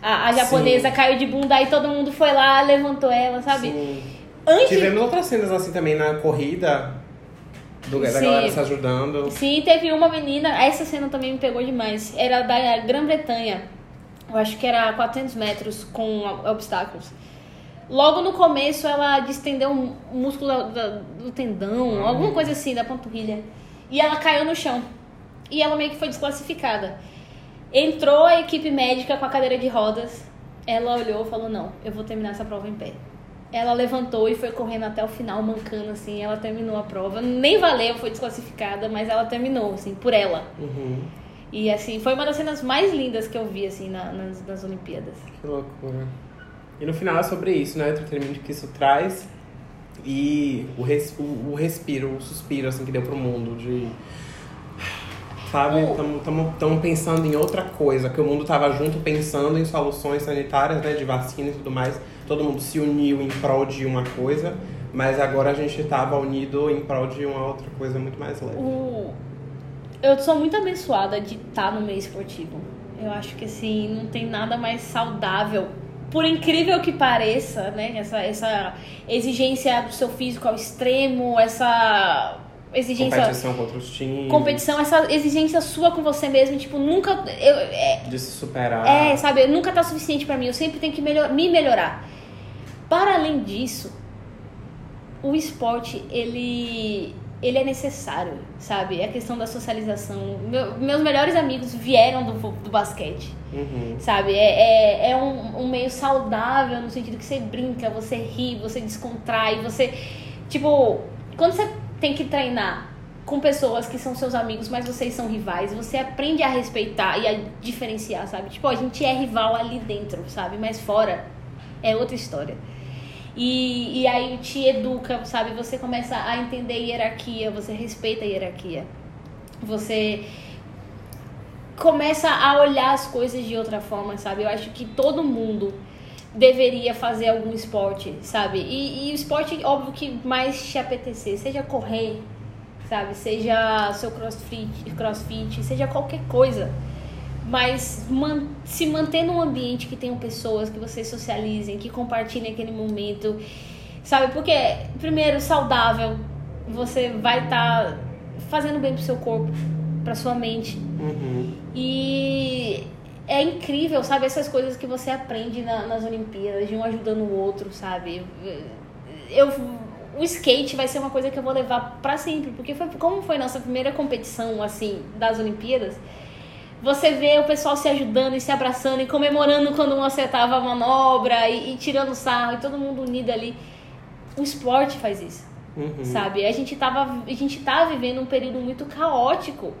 a, 0.00 0.28
a 0.28 0.32
japonesa 0.32 0.88
Sim. 0.90 0.94
caiu 0.94 1.18
de 1.18 1.26
bunda, 1.26 1.54
aí 1.56 1.66
todo 1.66 1.88
mundo 1.88 2.12
foi 2.12 2.32
lá, 2.32 2.60
levantou 2.62 3.10
ela, 3.10 3.42
sabe? 3.42 3.68
Sim. 3.72 4.02
Antes. 4.46 4.68
Tivemos 4.68 5.02
outras 5.02 5.26
cenas 5.26 5.50
assim 5.50 5.72
também 5.72 5.94
na 5.96 6.14
corrida. 6.14 6.94
Do, 7.90 8.00
da 8.00 8.10
Sim. 8.10 8.24
galera 8.24 8.50
se 8.50 8.60
ajudando. 8.60 9.30
Sim, 9.30 9.62
teve 9.64 9.90
uma 9.92 10.08
menina, 10.08 10.62
essa 10.62 10.84
cena 10.84 11.08
também 11.08 11.32
me 11.32 11.38
pegou 11.38 11.62
demais. 11.64 12.14
Era 12.16 12.42
da 12.42 12.78
Grã-Bretanha. 12.78 13.62
Eu 14.28 14.36
acho 14.36 14.58
que 14.58 14.66
era 14.66 14.92
400 14.92 15.34
metros 15.34 15.84
com 15.84 16.22
obstáculos. 16.44 17.10
Logo 17.88 18.20
no 18.20 18.34
começo, 18.34 18.86
ela 18.86 19.20
distendeu 19.20 19.70
um 19.70 19.96
músculo 20.12 20.52
do 20.64 21.32
tendão, 21.32 22.06
alguma 22.06 22.32
coisa 22.32 22.52
assim, 22.52 22.74
da 22.74 22.84
panturrilha. 22.84 23.42
E 23.90 23.98
ela 24.00 24.16
caiu 24.16 24.44
no 24.44 24.54
chão. 24.54 24.82
E 25.50 25.62
ela 25.62 25.76
meio 25.76 25.90
que 25.90 25.96
foi 25.96 26.08
desclassificada. 26.08 26.98
Entrou 27.72 28.24
a 28.24 28.40
equipe 28.40 28.70
médica 28.70 29.16
com 29.16 29.24
a 29.24 29.28
cadeira 29.30 29.56
de 29.56 29.68
rodas. 29.68 30.22
Ela 30.66 30.96
olhou 30.96 31.24
e 31.24 31.30
falou: 31.30 31.48
Não, 31.48 31.72
eu 31.82 31.90
vou 31.90 32.04
terminar 32.04 32.30
essa 32.30 32.44
prova 32.44 32.68
em 32.68 32.74
pé. 32.74 32.92
Ela 33.50 33.72
levantou 33.72 34.28
e 34.28 34.34
foi 34.34 34.50
correndo 34.52 34.84
até 34.84 35.02
o 35.02 35.08
final, 35.08 35.42
mancando 35.42 35.90
assim. 35.90 36.22
Ela 36.22 36.36
terminou 36.36 36.76
a 36.76 36.82
prova. 36.82 37.20
Nem 37.22 37.58
valeu, 37.58 37.94
foi 37.96 38.10
desclassificada, 38.10 38.88
mas 38.88 39.08
ela 39.08 39.24
terminou, 39.24 39.72
assim, 39.74 39.94
por 39.94 40.12
ela. 40.12 40.44
Uhum. 40.58 41.02
E 41.50 41.70
assim, 41.70 41.98
foi 41.98 42.12
uma 42.12 42.26
das 42.26 42.36
cenas 42.36 42.62
mais 42.62 42.92
lindas 42.92 43.26
que 43.26 43.38
eu 43.38 43.46
vi, 43.46 43.66
assim, 43.66 43.88
na- 43.88 44.12
nas, 44.12 44.46
nas 44.46 44.64
Olimpíadas. 44.64 45.14
Que 45.40 45.46
loucura. 45.46 46.06
E 46.78 46.84
no 46.84 46.92
final 46.92 47.18
é 47.18 47.22
sobre 47.22 47.52
isso, 47.52 47.78
né? 47.78 47.86
O 47.86 47.90
entretenimento 47.92 48.40
que 48.40 48.52
isso 48.52 48.68
traz. 48.68 49.26
E 50.04 50.66
o, 50.76 50.82
res, 50.82 51.14
o, 51.18 51.22
o 51.22 51.54
respiro, 51.54 52.16
o 52.16 52.20
suspiro, 52.20 52.68
assim, 52.68 52.84
que 52.84 52.92
deu 52.92 53.02
pro 53.02 53.16
mundo 53.16 53.56
de... 53.56 53.88
Sabe? 55.50 55.80
Estamos 55.80 56.80
pensando 56.82 57.26
em 57.26 57.34
outra 57.34 57.62
coisa, 57.62 58.10
que 58.10 58.20
o 58.20 58.24
mundo 58.24 58.44
tava 58.44 58.70
junto 58.72 58.98
pensando 58.98 59.58
em 59.58 59.64
soluções 59.64 60.22
sanitárias, 60.22 60.82
né? 60.82 60.92
De 60.92 61.04
vacina 61.04 61.48
e 61.48 61.52
tudo 61.52 61.70
mais. 61.70 61.98
Todo 62.26 62.44
mundo 62.44 62.60
se 62.60 62.78
uniu 62.78 63.22
em 63.22 63.28
prol 63.28 63.64
de 63.64 63.86
uma 63.86 64.04
coisa, 64.04 64.54
mas 64.92 65.18
agora 65.18 65.50
a 65.50 65.54
gente 65.54 65.82
tava 65.84 66.18
unido 66.18 66.70
em 66.70 66.80
prol 66.80 67.06
de 67.06 67.24
uma 67.24 67.46
outra 67.46 67.66
coisa 67.78 67.98
muito 67.98 68.18
mais 68.18 68.40
leve. 68.42 68.58
O... 68.58 69.14
Eu 70.02 70.18
sou 70.18 70.36
muito 70.36 70.54
abençoada 70.56 71.20
de 71.20 71.36
estar 71.36 71.72
no 71.72 71.80
meio 71.80 71.98
esportivo. 71.98 72.60
Eu 73.00 73.10
acho 73.12 73.34
que 73.36 73.46
assim, 73.46 73.88
não 73.94 74.06
tem 74.06 74.26
nada 74.26 74.56
mais 74.56 74.82
saudável. 74.82 75.68
Por 76.10 76.24
incrível 76.24 76.80
que 76.80 76.92
pareça, 76.92 77.70
né? 77.70 77.96
Essa, 77.96 78.18
essa 78.18 78.74
exigência 79.08 79.80
do 79.82 79.92
seu 79.92 80.08
físico 80.08 80.46
ao 80.46 80.54
extremo, 80.54 81.38
essa 81.38 82.38
exigência. 82.74 83.18
Competição 83.20 83.54
contra 83.54 83.78
os 83.78 83.90
times. 83.90 84.30
competição, 84.30 84.78
essa 84.80 85.12
exigência 85.12 85.60
sua 85.60 85.90
com 85.90 86.02
você 86.02 86.28
mesmo, 86.28 86.56
tipo, 86.58 86.78
nunca. 86.78 87.12
Eu, 87.40 87.56
é, 87.56 88.02
De 88.08 88.18
se 88.18 88.30
superar. 88.32 88.86
é, 88.86 89.16
sabe, 89.16 89.46
nunca 89.46 89.72
tá 89.72 89.82
suficiente 89.82 90.26
pra 90.26 90.36
mim. 90.36 90.46
Eu 90.46 90.54
sempre 90.54 90.78
tenho 90.78 90.92
que 90.92 91.00
melhor, 91.02 91.32
me 91.32 91.48
melhorar. 91.50 92.06
Para 92.88 93.14
além 93.14 93.42
disso, 93.42 93.92
o 95.22 95.34
esporte, 95.34 96.02
ele, 96.10 97.14
ele 97.42 97.58
é 97.58 97.64
necessário, 97.64 98.34
sabe? 98.58 99.00
É 99.00 99.06
a 99.06 99.08
questão 99.08 99.36
da 99.36 99.46
socialização. 99.46 100.38
Meu- 100.48 100.78
meus 100.78 101.02
melhores 101.02 101.34
amigos 101.36 101.74
vieram 101.74 102.24
do, 102.24 102.32
do 102.34 102.70
basquete, 102.70 103.34
Uhum. 103.52 103.96
sabe? 103.98 104.32
É, 104.34 105.06
é, 105.06 105.10
é 105.10 105.16
um, 105.16 105.62
um 105.62 105.68
meio 105.68 105.90
saudável 105.90 106.80
no 106.80 106.88
sentido 106.90 107.16
que 107.18 107.24
você 107.24 107.40
brinca, 107.40 107.90
você 107.90 108.16
ri, 108.16 108.56
você 108.56 108.80
descontrai, 108.80 109.60
você. 109.60 109.92
Tipo, 110.48 111.00
quando 111.36 111.52
você 111.52 111.68
tem 112.00 112.14
que 112.14 112.24
treinar 112.24 112.88
com 113.24 113.40
pessoas 113.40 113.86
que 113.86 113.98
são 113.98 114.14
seus 114.14 114.34
amigos, 114.34 114.68
mas 114.68 114.86
vocês 114.86 115.12
são 115.12 115.28
rivais, 115.28 115.74
você 115.74 115.98
aprende 115.98 116.42
a 116.42 116.48
respeitar 116.48 117.18
e 117.18 117.28
a 117.28 117.40
diferenciar, 117.60 118.26
sabe? 118.26 118.48
Tipo, 118.48 118.68
a 118.68 118.74
gente 118.74 119.04
é 119.04 119.12
rival 119.12 119.54
ali 119.54 119.78
dentro, 119.80 120.24
sabe? 120.28 120.56
Mas 120.56 120.80
fora 120.80 121.26
é 121.82 121.94
outra 121.94 122.14
história. 122.14 122.56
E, 123.36 124.00
e 124.00 124.06
aí 124.06 124.38
te 124.38 124.66
educa, 124.66 125.24
sabe? 125.24 125.54
Você 125.54 125.76
começa 125.76 126.16
a 126.16 126.38
entender 126.38 126.78
hierarquia, 126.78 127.50
você 127.50 127.72
respeita 127.72 128.24
a 128.24 128.26
hierarquia. 128.26 128.86
Você 129.62 130.24
começa 131.76 132.28
a 132.28 132.60
olhar 132.62 132.94
as 132.94 133.06
coisas 133.06 133.44
de 133.44 133.56
outra 133.56 133.80
forma, 133.80 134.16
sabe? 134.16 134.42
Eu 134.42 134.48
acho 134.48 134.70
que 134.70 134.84
todo 134.84 135.22
mundo 135.22 135.72
deveria 136.38 136.94
fazer 136.94 137.28
algum 137.28 137.52
esporte, 137.52 138.14
sabe? 138.22 138.58
E, 138.60 139.08
e 139.08 139.12
o 139.12 139.14
esporte, 139.14 139.58
óbvio 139.64 139.92
que 139.92 140.20
mais 140.24 140.64
te 140.64 140.78
apetecer, 140.78 141.36
seja 141.36 141.62
correr, 141.64 142.22
sabe? 142.88 143.14
Seja 143.14 143.92
seu 143.94 144.12
crossfit, 144.12 144.68
crossfit 144.96 145.62
seja 145.64 145.88
qualquer 145.88 146.20
coisa. 146.28 146.70
Mas 147.44 148.06
man- 148.08 148.46
se 148.64 148.86
manter 148.86 149.24
num 149.24 149.40
ambiente 149.40 149.86
que 149.86 149.96
tenham 149.96 150.16
pessoas, 150.16 150.70
que 150.70 150.78
vocês 150.78 151.08
socializem, 151.08 151.76
que 151.78 151.88
compartilhem 151.88 152.52
aquele 152.52 152.70
momento, 152.70 153.36
sabe? 154.04 154.32
Porque, 154.32 154.52
primeiro, 155.00 155.40
saudável, 155.40 156.16
você 156.68 157.08
vai 157.08 157.44
estar 157.44 157.98
fazendo 158.48 158.78
bem 158.78 158.92
pro 158.92 159.02
seu 159.02 159.16
corpo, 159.16 159.50
pra 160.04 160.14
sua 160.14 160.34
mente. 160.34 160.76
Uhum. 161.00 161.54
E 161.74 162.84
é 163.28 163.42
incrível, 163.42 164.02
sabe? 164.02 164.26
Essas 164.26 164.48
coisas 164.48 164.76
que 164.76 164.86
você 164.86 165.10
aprende 165.10 165.62
na- 165.62 165.86
nas 165.86 166.02
Olimpíadas, 166.04 166.66
de 166.68 166.74
um 166.74 166.82
ajudando 166.82 167.20
o 167.20 167.38
outro, 167.38 167.70
sabe? 167.72 168.24
Eu, 169.30 169.52
o 170.18 170.24
skate 170.24 170.74
vai 170.74 170.88
ser 170.88 170.98
uma 170.98 171.10
coisa 171.10 171.30
que 171.30 171.38
eu 171.38 171.42
vou 171.42 171.52
levar 171.52 171.98
pra 172.02 172.16
sempre, 172.16 172.50
porque 172.52 172.74
foi 172.74 172.86
como 172.98 173.22
foi 173.22 173.36
nossa 173.38 173.60
primeira 173.60 173.92
competição, 173.92 174.62
assim, 174.62 175.02
das 175.16 175.38
Olimpíadas. 175.38 175.96
Você 176.82 177.10
vê 177.12 177.38
o 177.38 177.44
pessoal 177.44 177.76
se 177.76 177.88
ajudando 177.88 178.34
e 178.34 178.40
se 178.40 178.50
abraçando 178.52 179.00
e 179.02 179.06
comemorando 179.06 179.72
quando 179.74 179.94
um 179.96 180.02
acertava 180.02 180.56
a 180.56 180.60
manobra 180.60 181.48
e, 181.48 181.74
e 181.74 181.76
tirando 181.76 182.14
sarro 182.14 182.54
e 182.54 182.56
todo 182.58 182.78
mundo 182.78 183.02
unido 183.02 183.30
ali. 183.30 183.54
O 184.36 184.42
esporte 184.42 184.96
faz 184.98 185.20
isso 185.20 185.46
Uhum. 185.76 186.04
sabe? 186.04 186.44
A 186.46 186.50
gente 186.52 186.74
tava, 186.74 187.22
a 187.26 187.32
gente 187.34 187.60
tá 187.60 187.84
vivendo 187.84 188.20
um 188.20 188.26
período 188.26 188.58
muito 188.58 188.84
caótico. 188.86 189.72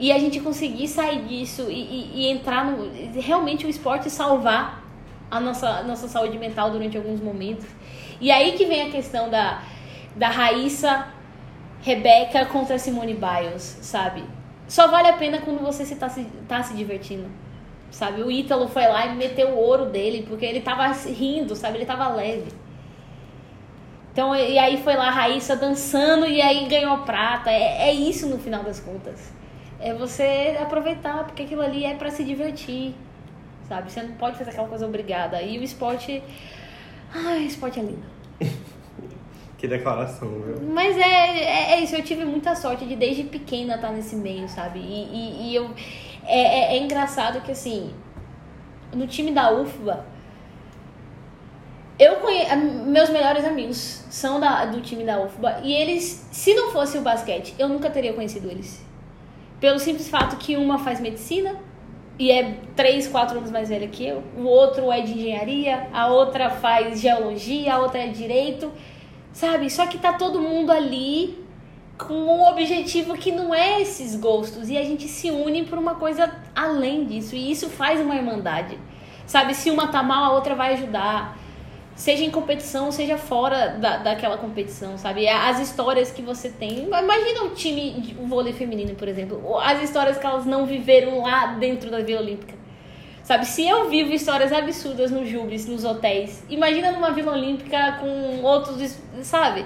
E 0.00 0.10
a 0.10 0.18
gente 0.18 0.40
conseguir 0.40 0.88
sair 0.88 1.26
disso 1.26 1.70
e, 1.70 1.74
e, 1.74 2.10
e 2.14 2.30
entrar 2.30 2.64
no. 2.64 2.90
Realmente 3.20 3.66
o 3.66 3.68
esporte 3.68 4.08
salvar 4.08 4.82
a 5.30 5.38
nossa, 5.38 5.82
nossa 5.82 6.08
saúde 6.08 6.38
mental 6.38 6.70
durante 6.70 6.96
alguns 6.96 7.20
momentos. 7.20 7.66
E 8.18 8.30
aí 8.30 8.52
que 8.52 8.64
vem 8.64 8.88
a 8.88 8.90
questão 8.90 9.28
da, 9.28 9.62
da 10.16 10.28
Raíssa 10.28 11.06
Rebeca 11.82 12.46
contra 12.46 12.78
Simone 12.78 13.14
Biles, 13.14 13.78
sabe? 13.82 14.24
Só 14.66 14.88
vale 14.88 15.08
a 15.08 15.12
pena 15.12 15.38
quando 15.38 15.60
você 15.60 15.84
se 15.84 15.96
tá, 15.96 16.08
se, 16.08 16.24
tá 16.48 16.62
se 16.62 16.74
divertindo. 16.74 17.28
Sabe? 17.90 18.22
O 18.22 18.30
Ítalo 18.30 18.68
foi 18.68 18.86
lá 18.86 19.04
e 19.04 19.16
meteu 19.16 19.48
o 19.50 19.58
ouro 19.58 19.86
dele, 19.86 20.24
porque 20.26 20.46
ele 20.46 20.62
tava 20.62 20.86
rindo, 20.86 21.54
sabe? 21.54 21.76
Ele 21.76 21.86
tava 21.86 22.08
leve. 22.08 22.52
Então, 24.12 24.34
e 24.34 24.58
aí 24.58 24.82
foi 24.82 24.94
lá 24.94 25.08
a 25.08 25.10
Raíssa 25.10 25.56
dançando 25.56 26.24
e 26.26 26.40
aí 26.40 26.66
ganhou 26.68 26.98
prata. 26.98 27.50
É, 27.50 27.88
é 27.88 27.92
isso 27.92 28.26
no 28.26 28.38
final 28.38 28.62
das 28.62 28.80
contas. 28.80 29.39
É 29.80 29.94
você 29.94 30.58
aproveitar, 30.60 31.24
porque 31.24 31.42
aquilo 31.42 31.62
ali 31.62 31.84
é 31.84 31.94
para 31.94 32.10
se 32.10 32.22
divertir. 32.22 32.94
Sabe? 33.68 33.90
Você 33.90 34.02
não 34.02 34.14
pode 34.16 34.36
fazer 34.36 34.50
aquela 34.50 34.68
coisa 34.68 34.84
obrigada. 34.84 35.40
E 35.40 35.58
o 35.58 35.62
esporte. 35.62 36.22
Ai, 37.14 37.44
o 37.44 37.46
esporte 37.46 37.78
é 37.78 37.82
lindo. 37.82 38.02
que 39.56 39.68
declaração, 39.68 40.28
viu? 40.40 40.60
Mas 40.60 40.96
é, 40.98 41.00
é, 41.00 41.72
é, 41.72 41.80
isso, 41.80 41.94
eu 41.94 42.02
tive 42.02 42.24
muita 42.24 42.54
sorte 42.56 42.84
de 42.84 42.96
desde 42.96 43.22
pequena 43.22 43.76
estar 43.76 43.92
nesse 43.92 44.16
meio, 44.16 44.48
sabe? 44.48 44.80
E, 44.80 44.82
e, 44.82 45.50
e 45.50 45.54
eu. 45.54 45.70
É, 46.26 46.40
é, 46.40 46.76
é, 46.76 46.82
engraçado 46.82 47.40
que 47.42 47.52
assim, 47.52 47.94
no 48.92 49.06
time 49.06 49.30
da 49.30 49.52
UFBA, 49.52 50.04
eu 51.98 52.16
conheço. 52.16 52.56
Meus 52.56 53.08
melhores 53.08 53.44
amigos 53.44 54.04
são 54.10 54.40
da, 54.40 54.64
do 54.64 54.80
time 54.80 55.04
da 55.04 55.22
UFBA. 55.22 55.60
E 55.62 55.72
eles, 55.72 56.26
se 56.32 56.54
não 56.54 56.72
fosse 56.72 56.98
o 56.98 57.02
basquete, 57.02 57.54
eu 57.56 57.68
nunca 57.68 57.88
teria 57.88 58.12
conhecido 58.12 58.50
eles. 58.50 58.89
Pelo 59.60 59.78
simples 59.78 60.08
fato 60.08 60.36
que 60.36 60.56
uma 60.56 60.78
faz 60.78 61.00
medicina 61.00 61.56
e 62.18 62.30
é 62.30 62.56
3, 62.74 63.08
4 63.08 63.38
anos 63.38 63.50
mais 63.50 63.68
velha 63.68 63.88
que 63.88 64.06
eu. 64.06 64.22
O 64.36 64.44
outro 64.44 64.90
é 64.90 65.00
de 65.00 65.12
engenharia, 65.12 65.88
a 65.92 66.08
outra 66.08 66.50
faz 66.50 67.00
geologia, 67.00 67.74
a 67.74 67.78
outra 67.78 68.00
é 68.00 68.08
direito. 68.08 68.72
Sabe? 69.32 69.70
Só 69.70 69.86
que 69.86 69.98
tá 69.98 70.14
todo 70.14 70.40
mundo 70.40 70.70
ali 70.72 71.38
com 71.96 72.14
um 72.14 72.48
objetivo 72.48 73.16
que 73.16 73.30
não 73.30 73.54
é 73.54 73.80
esses 73.80 74.16
gostos. 74.16 74.68
E 74.68 74.76
a 74.76 74.82
gente 74.82 75.06
se 75.06 75.30
une 75.30 75.64
por 75.64 75.78
uma 75.78 75.94
coisa 75.94 76.30
além 76.54 77.04
disso. 77.04 77.36
E 77.36 77.50
isso 77.50 77.68
faz 77.68 78.00
uma 78.00 78.16
irmandade. 78.16 78.78
Sabe? 79.26 79.54
Se 79.54 79.70
uma 79.70 79.88
tá 79.88 80.02
mal, 80.02 80.24
a 80.24 80.34
outra 80.34 80.54
vai 80.54 80.74
ajudar 80.74 81.38
seja 81.94 82.24
em 82.24 82.30
competição, 82.30 82.90
seja 82.90 83.18
fora 83.18 83.68
da, 83.68 83.98
daquela 83.98 84.38
competição, 84.38 84.96
sabe? 84.96 85.28
As 85.28 85.60
histórias 85.60 86.10
que 86.10 86.22
você 86.22 86.48
tem. 86.48 86.86
Imagina 86.86 87.44
o 87.44 87.50
time 87.50 87.92
de 88.00 88.14
vôlei 88.14 88.52
feminino, 88.52 88.94
por 88.94 89.08
exemplo. 89.08 89.58
As 89.58 89.82
histórias 89.82 90.18
que 90.18 90.26
elas 90.26 90.46
não 90.46 90.66
viveram 90.66 91.22
lá 91.22 91.54
dentro 91.58 91.90
da 91.90 92.00
Vila 92.00 92.20
Olímpica. 92.20 92.54
Sabe, 93.22 93.46
se 93.46 93.68
eu 93.68 93.88
vivo 93.88 94.12
histórias 94.12 94.52
absurdas 94.52 95.10
no 95.10 95.24
Jubes, 95.24 95.66
nos 95.66 95.84
hotéis, 95.84 96.42
imagina 96.50 96.90
numa 96.90 97.12
Vila 97.12 97.32
Olímpica 97.32 97.98
com 98.00 98.42
outros, 98.42 98.98
sabe? 99.22 99.64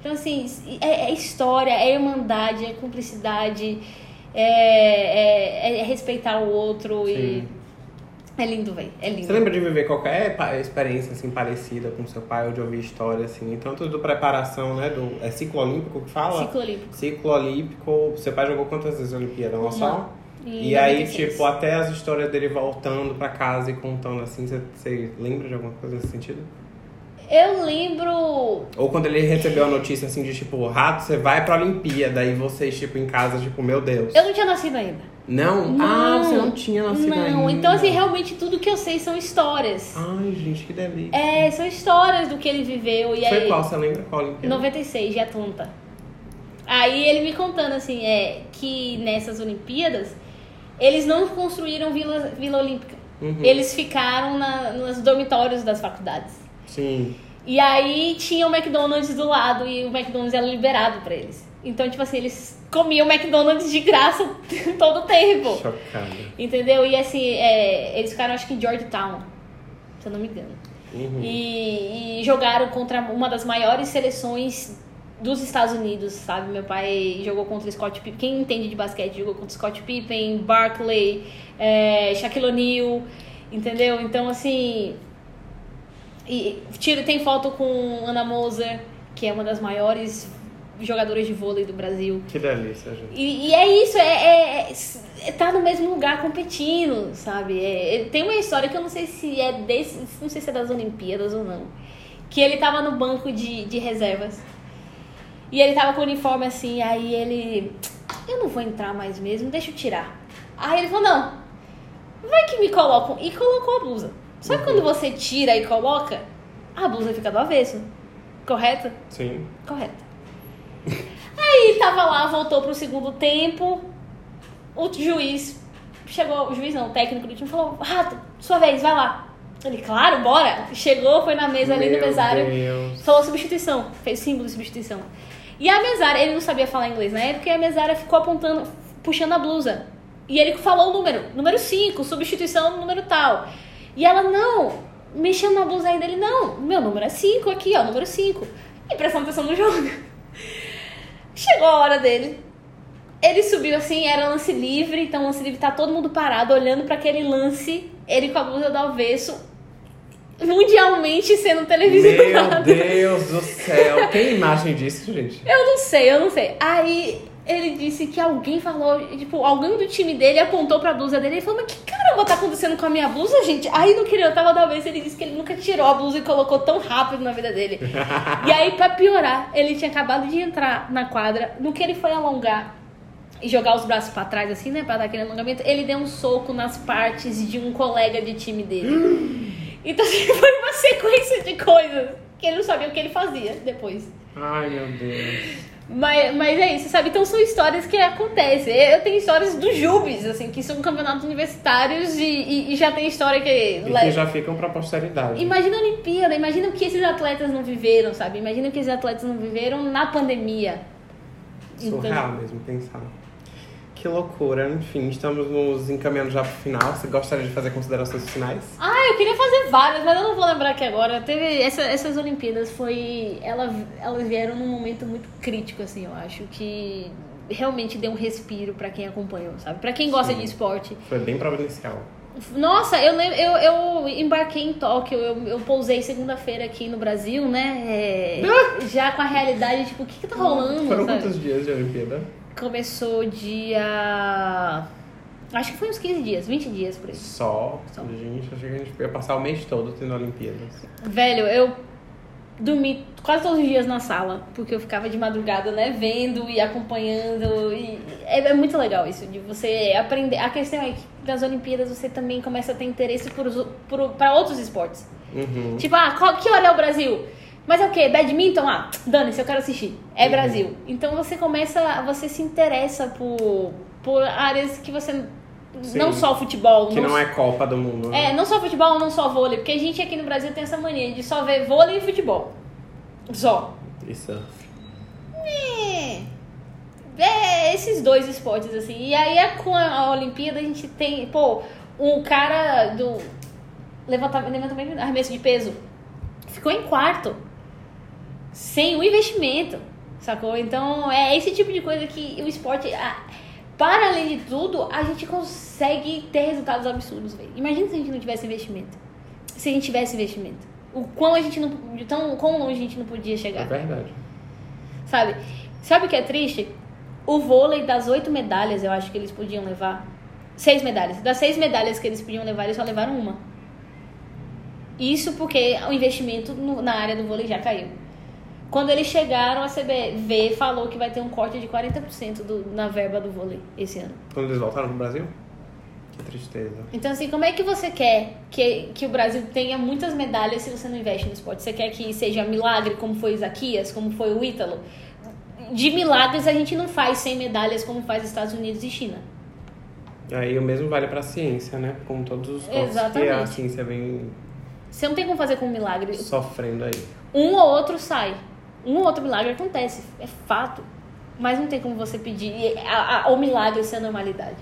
Então, 0.00 0.12
assim, 0.12 0.46
é, 0.80 1.06
é 1.06 1.12
história, 1.12 1.70
é 1.70 1.94
irmandade, 1.94 2.64
é 2.64 2.74
cumplicidade, 2.74 3.78
é, 4.34 5.70
é, 5.72 5.80
é 5.80 5.82
respeitar 5.82 6.40
o 6.40 6.52
outro 6.52 7.06
Sim. 7.06 7.12
e 7.12 7.55
é 8.38 8.46
lindo, 8.46 8.74
velho. 8.74 8.90
É 9.00 9.08
lindo. 9.08 9.26
Você 9.26 9.32
lembra 9.32 9.50
de 9.50 9.60
viver 9.60 9.84
qualquer 9.84 10.36
experiência 10.60 11.12
assim 11.12 11.30
parecida 11.30 11.90
com 11.90 12.06
seu 12.06 12.22
pai 12.22 12.46
ou 12.46 12.52
de 12.52 12.60
ouvir 12.60 12.80
história 12.80 13.24
assim, 13.24 13.58
tanto 13.62 13.88
do 13.88 13.98
preparação, 13.98 14.76
né, 14.76 14.90
do 14.90 15.24
é 15.24 15.30
ciclo 15.30 15.60
olímpico 15.60 16.00
que 16.02 16.10
fala? 16.10 16.44
Ciclo 16.44 16.60
olímpico. 16.60 16.94
Ciclo 16.94 17.30
olímpico. 17.30 18.12
Seu 18.16 18.32
pai 18.32 18.46
jogou 18.46 18.66
quantas 18.66 18.98
vezes 18.98 19.12
Olimpíada? 19.12 19.58
Uma 19.58 19.72
só? 19.72 20.12
E, 20.44 20.70
e 20.70 20.76
aí, 20.76 21.06
tipo, 21.08 21.44
até 21.44 21.74
as 21.74 21.90
histórias 21.90 22.30
dele 22.30 22.48
voltando 22.48 23.14
pra 23.16 23.28
casa 23.28 23.70
e 23.70 23.74
contando 23.74 24.22
assim, 24.22 24.46
você, 24.46 24.60
você 24.74 25.10
lembra 25.18 25.48
de 25.48 25.54
alguma 25.54 25.72
coisa 25.72 25.96
nesse 25.96 26.08
sentido? 26.08 26.40
Eu 27.30 27.64
lembro. 27.64 28.66
Ou 28.76 28.88
quando 28.88 29.06
ele 29.06 29.20
recebeu 29.20 29.64
a 29.64 29.68
notícia 29.68 30.06
assim 30.06 30.22
de 30.22 30.32
tipo, 30.34 30.66
rato, 30.68 31.02
você 31.02 31.16
vai 31.16 31.44
pra 31.44 31.56
Olimpíada, 31.56 32.24
e 32.24 32.34
vocês, 32.34 32.78
tipo, 32.78 32.96
em 32.98 33.06
casa, 33.06 33.38
tipo, 33.38 33.62
meu 33.62 33.80
Deus. 33.80 34.14
Eu 34.14 34.24
não 34.24 34.32
tinha 34.32 34.46
nascido 34.46 34.76
ainda. 34.76 35.16
Não? 35.26 35.72
não? 35.72 35.84
Ah, 35.84 36.22
você 36.22 36.36
não 36.36 36.50
tinha 36.52 36.84
nascido 36.84 37.08
não. 37.08 37.46
ainda. 37.46 37.52
Então, 37.52 37.72
assim, 37.72 37.90
realmente 37.90 38.34
tudo 38.36 38.60
que 38.60 38.70
eu 38.70 38.76
sei 38.76 38.98
são 38.98 39.16
histórias. 39.16 39.94
Ai, 39.96 40.32
gente, 40.32 40.64
que 40.64 40.72
delícia. 40.72 41.16
É, 41.16 41.50
são 41.50 41.66
histórias 41.66 42.28
do 42.28 42.38
que 42.38 42.48
ele 42.48 42.62
viveu. 42.62 43.14
E 43.14 43.26
Foi 43.28 43.38
aí... 43.38 43.48
qual? 43.48 43.64
Você 43.64 43.76
lembra 43.76 44.04
qual 44.08 44.22
Olimpíada? 44.22 44.54
96, 44.54 45.12
de 45.12 45.18
Atlanta. 45.18 45.70
Aí 46.64 47.08
ele 47.08 47.24
me 47.24 47.32
contando, 47.32 47.72
assim, 47.72 48.04
é 48.04 48.42
que 48.52 48.98
nessas 48.98 49.40
Olimpíadas, 49.40 50.14
eles 50.78 51.06
não 51.06 51.28
construíram 51.28 51.92
Vila, 51.92 52.32
Vila 52.38 52.58
Olímpica. 52.58 52.94
Uhum. 53.20 53.38
Eles 53.42 53.74
ficaram 53.74 54.38
na, 54.38 54.72
nos 54.72 55.00
dormitórios 55.00 55.62
das 55.62 55.80
faculdades. 55.80 56.45
Sim. 56.66 57.14
E 57.46 57.60
aí 57.60 58.16
tinha 58.18 58.46
o 58.46 58.54
McDonald's 58.54 59.14
do 59.14 59.28
lado 59.28 59.66
e 59.66 59.84
o 59.84 59.88
McDonald's 59.88 60.34
era 60.34 60.44
liberado 60.44 61.00
para 61.02 61.14
eles. 61.14 61.46
Então, 61.64 61.88
tipo 61.88 62.02
assim, 62.02 62.18
eles 62.18 62.60
comiam 62.70 63.10
McDonald's 63.10 63.70
de 63.70 63.80
graça 63.80 64.28
todo 64.78 65.00
o 65.00 65.02
tempo. 65.02 65.56
Chocado. 65.56 66.16
Entendeu? 66.38 66.84
E 66.84 66.96
assim, 66.96 67.24
é, 67.34 67.98
eles 67.98 68.10
ficaram 68.10 68.34
acho 68.34 68.46
que 68.46 68.54
em 68.54 68.60
Georgetown, 68.60 69.20
se 70.00 70.06
eu 70.06 70.12
não 70.12 70.20
me 70.20 70.28
engano. 70.28 70.50
Uhum. 70.92 71.20
E, 71.22 72.20
e, 72.20 72.24
jogaram 72.24 72.68
contra 72.68 73.00
uma 73.00 73.28
das 73.28 73.44
maiores 73.44 73.88
seleções 73.88 74.80
dos 75.20 75.42
Estados 75.42 75.74
Unidos, 75.74 76.12
sabe? 76.12 76.50
Meu 76.50 76.62
pai 76.62 77.20
jogou 77.24 77.44
contra 77.44 77.70
Scott 77.70 78.00
Pippen. 78.00 78.18
Quem 78.18 78.40
entende 78.40 78.68
de 78.68 78.76
basquete 78.76 79.18
jogou 79.18 79.34
contra 79.34 79.50
Scott 79.50 79.82
Pippen, 79.82 80.38
Barkley, 80.38 81.24
é, 81.58 82.14
Shaquille 82.14 82.46
O'Neal, 82.46 83.02
entendeu? 83.50 84.00
Então, 84.00 84.28
assim. 84.28 84.96
E, 86.28 86.62
tiro, 86.78 87.04
tem 87.04 87.20
foto 87.22 87.50
com 87.52 88.04
Ana 88.06 88.24
Moser, 88.24 88.80
que 89.14 89.26
é 89.26 89.32
uma 89.32 89.44
das 89.44 89.60
maiores 89.60 90.28
jogadores 90.80 91.26
de 91.26 91.32
vôlei 91.32 91.64
do 91.64 91.72
Brasil. 91.72 92.22
Que 92.28 92.38
delícia, 92.38 92.94
gente. 92.94 93.14
E, 93.14 93.48
e 93.48 93.54
é 93.54 93.82
isso, 93.82 93.96
é, 93.96 94.02
é, 94.70 94.72
é, 95.26 95.32
tá 95.32 95.52
no 95.52 95.60
mesmo 95.60 95.88
lugar 95.88 96.20
competindo, 96.20 97.14
sabe? 97.14 97.64
É, 97.64 98.08
tem 98.10 98.22
uma 98.22 98.34
história 98.34 98.68
que 98.68 98.76
eu 98.76 98.82
não 98.82 98.88
sei 98.88 99.06
se 99.06 99.40
é 99.40 99.52
desse, 99.52 100.06
não 100.20 100.28
sei 100.28 100.40
se 100.40 100.50
é 100.50 100.52
das 100.52 100.70
Olimpíadas 100.70 101.32
ou 101.32 101.44
não. 101.44 101.66
Que 102.28 102.40
ele 102.40 102.56
tava 102.56 102.82
no 102.82 102.98
banco 102.98 103.32
de, 103.32 103.64
de 103.64 103.78
reservas. 103.78 104.40
E 105.50 105.60
ele 105.60 105.74
tava 105.74 105.92
com 105.92 106.00
o 106.00 106.04
uniforme 106.04 106.46
assim, 106.46 106.82
aí 106.82 107.14
ele. 107.14 107.72
Eu 108.28 108.40
não 108.40 108.48
vou 108.48 108.62
entrar 108.62 108.92
mais 108.92 109.18
mesmo, 109.18 109.48
deixa 109.48 109.70
eu 109.70 109.74
tirar. 109.74 110.20
Aí 110.58 110.80
ele 110.80 110.88
falou, 110.88 111.04
não, 111.04 111.32
vai 112.28 112.44
que 112.46 112.58
me 112.58 112.68
colocam. 112.68 113.16
E 113.20 113.30
colocou 113.30 113.76
a 113.76 113.80
blusa. 113.80 114.25
Só 114.46 114.56
que 114.56 114.60
uhum. 114.60 114.64
quando 114.64 114.82
você 114.82 115.10
tira 115.10 115.56
e 115.56 115.66
coloca, 115.66 116.20
a 116.76 116.86
blusa 116.86 117.12
fica 117.12 117.32
do 117.32 117.38
avesso. 117.38 117.82
Correto? 118.46 118.92
Sim. 119.08 119.44
Correto. 119.66 120.04
Aí 121.36 121.76
tava 121.80 122.04
lá, 122.04 122.28
voltou 122.28 122.62
pro 122.62 122.72
segundo 122.72 123.10
tempo. 123.10 123.84
O 124.76 124.92
juiz 124.92 125.60
chegou, 126.06 126.48
o 126.48 126.54
juiz 126.54 126.72
não, 126.72 126.86
o 126.86 126.90
técnico 126.90 127.26
do 127.26 127.34
time 127.34 127.48
falou: 127.48 127.76
Rato, 127.80 128.16
sua 128.38 128.60
vez, 128.60 128.82
vai 128.82 128.94
lá. 128.94 129.34
Ele, 129.64 129.78
claro, 129.78 130.22
bora. 130.22 130.68
Chegou, 130.72 131.24
foi 131.24 131.34
na 131.34 131.48
mesa 131.48 131.74
ali 131.74 131.90
do 131.90 132.00
mesário, 132.00 132.46
Deus. 132.46 133.02
falou 133.02 133.24
substituição, 133.24 133.90
fez 134.04 134.20
símbolo 134.20 134.44
de 134.44 134.52
substituição. 134.52 135.00
E 135.58 135.68
a 135.68 135.82
mesária, 135.82 136.20
ele 136.20 136.34
não 136.34 136.40
sabia 136.40 136.68
falar 136.68 136.88
inglês 136.88 137.12
na 137.12 137.20
época, 137.20 137.48
e 137.48 137.52
a 137.52 137.58
mesária 137.58 137.96
ficou 137.96 138.20
apontando, 138.20 138.70
puxando 139.02 139.32
a 139.32 139.38
blusa. 139.40 139.86
E 140.28 140.38
ele 140.38 140.56
falou 140.58 140.90
o 140.90 140.92
número, 140.92 141.34
número 141.34 141.58
5, 141.58 142.04
substituição 142.04 142.76
número 142.76 143.02
tal. 143.02 143.48
E 143.96 144.04
ela, 144.04 144.22
não, 144.22 144.80
mexendo 145.14 145.54
na 145.54 145.64
blusa 145.64 145.88
ainda, 145.88 146.04
ele, 146.04 146.16
não, 146.16 146.56
meu 146.58 146.80
número 146.80 147.06
é 147.06 147.08
5 147.08 147.48
aqui, 147.50 147.72
ó, 147.76 147.82
número 147.82 148.06
5. 148.06 148.46
E 148.90 148.94
prestando 148.94 149.24
atenção 149.24 149.44
no 149.44 149.54
jogo. 149.56 149.88
Chegou 151.34 151.66
a 151.66 151.80
hora 151.80 151.98
dele. 151.98 152.38
Ele 153.22 153.42
subiu 153.42 153.76
assim, 153.76 154.06
era 154.06 154.28
lance 154.28 154.52
livre, 154.52 155.02
então 155.02 155.24
lance 155.24 155.42
livre 155.42 155.58
tá 155.58 155.70
todo 155.70 155.92
mundo 155.92 156.10
parado, 156.10 156.52
olhando 156.52 156.84
para 156.84 156.96
aquele 156.96 157.22
lance, 157.26 157.90
ele 158.06 158.28
com 158.28 158.38
a 158.38 158.44
blusa 158.44 158.70
do 158.70 158.76
avesso, 158.76 159.40
mundialmente 160.38 161.34
sendo 161.38 161.64
televisionado. 161.64 162.66
Meu 162.66 162.76
Deus 162.76 163.28
do 163.28 163.40
céu, 163.40 164.08
tem 164.08 164.34
imagem 164.34 164.74
disso, 164.74 165.12
gente? 165.12 165.40
Eu 165.46 165.66
não 165.66 165.78
sei, 165.78 166.12
eu 166.12 166.20
não 166.20 166.30
sei. 166.30 166.56
Aí 166.60 167.22
ele 167.46 167.76
disse 167.76 168.08
que 168.08 168.20
alguém 168.20 168.60
falou, 168.60 169.06
tipo, 169.16 169.44
alguém 169.44 169.78
do 169.78 169.86
time 169.86 170.14
dele 170.14 170.40
apontou 170.40 170.80
pra 170.80 170.92
blusa 170.92 171.20
dele 171.20 171.36
e 171.36 171.40
falou, 171.40 171.62
mas 171.62 171.72
que 171.72 171.78
caramba 171.84 172.24
tá 172.24 172.34
acontecendo 172.34 172.76
com 172.76 172.86
a 172.86 172.90
minha 172.90 173.08
blusa, 173.08 173.44
gente? 173.44 173.68
Aí 173.72 173.94
no 173.94 174.04
que 174.04 174.16
eu 174.16 174.34
tava 174.34 174.52
da 174.52 174.66
vez, 174.66 174.84
ele 174.84 175.00
disse 175.00 175.16
que 175.16 175.22
ele 175.22 175.36
nunca 175.36 175.54
tirou 175.54 175.86
a 175.86 175.94
blusa 175.94 176.18
e 176.18 176.22
colocou 176.22 176.58
tão 176.58 176.80
rápido 176.80 177.22
na 177.22 177.30
vida 177.30 177.52
dele. 177.52 177.78
e 178.46 178.52
aí, 178.52 178.72
pra 178.72 178.90
piorar, 178.90 179.50
ele 179.54 179.76
tinha 179.76 179.90
acabado 179.90 180.26
de 180.26 180.40
entrar 180.40 180.90
na 180.90 181.04
quadra, 181.04 181.56
no 181.60 181.72
que 181.72 181.84
ele 181.84 181.94
foi 181.94 182.10
alongar 182.10 182.74
e 183.40 183.48
jogar 183.48 183.76
os 183.76 183.84
braços 183.84 184.12
para 184.12 184.24
trás, 184.24 184.50
assim, 184.50 184.72
né, 184.72 184.82
pra 184.82 184.96
dar 184.96 185.04
aquele 185.04 185.22
alongamento, 185.22 185.62
ele 185.64 185.84
deu 185.84 185.98
um 185.98 186.06
soco 186.06 186.52
nas 186.52 186.76
partes 186.78 187.48
de 187.48 187.58
um 187.60 187.72
colega 187.72 188.20
de 188.22 188.34
time 188.34 188.64
dele. 188.64 189.78
então, 189.84 190.04
assim, 190.04 190.26
foi 190.34 190.52
uma 190.58 190.72
sequência 190.72 191.44
de 191.44 191.54
coisas 191.54 192.10
que 192.40 192.46
ele 192.46 192.56
não 192.56 192.64
sabia 192.64 192.88
o 192.88 192.90
que 192.90 192.98
ele 192.98 193.10
fazia 193.10 193.52
depois. 193.64 194.10
Ai, 194.34 194.68
meu 194.68 194.86
Deus. 194.98 195.75
Mas, 195.88 196.34
mas 196.34 196.58
é 196.58 196.74
isso, 196.74 196.88
sabe? 196.88 197.10
Então 197.10 197.24
são 197.24 197.38
histórias 197.40 197.86
que 197.86 197.96
acontecem. 197.96 198.74
Eu 198.74 199.00
tenho 199.02 199.18
histórias 199.18 199.54
do 199.54 199.72
Jubes, 199.72 200.24
assim, 200.26 200.50
que 200.50 200.60
são 200.62 200.82
campeonatos 200.82 201.22
universitários 201.22 202.16
e, 202.16 202.24
e, 202.24 202.72
e 202.72 202.76
já 202.76 202.90
tem 202.90 203.06
história 203.06 203.40
que. 203.40 203.48
E 203.48 203.84
que 203.84 204.10
já 204.10 204.26
ficam 204.26 204.56
pra 204.56 204.68
posteridade. 204.68 205.40
Imagina 205.40 205.76
a 205.76 205.80
Olimpíada, 205.80 206.34
imagina 206.34 206.68
o 206.68 206.72
que 206.72 206.84
esses 206.84 207.02
atletas 207.02 207.50
não 207.50 207.62
viveram, 207.62 208.12
sabe? 208.12 208.38
Imagina 208.38 208.68
o 208.68 208.72
que 208.72 208.80
esses 208.80 208.92
atletas 208.92 209.22
não 209.22 209.36
viveram 209.36 209.84
na 209.84 210.06
pandemia. 210.06 210.80
Surreal 211.78 212.30
então... 212.30 212.32
mesmo 212.32 212.60
pensar. 212.60 213.02
Que 214.06 214.12
loucura. 214.12 214.68
Enfim, 214.68 215.08
estamos 215.08 215.50
nos 215.50 215.90
encaminhando 215.90 216.30
já 216.30 216.44
pro 216.44 216.52
final. 216.52 216.92
Você 216.92 217.08
gostaria 217.08 217.44
de 217.44 217.52
fazer 217.52 217.70
considerações 217.70 218.30
finais? 218.30 218.62
Ah, 218.78 219.08
eu 219.10 219.16
queria 219.16 219.34
fazer 219.34 219.68
várias, 219.68 220.04
mas 220.04 220.16
eu 220.16 220.22
não 220.22 220.36
vou 220.36 220.46
lembrar 220.46 220.70
aqui 220.70 220.84
agora. 220.84 221.20
Teve 221.22 221.60
essa, 221.60 221.82
essas 221.82 222.16
Olimpíadas 222.16 222.70
foi. 222.70 223.38
Ela, 223.42 223.74
elas 224.00 224.28
vieram 224.28 224.54
num 224.54 224.68
momento 224.68 225.04
muito 225.04 225.28
crítico, 225.40 225.82
assim, 225.82 226.04
eu 226.04 226.14
acho. 226.14 226.44
Que 226.44 227.10
realmente 227.50 227.98
deu 227.98 228.12
um 228.12 228.14
respiro 228.14 228.74
para 228.74 228.90
quem 228.90 229.08
acompanhou, 229.08 229.54
sabe? 229.58 229.80
Para 229.80 229.92
quem 229.92 230.08
gosta 230.08 230.32
Sim. 230.32 230.38
de 230.38 230.44
esporte. 230.44 230.96
Foi 231.08 231.18
bem 231.18 231.36
providencial. 231.36 232.00
Nossa, 232.54 233.02
eu, 233.02 233.14
eu, 233.20 233.56
eu 233.56 234.08
embarquei 234.08 234.62
em 234.62 234.74
Tóquio, 234.74 235.18
eu, 235.18 235.48
eu 235.48 235.60
pousei 235.60 236.00
segunda-feira 236.02 236.64
aqui 236.64 236.86
no 236.86 236.98
Brasil, 236.98 237.48
né? 237.48 237.82
É, 237.88 238.42
ah! 238.44 238.86
Já 238.86 239.10
com 239.12 239.22
a 239.22 239.26
realidade, 239.26 239.86
tipo, 239.86 240.04
o 240.04 240.06
que 240.06 240.20
que 240.20 240.26
tá 240.28 240.36
rolando? 240.36 240.86
Foram 240.86 241.06
sabe? 241.06 241.22
quantos 241.22 241.40
dias 241.40 241.64
de 241.64 241.72
Olimpíada? 241.72 242.20
Começou 242.58 243.24
dia. 243.26 244.86
Acho 245.52 245.72
que 245.72 245.78
foi 245.78 245.90
uns 245.90 245.98
15 245.98 246.22
dias, 246.22 246.46
20 246.46 246.68
dias 246.70 246.96
por 246.96 247.10
aí. 247.10 247.16
Só? 247.16 247.80
Só. 247.92 248.02
Gente, 248.02 248.48
achei 248.52 248.68
que 248.68 248.74
a 248.74 248.78
gente 248.78 249.00
ia 249.00 249.08
passar 249.08 249.36
o 249.36 249.40
mês 249.40 249.64
todo 249.64 249.92
tendo 249.92 250.14
Olimpíadas. 250.14 250.86
Velho, 251.04 251.46
eu 251.46 251.76
dormi 252.58 253.04
quase 253.22 253.42
todos 253.42 253.58
os 253.58 253.64
dias 253.64 253.86
na 253.86 254.00
sala, 254.00 254.46
porque 254.54 254.74
eu 254.74 254.80
ficava 254.80 255.08
de 255.08 255.18
madrugada, 255.18 255.70
né, 255.70 255.90
vendo 255.90 256.48
e 256.48 256.60
acompanhando. 256.60 257.72
E 257.72 257.98
é, 258.24 258.40
é 258.40 258.54
muito 258.54 258.76
legal 258.78 259.06
isso, 259.06 259.26
de 259.26 259.38
você 259.38 259.94
aprender. 259.98 260.38
A 260.38 260.50
questão 260.50 260.80
é 260.80 260.92
que 260.92 261.04
nas 261.26 261.42
Olimpíadas 261.42 261.88
você 261.88 262.08
também 262.08 262.40
começa 262.40 262.72
a 262.72 262.74
ter 262.74 262.84
interesse 262.84 263.30
para 263.30 264.34
outros 264.34 264.58
esportes. 264.58 265.06
Uhum. 265.34 265.76
Tipo, 265.76 265.94
ah, 265.94 266.14
qual, 266.18 266.36
que 266.38 266.48
hora 266.48 266.66
é 266.66 266.70
o 266.70 266.76
Brasil? 266.76 267.26
Mas 267.66 267.80
é 267.80 267.86
o 267.86 267.90
quê? 267.90 268.08
Badminton? 268.08 268.68
Ah, 268.68 268.90
dane-se, 269.06 269.40
eu 269.40 269.44
quero 269.44 269.58
assistir. 269.58 269.98
É 270.14 270.26
uhum. 270.26 270.30
Brasil. 270.30 270.76
Então 270.86 271.16
você 271.16 271.36
começa, 271.36 272.02
você 272.02 272.28
se 272.28 272.42
interessa 272.42 273.08
por, 273.08 273.72
por 274.02 274.22
áreas 274.22 274.78
que 274.78 274.92
você 274.92 275.24
Sim. 275.82 275.98
Não 275.98 276.10
só 276.10 276.34
futebol. 276.38 276.88
Que 276.88 277.00
não, 277.00 277.10
não, 277.10 277.18
é 277.18 277.26
Copa 277.26 277.66
do 277.66 277.76
Mundo. 277.76 278.08
Né? 278.08 278.30
É, 278.30 278.32
não 278.32 278.46
só 278.46 278.60
futebol, 278.60 278.98
não 278.98 279.10
só 279.10 279.28
vôlei. 279.28 279.58
Porque 279.58 279.72
a 279.72 279.78
gente 279.78 280.00
aqui 280.00 280.16
no 280.16 280.24
Brasil 280.24 280.50
tem 280.52 280.64
essa 280.64 280.78
mania 280.78 281.12
de 281.12 281.22
só 281.22 281.44
ver 281.44 281.66
vôlei 281.66 281.98
e 281.98 282.00
futebol. 282.00 282.52
Só. 283.30 283.74
Isso. 284.08 284.40
É. 285.44 286.22
É, 287.18 287.74
esses 287.74 288.02
dois 288.02 288.28
esportes, 288.28 288.74
assim. 288.74 289.08
E 289.08 289.14
aí 289.14 289.36
é 289.36 289.48
com 289.48 289.74
a 289.74 290.12
Olimpíada 290.12 290.58
a 290.60 290.62
gente 290.62 290.88
tem, 290.88 291.26
pô, 291.26 291.62
um 291.98 292.22
cara 292.22 292.94
do 292.94 293.18
levantamento, 294.06 294.52
levantamento 294.52 294.98
arremesso 294.98 295.32
de 295.32 295.38
peso 295.38 295.74
ficou 296.48 296.70
em 296.70 296.82
quarto 296.82 297.34
sem 298.56 298.96
o 298.96 299.02
investimento, 299.02 299.78
sacou? 300.18 300.56
Então 300.56 301.12
é 301.12 301.36
esse 301.36 301.50
tipo 301.50 301.70
de 301.70 301.82
coisa 301.82 302.06
que 302.06 302.42
o 302.42 302.48
esporte, 302.48 302.88
para 303.76 304.08
além 304.08 304.38
de 304.38 304.44
tudo, 304.44 304.88
a 304.90 305.02
gente 305.02 305.26
consegue 305.26 306.22
ter 306.32 306.46
resultados 306.46 306.86
absurdos, 306.86 307.34
velho. 307.34 307.50
Imagina 307.54 307.86
se 307.86 307.94
a 307.94 307.98
gente 307.98 308.10
não 308.10 308.18
tivesse 308.18 308.46
investimento. 308.46 308.96
Se 309.48 309.68
a 309.68 309.72
gente 309.72 309.84
tivesse 309.84 310.16
investimento. 310.16 310.66
O 310.94 311.04
quão 311.04 311.34
a 311.34 311.42
gente 311.42 311.60
não. 311.60 311.70
Tão, 312.08 312.34
quão 312.36 312.58
longe 312.58 312.78
a 312.78 312.82
gente 312.82 312.98
não 312.98 313.04
podia 313.04 313.36
chegar. 313.36 313.60
É 313.60 313.66
verdade. 313.66 314.10
Sabe? 315.04 315.36
Sabe 315.82 316.06
o 316.06 316.08
que 316.08 316.16
é 316.16 316.22
triste? 316.22 316.66
O 317.26 317.38
vôlei 317.40 317.84
das 317.84 318.08
oito 318.08 318.30
medalhas, 318.30 318.82
eu 318.82 318.90
acho 318.90 319.12
que 319.12 319.18
eles 319.18 319.30
podiam 319.30 319.66
levar. 319.66 320.06
Seis 320.56 320.82
medalhas. 320.82 321.20
Das 321.20 321.36
seis 321.36 321.58
medalhas 321.58 321.98
que 321.98 322.06
eles 322.06 322.22
podiam 322.22 322.42
levar, 322.42 322.64
eles 322.64 322.76
só 322.76 322.84
levaram 322.84 323.18
uma. 323.18 323.36
Isso 324.98 325.34
porque 325.34 325.76
o 325.86 325.92
investimento 325.92 326.54
no, 326.54 326.80
na 326.80 326.94
área 326.94 327.14
do 327.14 327.24
vôlei 327.24 327.46
já 327.46 327.58
caiu. 327.58 328.05
Quando 328.70 328.90
eles 328.90 329.06
chegaram, 329.06 329.62
a 329.62 329.68
CBV 329.68 330.56
falou 330.56 330.88
que 330.88 330.98
vai 330.98 331.10
ter 331.10 331.20
um 331.20 331.28
corte 331.28 331.60
de 331.60 331.68
40% 331.68 332.42
do, 332.42 332.74
na 332.74 332.88
verba 332.88 333.20
do 333.20 333.30
vôlei 333.30 333.60
esse 333.78 333.98
ano. 333.98 334.14
Quando 334.34 334.46
eles 334.46 334.58
voltaram 334.58 334.88
pro 334.88 334.96
Brasil? 334.98 335.26
Que 336.12 336.24
tristeza. 336.24 336.82
Então, 336.92 337.12
assim, 337.12 337.28
como 337.28 337.44
é 337.44 337.52
que 337.52 337.62
você 337.62 337.90
quer 337.90 338.38
que, 338.50 338.90
que 338.94 339.06
o 339.06 339.08
Brasil 339.08 339.42
tenha 339.52 339.78
muitas 339.78 340.14
medalhas 340.14 340.62
se 340.62 340.70
você 340.70 340.88
não 340.88 340.96
investe 340.96 341.26
no 341.26 341.32
esporte? 341.32 341.62
Você 341.62 341.72
quer 341.72 341.90
que 341.90 342.12
seja 342.12 342.44
milagre, 342.44 342.94
como 342.96 343.14
foi 343.14 343.32
o 343.32 343.34
Isaquias, 343.34 343.92
como 343.92 344.10
foi 344.10 344.34
o 344.34 344.42
Ítalo? 344.42 344.80
De 345.72 345.90
milagres 345.90 346.46
a 346.46 346.52
gente 346.52 346.74
não 346.74 346.88
faz 346.88 347.18
sem 347.18 347.36
medalhas 347.36 347.84
como 347.84 348.02
faz 348.02 348.24
Estados 348.24 348.54
Unidos 348.54 348.82
e 348.82 348.90
China. 348.90 349.18
Aí 350.32 350.58
o 350.58 350.62
mesmo 350.62 350.88
vale 350.88 351.06
para 351.06 351.20
a 351.20 351.22
ciência, 351.22 351.78
né? 351.78 351.96
Com 352.06 352.24
todos 352.24 352.48
os 352.48 352.68
Exatamente. 352.68 353.26
que 353.26 353.28
a 353.28 353.46
ciência 353.46 353.84
vem 353.84 354.30
você 354.90 355.08
não 355.08 355.14
tem 355.14 355.26
como 355.26 355.36
fazer 355.36 355.56
com 355.56 355.68
milagre. 355.68 356.14
Sofrendo 356.14 356.84
aí. 356.84 357.04
Um 357.34 357.54
ou 357.54 357.68
outro 357.68 357.98
sai. 357.98 358.34
Um 358.86 358.96
ou 358.96 359.04
outro 359.04 359.22
milagre 359.22 359.52
acontece. 359.52 360.02
É 360.20 360.26
fato. 360.46 360.82
Mas 361.38 361.58
não 361.58 361.66
tem 361.66 361.80
como 361.80 361.96
você 361.96 362.18
pedir 362.18 362.78
a, 362.78 363.24
a, 363.24 363.28
o 363.28 363.36
milagre 363.36 363.82
ser 363.84 363.96
a 363.96 364.00
normalidade. 364.00 364.56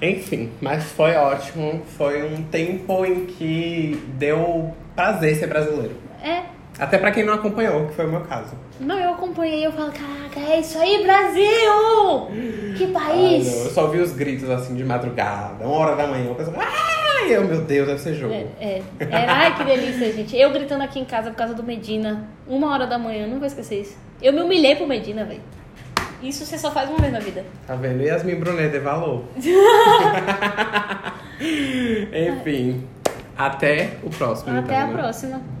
Enfim, 0.00 0.52
mas 0.60 0.84
foi 0.92 1.14
ótimo. 1.16 1.82
Foi 1.98 2.22
um 2.22 2.42
tempo 2.44 3.04
em 3.04 3.26
que 3.26 4.02
deu 4.14 4.74
prazer 4.94 5.36
ser 5.36 5.48
brasileiro. 5.48 5.96
É. 6.22 6.44
Até 6.78 6.98
pra 6.98 7.10
quem 7.10 7.24
não 7.24 7.34
acompanhou, 7.34 7.88
que 7.88 7.94
foi 7.94 8.06
o 8.06 8.10
meu 8.10 8.20
caso. 8.22 8.54
Não, 8.78 8.98
eu 8.98 9.10
acompanhei, 9.10 9.66
eu 9.66 9.72
falo, 9.72 9.90
caraca, 9.90 10.38
é 10.38 10.60
isso 10.60 10.78
aí, 10.78 11.02
Brasil! 11.02 12.74
Que 12.76 12.86
país! 12.88 13.48
Ai, 13.48 13.66
eu 13.66 13.70
só 13.70 13.86
vi 13.86 14.00
os 14.00 14.12
gritos 14.12 14.50
assim 14.50 14.74
de 14.74 14.84
madrugada, 14.84 15.64
uma 15.64 15.76
hora 15.76 15.96
da 15.96 16.06
manhã, 16.06 16.26
eu 16.26 16.34
pensava, 16.34 16.58
ai, 16.60 17.34
eu, 17.34 17.44
meu 17.44 17.62
Deus, 17.62 17.86
deve 17.86 18.00
ser 18.00 18.14
jogo. 18.14 18.34
É, 18.34 18.46
é, 18.60 18.82
é, 19.00 19.26
ai, 19.26 19.56
que 19.56 19.64
delícia, 19.64 20.12
gente. 20.12 20.36
Eu 20.36 20.52
gritando 20.52 20.82
aqui 20.84 20.98
em 20.98 21.04
casa 21.04 21.30
por 21.30 21.36
causa 21.36 21.54
do 21.54 21.62
Medina, 21.62 22.28
uma 22.46 22.70
hora 22.70 22.86
da 22.86 22.98
manhã, 22.98 23.26
não 23.26 23.38
vou 23.38 23.46
esquecer 23.46 23.80
isso. 23.80 23.96
Eu 24.20 24.32
me 24.32 24.42
humilhei 24.42 24.76
pro 24.76 24.86
Medina, 24.86 25.24
velho. 25.24 25.40
Isso 26.22 26.44
você 26.44 26.58
só 26.58 26.70
faz 26.70 26.88
uma 26.88 26.98
vez 26.98 27.12
na 27.12 27.18
vida. 27.18 27.44
Tá 27.66 27.74
vendo? 27.76 28.02
Yasmin 28.02 28.36
Brunet 28.36 28.70
de 28.70 28.78
valor. 28.78 29.24
Enfim, 31.40 32.86
até 33.36 33.98
o 34.02 34.10
próximo. 34.10 34.50
Até 34.58 34.74
então, 34.74 34.76
a 34.76 34.86
né? 34.86 34.92
próxima. 34.92 35.55